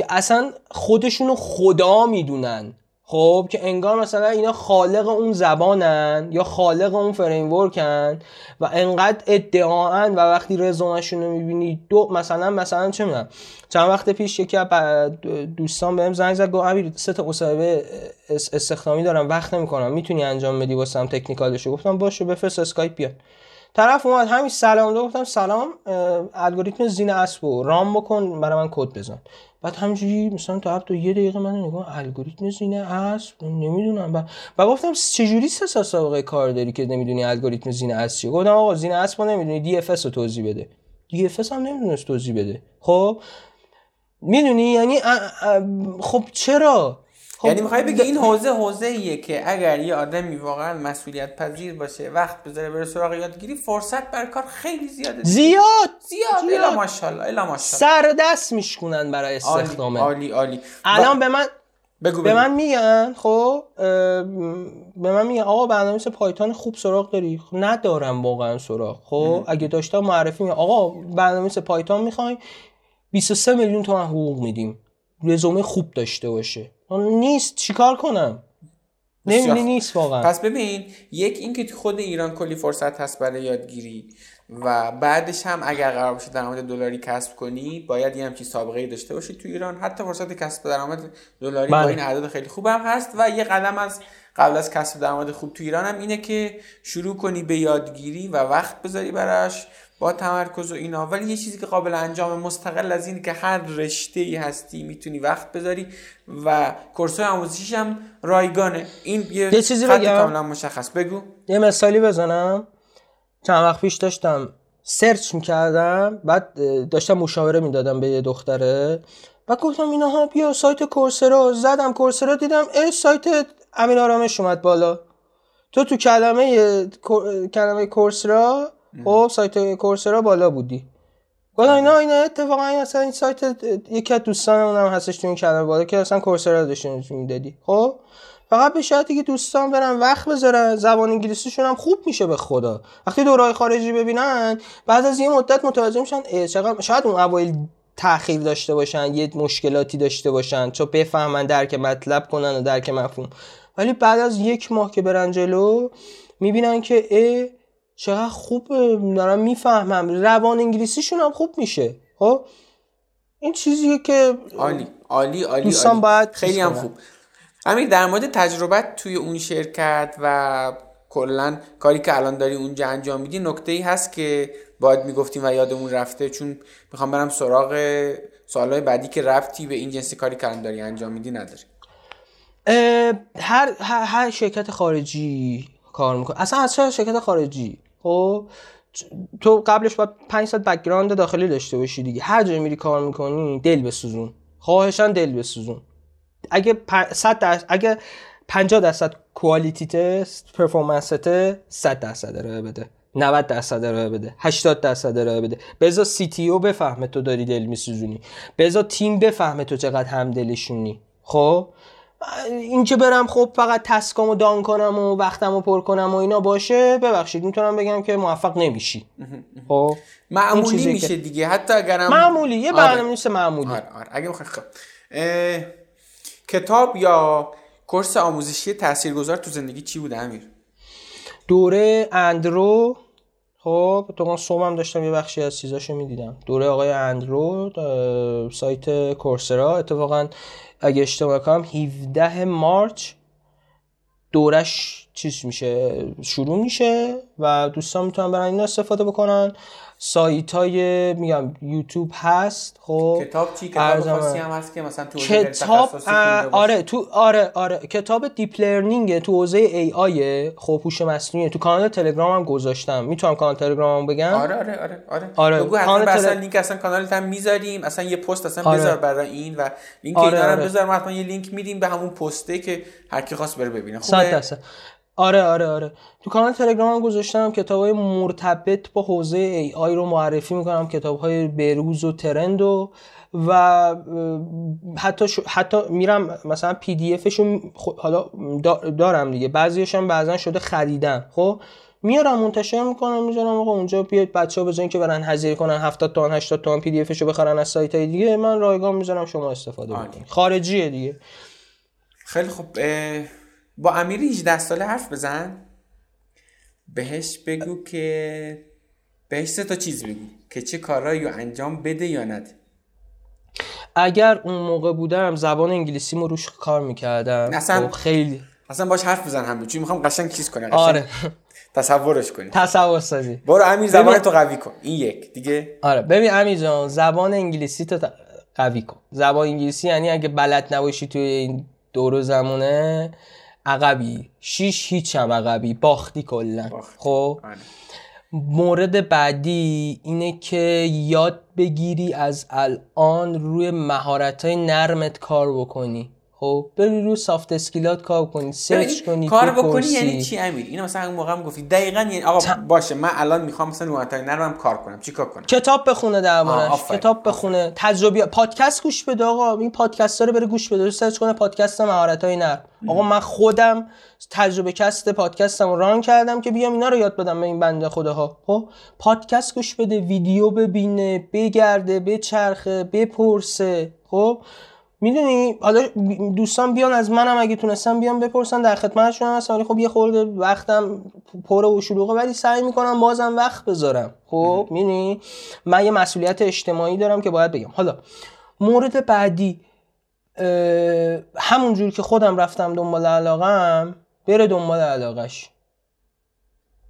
[0.00, 2.74] که اصلا خودشونو خدا می‌دونن.
[3.04, 8.18] خب که انگار مثلا اینا خالق اون زبانن یا خالق اون framework ن
[8.60, 13.28] و انقدر ادعان و وقتی رزومه‌شون رو می‌بینی دو مثلا مثلا چه می‌دونم
[13.68, 15.10] چند وقت پیش یکی از
[15.56, 17.84] دوستان بهم زنگ زد گفت امیر سه تا مصاحبه
[18.30, 23.12] استخدامی دارم وقت نمی‌کنم می‌تونی انجام بدی واسم technical شو؟ گفتم باشه بفرست اسکایپ بیاد.
[23.74, 25.68] طرف اومد همین سلام دو گفتم سلام
[26.34, 29.18] الگوریتم زین اسب رام بکن برای من کد بزن.
[29.62, 34.26] بعد همینجوری مثلا تا تو یه دقیقه من نگاه الگوریتم زینه اسب نمی‌دونم.
[34.58, 38.50] و گفتم چجوری سه سال سابقه کار داری که نمی‌دونی الگوریتم زینه اسب چیه؟ گفتم
[38.50, 40.68] آقا زینه اسب نمی‌دونی DFS رو توضیح بده.
[41.08, 42.62] DFS هم نمی‌دونست توضیح بده.
[42.80, 43.20] خب
[44.20, 45.00] می‌دونی؟ یعنی
[46.00, 46.98] خب چرا؟
[47.40, 51.74] خب یعنی می‌خوای بگی این حوزه حوزه ایه که اگر یه آدمی واقعا مسئولیت پذیر
[51.74, 55.22] باشه وقت بذاره بره سراغ یادگیری فرصت بر کار خیلی زیاده.
[55.22, 55.90] زیاد!
[56.08, 56.52] زیاد.
[56.54, 58.12] الا ماشاءالله الا ماشاءالله.
[58.12, 60.00] سر دست میشکنن برای استخدامه.
[60.00, 60.60] عالی عالی.
[60.84, 61.46] الان به من
[62.04, 67.38] بگو به من میگن خب به من میگن آقا برنامه پایتون خوب سراغ داری.
[67.38, 69.00] خب ندارم واقعا سراغ.
[69.04, 72.38] خب اگه داشتم معرفی میگن آقا برنامه پایتون می‌خوای
[73.10, 74.78] 23 میلیون تومن حقوق میدیم.
[75.24, 76.70] رزومه خوب داشته باشه.
[76.98, 78.42] نیست چیکار کنم؟
[79.26, 80.22] نمی‌دونی نیست واقعا.
[80.22, 84.08] پس ببین یک اینکه تو خود ایران کلی فرصت هست برای یادگیری
[84.50, 89.14] و بعدش هم اگر قرار باشه درآمد دلاری کسب کنی باید یه همچین سابقه داشته
[89.14, 89.76] باشی تو ایران.
[89.80, 91.10] حتی فرصت کسب درآمد
[91.40, 91.88] دلاری با بله.
[91.88, 94.00] این اعداد خیلی خوب هم هست و یه قدم از
[94.36, 98.36] قبل از کسب درآمد خوب تو ایران هم اینه که شروع کنی به یادگیری و
[98.36, 99.66] وقت بذاری براش.
[100.00, 101.06] با تمرکز و اینا.
[101.06, 105.18] ولی یه چیزی که قابل انجام مستقل از این که هر رشته ای هستی می‌تونی
[105.18, 105.86] وقت بذاری
[106.44, 108.86] و کورس آموزشیش هم رایگانه.
[109.04, 110.18] این یه, یه چیزی بگم.
[110.18, 110.90] کاملا مشخص.
[110.90, 111.22] بگو.
[111.48, 112.66] یه مثالی بزنم.
[113.46, 114.52] چند وقت پیش داشتم
[114.82, 116.52] سرچ می‌کردم بعد
[116.88, 119.02] داشتم مشاوره می‌دادم به یه دختره.
[119.48, 123.26] و گفتم اینا ها بیا سایت کورسرا زدم کورسرا دیدم ای سایت
[123.74, 124.98] امین آرامش اومد بالا.
[125.72, 126.86] تو تو کلمه
[127.54, 128.72] کلمه کورسرا
[129.04, 130.84] خب سایت کورسرا بالا بودی.
[131.56, 133.40] گفتم اینا اینا اتفاقا این اصلا این سایت
[133.90, 137.54] یکی از دوستانمون هم هستش تو این کلمه بالا که اصلا کورسرا داشتین می‌دادی.
[137.66, 137.94] خب
[138.50, 142.80] فقط به شرطی که دوستان برن وقت بذارن زبان انگلیسیشون هم خوب میشه به خدا.
[143.06, 146.46] وقتی دورای خارجی ببینن بعد از یه مدت متوجه میشن
[146.80, 147.54] شاید اون اوایل
[147.96, 153.30] تاخیر داشته باشن یه مشکلاتی داشته باشن چون بفهمن درک مطلب کنن و درک مفهوم.
[153.78, 155.88] ولی بعد از یک ماه که برن جلو
[156.40, 157.59] می‌بینن که ا
[158.00, 158.68] چقدر خوب
[159.16, 160.22] دارم می‌فهمم.
[160.22, 161.94] روان انگلیسیشون هم خوب میشه.
[162.18, 162.44] خب؟
[163.38, 166.00] این چیزیه که عالی عالی عالی, عالی.
[166.00, 166.92] باید خیلی هم خوب.
[167.66, 170.72] امیر در مورد تجربت توی اون شرکت و
[171.08, 175.52] کلا کاری که الان داری اونجا انجام میدی نکته ای هست که باید می‌گفتیم و
[175.52, 176.58] یادمون رفته چون
[176.92, 177.74] می‌خوام برم سراغ
[178.46, 181.62] سوالای بعدی که رفتی به این جنسی کاری که الان داری انجام میدی نداری
[183.36, 186.40] هر, هر, هر شرکت خارجی کار می‌کنه.
[186.40, 188.46] اصلا از شرکت خارجی؟ خب
[189.40, 192.22] تو قبلش باید 5 سال background داخلی داشته باشی دیگه.
[192.22, 194.34] هر جایی میری کار می‌کنی دل بسوزون.
[194.58, 195.80] خواهشاً دل بسوزون.
[196.50, 196.76] اگه
[197.12, 197.98] 100 درصد اگه
[198.48, 199.14] 50 درصد
[200.54, 202.90] پرفورمنس تست 100 درصد ارائه بده.
[203.14, 204.34] 90 درصد ارائه بده.
[204.38, 205.58] 80 درصد ارائه بده.
[205.80, 208.20] بذار سی تی او بفهمه تو داری دل میسوزونی.
[208.58, 211.00] بذار تیم بفهمه تو چقدر همدلشونی.
[211.22, 211.68] خب؟
[212.50, 216.98] این که برم خب فقط تسکامو دان کنم و وقتمو پر کنم و اینا باشه
[216.98, 219.06] ببخشید می‌تونم بگم که موفق نمیشی.
[219.68, 219.96] خب؟
[220.30, 222.76] معمولی میشه دیگه حتی اگرم معمولی یه آره.
[222.76, 223.70] برنامه نیست معمولی.
[223.70, 224.08] آره آره.
[224.10, 224.62] اگه خب.
[226.48, 227.50] کتاب یا
[227.86, 230.42] کورس آموزشی تاثیرگذار تو زندگی چی بوده امیر؟
[231.48, 232.96] دوره اندرو
[233.58, 236.36] خب تو صبحم داشتم یه بخشی از چیزاشو می‌دیدم.
[236.46, 237.70] دوره آقای اندرو
[238.52, 239.78] سایت کورسرا.
[239.78, 240.28] اتفاقا
[240.80, 243.12] اگه اشتباه کنم 17 مارچ
[244.32, 249.52] دورش چیز میشه شروع میشه و دوستان می‌تونن برن این استفاده بکنن.
[250.02, 255.18] سایت های میگم یوتیوب هست خب؟ کتاب چی؟ کتاب خاصی هم هست که مثلا تو
[255.18, 256.02] کتاب
[256.52, 257.78] آره تو آره آره.
[257.78, 261.50] کتاب deep learning تو حوزه AI خب هوش مصنوعی.
[261.50, 263.04] تو کانال تلگرام هم گذاشتم.
[263.04, 265.62] می‌تونم کانال تلگرام بگم؟ آره آره آره آره, آره.
[265.62, 266.10] بگو کانال تل...
[266.10, 267.84] اصلا لینک اصلا کانالت هم می‌ذاریم.
[267.84, 268.78] اصلا یه پست اصلا آره.
[268.78, 269.68] بذار برای این و
[270.04, 270.64] لینک آره اینا آره.
[270.64, 273.98] بذار حتما یه لینک میدیم به همون پسته که هر کی خواست بره ببینه.
[273.98, 274.42] خوبه؟
[275.20, 275.92] آره آره آره.
[276.22, 281.18] تو کانال تلگرام هم گذاشتم کتاب های مرتبط با حوزه AI رو معرفی می‌کنم کتاب
[281.18, 282.92] های بروز و trend و
[283.34, 283.94] و
[284.98, 287.60] حتی حتی میرم مثلا پی دی افشو
[287.98, 288.30] حالا
[288.98, 289.48] دارم دیگه.
[289.48, 291.24] بعضیش هم بعضا شده خریدم.
[291.30, 291.60] خب
[292.02, 296.12] میارم منتشر می‌کنم می‌ذارم آقا اونجا بیاد بچه ها بزنین که برن هزینه کنن 70
[296.12, 299.50] تومن 80 تومن پی دی افشو بخرن از سایت های دیگه من رایگان می‌ذارم شما
[299.50, 300.26] استفاده بکنید.
[300.28, 301.16] خارجیه دیگه.
[302.26, 302.66] خیلی خوب
[303.80, 305.66] با امیر 18 ساله حرف بزن.
[306.88, 308.64] بهش بگو که
[309.28, 312.50] بهش سه تا چیز بگو که چه کارهایی رو انجام بده یا نده.
[313.96, 317.50] اگر اون موقع بودم زبان انگلیسی رو روش کار می‌کردم.
[317.52, 318.42] اصلا خب خیلی.
[318.70, 321.04] اصلا باش حرف بزن همه چون می‌خوام قشنگ چیز کنه آره.
[321.74, 323.36] تصورش کنی تصور سازی.
[323.36, 324.72] برو امیر زبان تو قوی کن.
[324.82, 325.32] این یک.
[325.32, 326.02] دیگه؟ آره.
[326.02, 327.98] ببین امیر جان زبان انگلیسی تو
[328.54, 329.00] قوی کن.
[329.12, 333.10] زبان انگلیسی یعنی اگه بلد نباشی توی این دور زمانه
[333.66, 336.70] عقبی شیش هیچ هم عقبی باختی کلا.
[336.96, 337.56] خب؟ آره.
[338.32, 346.10] مورد بعدی اینه که یاد بگیری از الان روی مهارت های نرمت کار بکنی.
[346.40, 350.66] خب بری رو soft skill ات کار کنی search کنی کار بکنی یعنی چی امیر؟
[350.66, 351.62] اینو مثلا اون موقع هم گفتی.
[351.62, 355.00] دقیقاً یعنی آقا باشه من الان می‌خوام مثلا رو نرمم کار کنم.
[355.00, 357.72] چیکار کنم؟ کتاب بخونه دربارش کتاب بخونه.
[357.76, 359.58] تجربه پادکست گوش بده آقا.
[359.58, 360.90] این پادکست رو بره گوش بده.
[360.90, 363.86] search کنه؟ پادکست مهارت های نرم آقا من خودم
[364.30, 367.88] تجربه کست پادکستم رو ران کردم که بیام اینا رو یاد بدم به این بنده
[367.88, 368.36] خداها.
[368.46, 368.68] خب؟
[368.98, 373.92] پادکست گوش بده ویدیو ببینه بگرده بچرخه بپرسه.
[374.10, 374.42] خب؟
[375.00, 375.88] می‌دونی؟ حالا
[376.36, 380.24] دوستان بیان از منم اگه تونستم بیان بپرسن در خدمتشون هستم ولی خب یه خورده
[380.24, 381.04] وقتم
[381.44, 384.14] پر و شلوغه ولی سعی می‌کنم بازم وقت بذارم.
[384.26, 385.20] خب می‌دونی؟
[385.66, 387.70] من یه مسئولیت اجتماعی دارم که باید بگم.
[387.74, 387.98] حالا
[388.60, 389.60] مورد بعدی
[391.36, 393.96] همون جور که خودم رفتم دنبال علاقم
[394.28, 395.50] بره دنبال علاقش.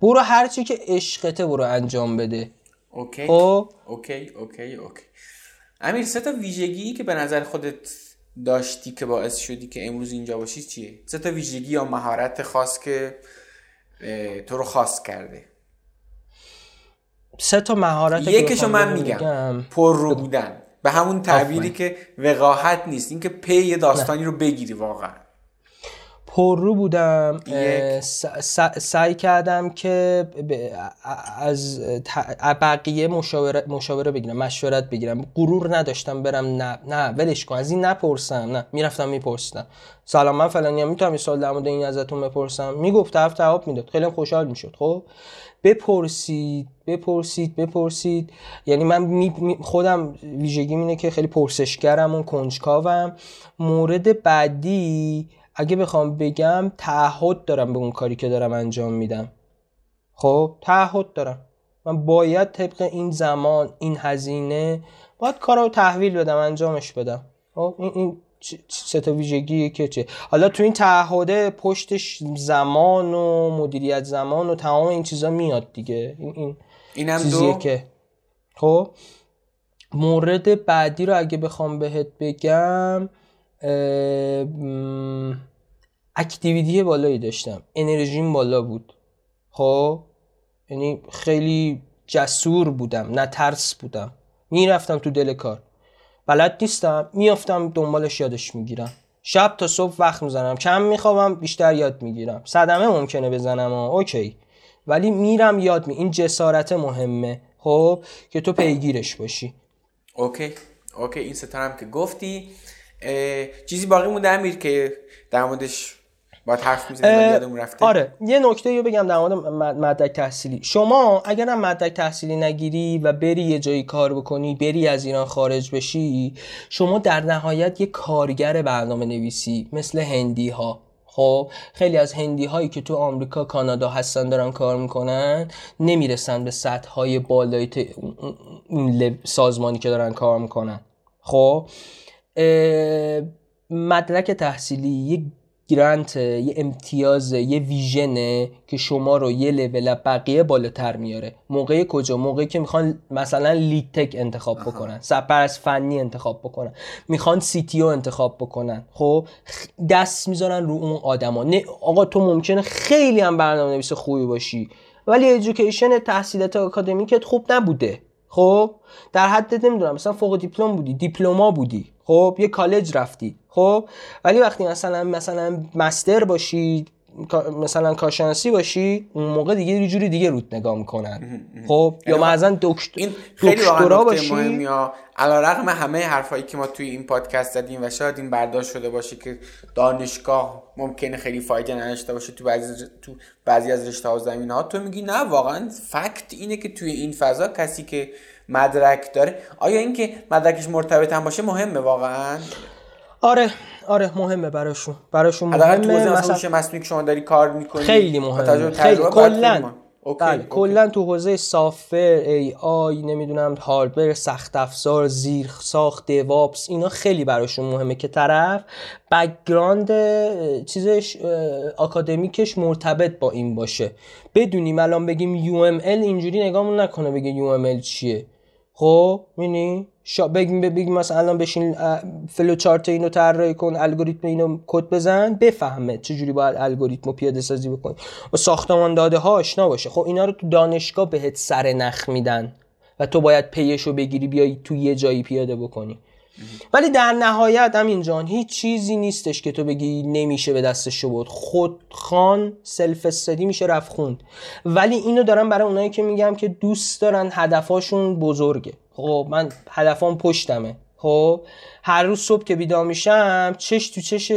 [0.02, 2.50] برو هرچی که عشقته برو انجام بده.
[2.90, 3.26] اوکی.
[3.26, 5.02] خب؟ Okay okay okay.
[5.80, 7.88] امیر سه تا ویژگی که به نظر خودت
[8.44, 12.78] داشتی که باعث شدی که امروز اینجا باشی چیه؟ سه تا ویژگی یا مهارت خاص
[12.78, 13.18] که
[14.46, 15.44] تو رو خاص کرده.
[17.38, 19.62] سه تا مهارت یکیشو من میگم.
[19.70, 20.62] پر رو بودن.
[20.82, 23.10] به همون تعبیری که وقاحت نیست.
[23.10, 25.14] اینکه پی یه داستانی رو بگیری واقعا.
[26.32, 27.40] پررو بودم
[28.78, 30.28] سعی کردم که
[31.38, 31.80] از
[32.60, 35.26] بقیه مشاوره, مشاوره بگیرم مشورت بگیرم.
[35.34, 37.56] غرور نداشتم برم نه نه ولش کن.
[37.56, 39.66] از این نپرسم نه می‌رفتم میپرسیدم.
[40.04, 43.90] سلام من فلانی می‌تونم یه سوال در مورد این ازتون بپرسم؟ می‌گفت طرف جواب می‌داد.
[43.90, 44.76] خیلی خوشحال می‌شد.
[44.78, 45.02] خب
[45.64, 48.30] بپرسید بپرسید بپرسید.
[48.66, 49.30] یعنی من
[49.60, 53.16] خودم ویژگی اینه که خیلی پرسشگرم و کنجکاوم.
[53.58, 59.32] مورد بعدی اگه بخوام بگم تعهد دارم به اون کاری که دارم انجام میدم.
[60.14, 61.38] خب تعهد دارم.
[61.86, 64.82] من باید طبق این زمان این هزینه
[65.18, 67.24] باید کارو تحویل بدم انجامش بدم.
[67.54, 68.16] خب این, این
[68.68, 70.06] سه تا ویژگی که چه.
[70.30, 76.16] حالا تو این تعهده پشتش زمان و مدیریت زمان و تمام این چیزا میاد دیگه.
[76.18, 76.56] این این
[76.94, 77.86] اینم چیزیه که.
[78.56, 78.90] خب
[79.94, 83.08] مورد بعدی رو اگه بخوام بهت بگم
[86.16, 87.62] اکتیویتی بالایی داشتم.
[87.74, 88.92] انرژیم بالا بود.
[89.50, 90.00] خب؟
[90.70, 94.12] یعنی خیلی جسور بودم نه ترس بودم.
[94.50, 95.62] می‌رفتم تو دل کار.
[96.26, 98.92] بلد نیستم میافتم دنبالش یادش می‌گیرم.
[99.22, 100.54] شب تا صبح وقت می‌زنم.
[100.54, 102.42] کم میخوابم بیشتر یاد می‌گیرم.
[102.44, 103.88] صدمه ممکنه بزنم ها.
[103.88, 104.36] اوکی.
[104.86, 109.54] ولی میرم یاد می این جسارت مهمه خب؟ که تو پیگیرش باشی.
[110.14, 110.52] Okay.
[110.96, 112.48] Okay این سه تارم که گفتی.
[113.66, 114.92] چیزی باقی مونده امیر که
[115.30, 115.96] در موردش
[116.46, 117.84] با حرف یادمون رفته.
[117.84, 119.32] آره یه نکته رو بگم در مورد
[119.78, 120.60] مدرک تحصیلی.
[120.62, 125.26] شما اگر هم مدرک تحصیلی نگیری و بری یه جایی کار بکنی بری از ایران
[125.26, 126.34] خارج بشی
[126.68, 132.68] شما در نهایت یه کارگر برنامه نویسی مثل هندی ها خب خیلی از هندی هایی
[132.68, 135.50] که تو آمریکا کانادا هستن دارن کار می‌کنن
[135.80, 137.68] نمی‌رسن به سطح های بالای
[138.68, 140.80] اون سازمانی که دارن کار می‌کنن.
[141.20, 141.66] خب
[143.70, 145.22] مدرک تحصیلی یه
[145.68, 151.34] گرانت یه امتیاز یه ویژنه که شما رو یه لول بقیه بالاتر میاره.
[151.50, 156.72] موقع کجا؟ موقعی که می‌خوان مثلا لیگ تک انتخاب بکنن سپر از فنی انتخاب بکنن
[157.08, 158.84] می‌خوان سی تی او انتخاب بکنن.
[158.92, 159.26] خب
[159.90, 161.44] دست می‌ذارن رو اون آدما.
[161.82, 164.68] آقا تو ممکنه خیلی هم برنامه نویس خوبی باشی
[165.06, 168.02] ولی ادویکیشن تحصیلات آکادمیکت خوب نبوده.
[168.28, 168.70] خب
[169.12, 171.92] در حد نمی‌دونم مثلا فوق دیپلم بودی دیپلما بودی.
[172.10, 173.36] خب یه کالج رفتی.
[173.48, 173.88] خب
[174.24, 176.84] ولی وقتی مثلا مثلا مستر باشی
[177.60, 181.40] مثلا کارشناسی باشی اون موقع دیگه یه جوری دیگه روت نگاه می‌کنن.
[181.68, 184.34] خب یا یعنی مثلا دکتر این خیلی دکترا باشی.
[184.34, 188.90] یا علیرغم همه حرفایی که ما توی این پادکست زدیم و شاید این برداشت شده
[188.90, 189.38] باشه که
[189.74, 193.12] دانشگاه ممکنه خیلی فایده نداشته باشه تو بعضی تو
[193.44, 197.12] بعضی از رشته ها زمین ها تو میگی نه واقعا فکت اینه که توی این
[197.12, 198.10] فضا کسی که
[198.50, 199.34] مدرک داره.
[199.58, 202.38] آیا اینکه مدرکش مرتبط هم باشه مهمه واقعا؟
[203.22, 203.50] آره
[203.88, 204.94] آره مهمه براشون.
[205.12, 206.10] براشون حداقل تو مهمه.
[206.16, 208.70] حوزه مثلا که شما داری کار می‌کنی خیلی مهمه.
[208.70, 209.02] خیلی.
[209.02, 209.72] کلا.
[210.20, 211.96] بله کلا تو حوزه سافر
[212.26, 217.94] ای آی نمی‌دونم هاردور سخت افزار زیر ساخت دیوابس اینا خیلی براشون مهمه.
[217.94, 218.62] که طرف
[219.12, 219.90] background
[220.64, 221.16] چیزش
[221.76, 223.90] آکادمیکش مرتبط با این باشه.
[224.34, 228.26] بدونیم الان بگیم UML اینجوری نگاهمون نکنه بگه UML چیه.
[228.80, 231.76] خب می‌بینی؟ یا بگیم بگیم مثلا الان بشین
[232.28, 237.68] فلو چارت اینو طراحی کن الگوریتم اینو کد بزن بفهمه چجوری باید الگوریتم پیاده سازی
[237.68, 237.94] بکنی.
[238.32, 239.90] و ساختمان داده ها آشنا باشه.
[239.90, 242.52] خب اینا رو تو دانشگاه بهت سر نخ میدن
[243.00, 245.98] و تو باید پیش بگیری بیای تو یه جایی پیاده بکنی.
[246.72, 251.28] ولی در نهایت همین جان هیچ چیزی نیستش که تو بگی نمیشه به دستش بود
[251.28, 254.22] خودخوان self study میشه رفت خوند.
[254.64, 258.72] ولی اینو دارم برای اونایی که میگم که دوست دارن هدفاشون بزرگه.
[258.96, 260.76] خب من هدفام پشتمه.
[260.96, 261.40] خب
[261.82, 264.32] هر روز صبح که بیدار میشم چش تو چش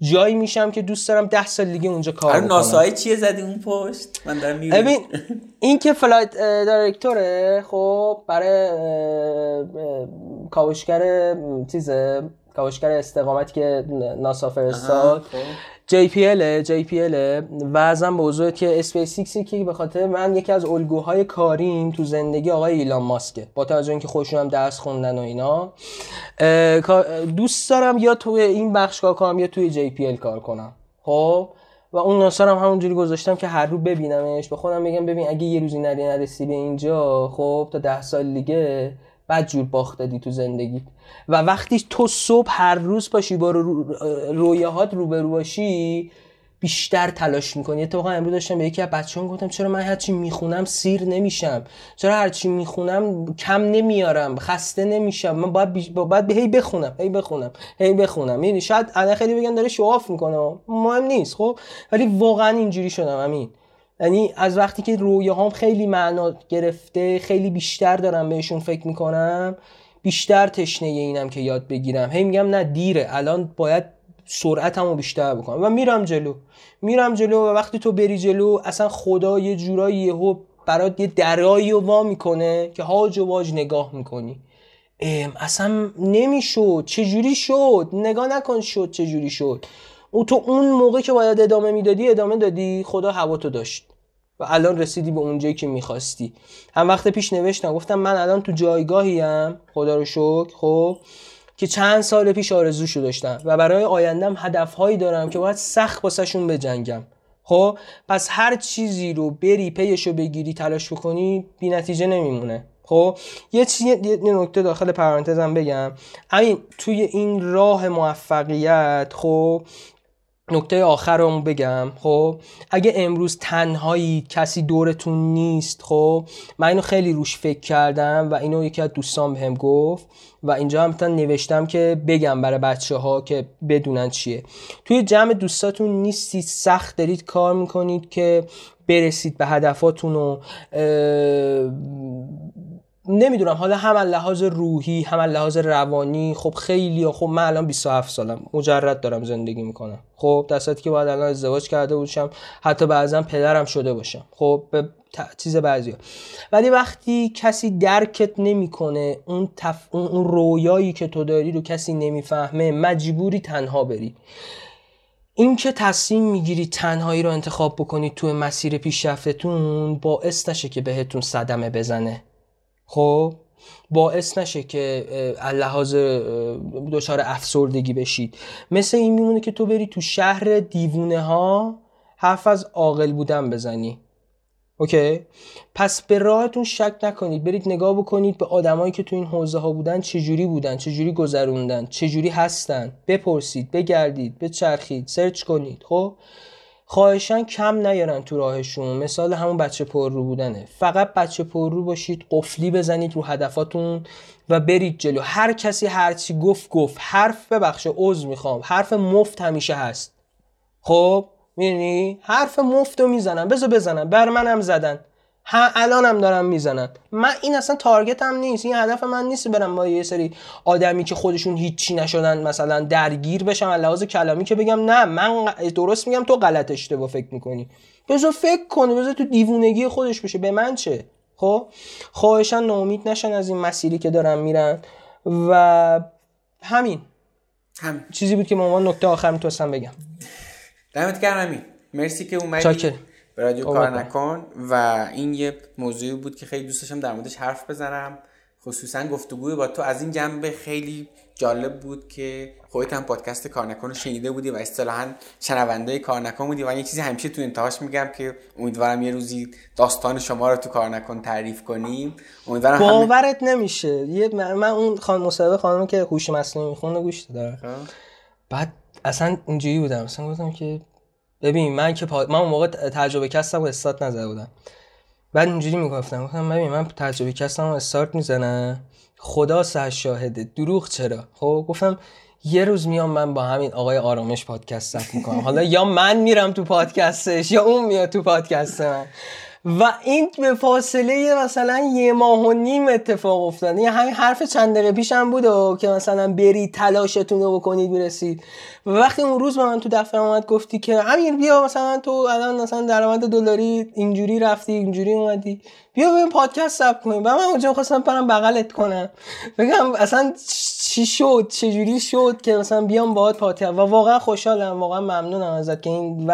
[0.00, 3.60] جایی میشم که دوست دارم ده سال دیگه اونجا کار کنم ناسای چیه زدی اون
[3.64, 4.98] پشت؟ من دارم ببین
[5.60, 6.36] این که flight
[6.66, 8.70] دایرکتوره خب برای
[10.50, 11.36] کاوشگر
[11.72, 12.22] چیزه
[12.56, 13.84] کاوشگر استقامتی که
[14.18, 15.24] ناسا فرستاد.
[15.92, 17.42] ال
[17.72, 22.50] وزن به حضور که اسپیس که به خاطر من یکی از الگوهای کاریم تو زندگی
[22.50, 25.72] آقای ایلان ماسکه با توجه اینکه خودشون هم درس خوندن و اینا.
[27.36, 30.72] دوست دارم یا تو این بخش کار کنم یا توی ال کار کنم.
[31.02, 31.48] خب؟
[31.92, 34.48] و اون ناسا هم همونجوری گذاشتم که هر رو ببینمش.
[34.48, 38.34] به خودم بگم ببین اگه یه روزی نری نرسی به اینجا خب تا ده سال
[38.34, 38.92] دیگه
[39.28, 40.82] بد جور باخت دادی تو زندگی
[41.28, 43.82] و وقتی تو صبح هر روز پاشی با رو...
[44.32, 46.10] رویاهات روبرو باشی
[46.60, 47.82] بیشتر تلاش می‌کنی.
[47.82, 51.64] اتفاقا امروز داشتم به یکی از بچه‌ها گفتم چرا من هرچی می‌خونم سیر نمیشم؟
[51.96, 55.90] چرا هرچی می‌خونم کم نمیارم خسته نمیشم؟ من باید بیش...
[55.90, 58.44] باید هی بخونم هی بخونم هی بخونم.
[58.44, 60.58] یعنی شاید الان خیلی بگن داره شواف می‌کنه.
[60.68, 61.58] مهم نیست خب؟
[61.92, 63.50] ولی واقعا اینجوری شدم همین
[64.00, 69.56] یعنی از وقتی که رویاهام خیلی معنا گرفته خیلی بیشتر دارم بهشون فکر می‌کنم
[70.02, 72.10] بیشتر تشنه اینم که یاد بگیرم.
[72.10, 73.06] هی میگم نه دیره.
[73.10, 73.84] الان باید
[74.24, 75.64] سرعتمو بیشتر بکنم.
[75.64, 76.34] و میرم جلو.
[76.82, 80.34] میرم جلو و وقتی تو بری جلو اصلا خدا یه جورایی یهو
[80.66, 84.40] برات یه درایی رو وا می‌کنه که هاج و واج نگاه می‌کنی.
[85.00, 86.82] ام اصلا نمی‌شد.
[86.86, 89.66] چجوری شد؟ نگاه نکن شد چجوری شد.
[90.16, 92.84] او تو اون موقع که باید ادامه می‌دادی ادامه دادی.
[92.86, 93.86] خدا هوا تو داشت.
[94.40, 96.32] و الان رسیدی به اونجایی که می‌خواستی.
[96.74, 100.98] هم وقت پیش نوشتم گفتم من الان تو جایگاهیم خدا رو شکر خب
[101.56, 103.38] که چند سال پیش آرزوشو داشتم.
[103.44, 107.02] و برای آیندم هدفهایی دارم که باید سخت واسهشون بجنگم.
[107.44, 107.78] خب
[108.08, 112.64] پس هر چیزی رو بری پیشو بگیری تلاش بکنی بی نتیجه نمیمونه.
[112.84, 113.18] خب
[113.52, 115.92] یه چیز یه نکته داخل پرانتزم بگم.
[116.30, 119.62] همین توی این راه موفقیت خب
[120.52, 122.40] نکته آخر رو بگم خب؟
[122.70, 126.24] اگه امروز تنهایی کسی دورتون نیست خب؟
[126.58, 130.06] من اینو خیلی روش فکر کردم و اینو یکی از دوستان بهم گفت
[130.42, 134.42] و اینجا هم نوشتم که بگم برای بچه ها که بدونن چیه.
[134.84, 138.44] توی جمع دوستاتون نیستید سخت دارید کار می‌کنید که
[138.88, 140.38] برسید به هدفاتون و
[143.08, 143.54] نمی‌دونم.
[143.54, 148.46] حالا هم لحاظ روحی هم لحاظ روانی خب خیلی خب من الان 27 سالم.
[148.52, 149.98] مجرد دارم زندگی می‌کنم.
[150.16, 152.30] خب دستاتی که باید الان ازدواج کرده باشم
[152.62, 154.24] حتی بعضا پدرم شده باشم.
[154.30, 154.88] خب به
[155.36, 155.94] چیز بعضی
[156.52, 159.88] ولی وقتی کسی درکت نمی‌کنه اون, تف...
[159.90, 164.16] اون رویایی که تو داری رو کسی نمی‌فهمه مجبوری تنها بری.
[165.34, 171.20] این که تصمیم می‌گیری تنهایی رو انتخاب بکنید توی مسیر پیشرفتتون باعث نشه که بهتون
[171.20, 172.22] صدمه بزنه.
[172.86, 173.34] خب
[173.90, 175.06] باعث نشه که
[175.54, 175.94] لحاظ
[176.92, 178.36] دچار افسردگی بشید.
[178.70, 181.78] مثل این میمونه که تو بری تو شهر دیوونه ها
[182.16, 183.98] حرف از عاقل بودن بزنی.
[184.78, 185.20] اوکی؟
[185.74, 187.44] پس به راهتون شک نکنید.
[187.44, 191.86] برید نگاه بکنید به آدمایی که تو این حوزه ها بودن چجوری بودن چجوری گذروندن
[191.86, 192.92] چجوری هستن.
[193.08, 195.82] بپرسید بگردید بچرخید سرچ کنید.
[195.88, 196.14] خب؟
[196.88, 198.96] خواهشان کم نیارن تو راهشون.
[198.96, 200.68] مثال همون بچه پر رو بودنه.
[200.78, 204.04] فقط بچه پر رو باشید قفلی بزنید رو هدفاتون
[204.48, 205.20] و برید جلو.
[205.20, 206.96] هر کسی هرچی گفت گفت.
[207.00, 208.60] حرف ببخشه عضو می‌خوام.
[208.64, 210.12] حرف مفت همیشه هست.
[210.80, 213.48] خب می‌دونی حرف مفت رو می‌زنن.
[213.48, 214.04] بذار بزنن.
[214.04, 215.00] بر منم زدن.
[215.48, 216.88] ها الانم دارم می‌زنن.
[217.12, 218.64] من این اصلا تارگت هم نیست.
[218.64, 223.44] این هدف من نیست برم با یه سری آدمی که خودشون هیچی نشدن مثلا درگیر
[223.44, 225.44] بشم لحاظ کلامی که بگم نه من
[225.74, 227.68] درست میگم تو غلط اشتباه فکر می‌کنی.
[228.08, 230.38] بذار فکر کنی بذار تو دیوونگی خودش بشه.
[230.38, 231.04] به من چه؟
[231.36, 231.68] خب؟
[232.12, 234.78] خواهشان ناامید نشن از این مسیری که دارن میرن.
[235.26, 236.00] و
[236.62, 237.00] همین.
[237.80, 238.04] همین.
[238.12, 239.92] چیزی بود که ما نکته آخر می‌تونستم بگم.
[240.94, 241.62] دمت گرم
[241.94, 242.92] مرسی که اومدی.
[243.36, 244.00] به رادیو قربان کار.
[244.00, 244.74] نکن و
[245.12, 248.18] این یه موضوعی بود که خیلی دوست داشتم در موردش حرف بزنم.
[248.64, 253.66] خصوصا گفتگوی با تو از این جنبه خیلی جالب بود که خودت هم پادکست کار
[253.66, 255.06] نکن رو شنیده بودی و اصطلاحا
[255.40, 256.64] شنونده کار نکن بودی.
[256.64, 260.68] و یه چیزی همیشه تو انتهاش میگم که امیدوارم یه روزی داستان شما رو تو
[260.68, 262.16] کار نکن تعریف کنیم.
[262.46, 262.90] امیدوارم همه...
[262.90, 263.88] باورت نمیشه.
[263.88, 267.58] یه من, من اون خانم مصاحبه خانم که هوش مصنوعی می‌خونه گوش داره
[268.50, 268.72] بعد
[269.04, 270.04] اصلا اینجوری بودم.
[270.04, 270.80] اصلا گفتم که
[271.42, 272.26] ببین من که پا...
[272.28, 274.48] من اون موقع تجربه کستم و استارت نزده بودم.
[275.32, 278.80] بعد اینجوری می‌گفتم گفتم ببین من تجربه کستم و استارت می‌زنم.
[279.18, 281.98] خدا سر شاهده دروغ چرا؟ خب گفتم
[282.44, 285.40] یه روز میام من با همین آقای آرامش پادکست ثبت می‌کنم.
[285.40, 289.06] حالا یا من میرم تو پادکستش یا اون میاد تو پادکست من.
[289.66, 293.78] و این به فاصله مثلا یه ماه و نیم اتفاق افتاد.
[293.78, 298.42] یه همین حرف چند دقیقه پیشم بود و که مثلا برید تلاشتون رو بکنید برسید.
[298.86, 302.10] و وقتی اون روز به من تو دفتر اومد گفتی که امیر بیا مثلا تو
[302.10, 305.60] الان مثلا درآمد دلاری اینجوری رفتی اینجوری اومدی.
[305.92, 307.24] بیا بریم پادکست ثبت کنیم.
[307.24, 309.08] و من اونجا خواستم برم بغلت کنم.
[309.58, 310.32] بگم اصلا
[310.96, 315.82] چی شد؟ چجوری شد که مثلا بیام باهات پادکست و واقعا خوشحالم واقعا ممنونم ازت
[315.82, 316.30] که این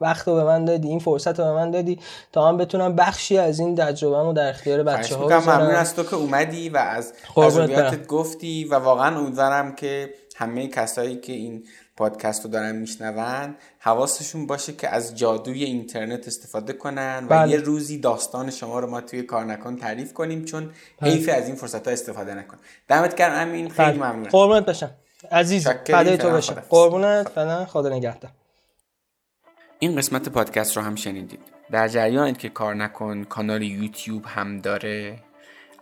[0.00, 2.00] وقت رو به من دادی این فرصت رو به من دادی
[2.32, 6.14] تا من بتونم بخشی از این تجربه‌مو در اختیار بچه ها ممنون از تو که
[6.14, 11.64] اومدی و از تجربیاتت گفتی و واقعا امیدوارم که همه کسایی که این
[11.96, 17.50] پادکست رو دارن میشنون حواسشون باشه که از جادوی اینترنت استفاده کنن و بله.
[17.50, 20.70] یه روزی داستان شما رو ما توی کار نکن تعریف کنیم چون
[21.02, 22.58] حیف از این فرصت ها استفاده نکن.
[22.88, 24.28] دمت گرم امین خیلی ممنونم.
[24.28, 24.90] قربونت بشم.
[25.32, 28.30] عزیز فدای تو بشم قربونت فعلا خدا نگهدار.
[29.78, 31.40] این قسمت پادکست رو هم شنیدید.
[31.70, 35.18] در جریانید که کار نکن کانال یوتیوب هم داره.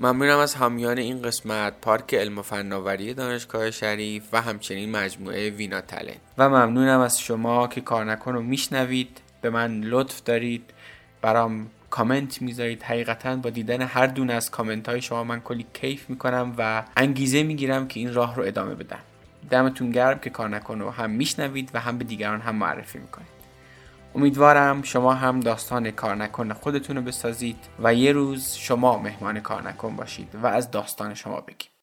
[0.00, 5.80] ممنونم از حامیان این قسمت پارک علم و فناوری دانشگاه شریف و همچنین مجموعه وینا
[5.80, 6.16] تلنت.
[6.38, 10.62] و ممنونم از شما که کار نکن رو میشنوید به من لطف دارید
[11.22, 12.82] برام کامنت می‌ذارید.
[12.82, 17.42] حقیقتا با دیدن هر دونه از کامنت های شما من کلی کیف می‌کنم و انگیزه
[17.42, 19.00] می‌گیرم که این راه رو ادامه بدم.
[19.50, 23.35] دمتون گرم که کار نکن رو هم میشنوید و هم به دیگران هم معرفی می‌کنید.
[24.16, 29.62] امیدوارم شما هم داستان کار نکن خودتون رو بسازید و یه روز شما مهمان کار
[29.68, 31.75] نکن باشید و از داستان شما بگیم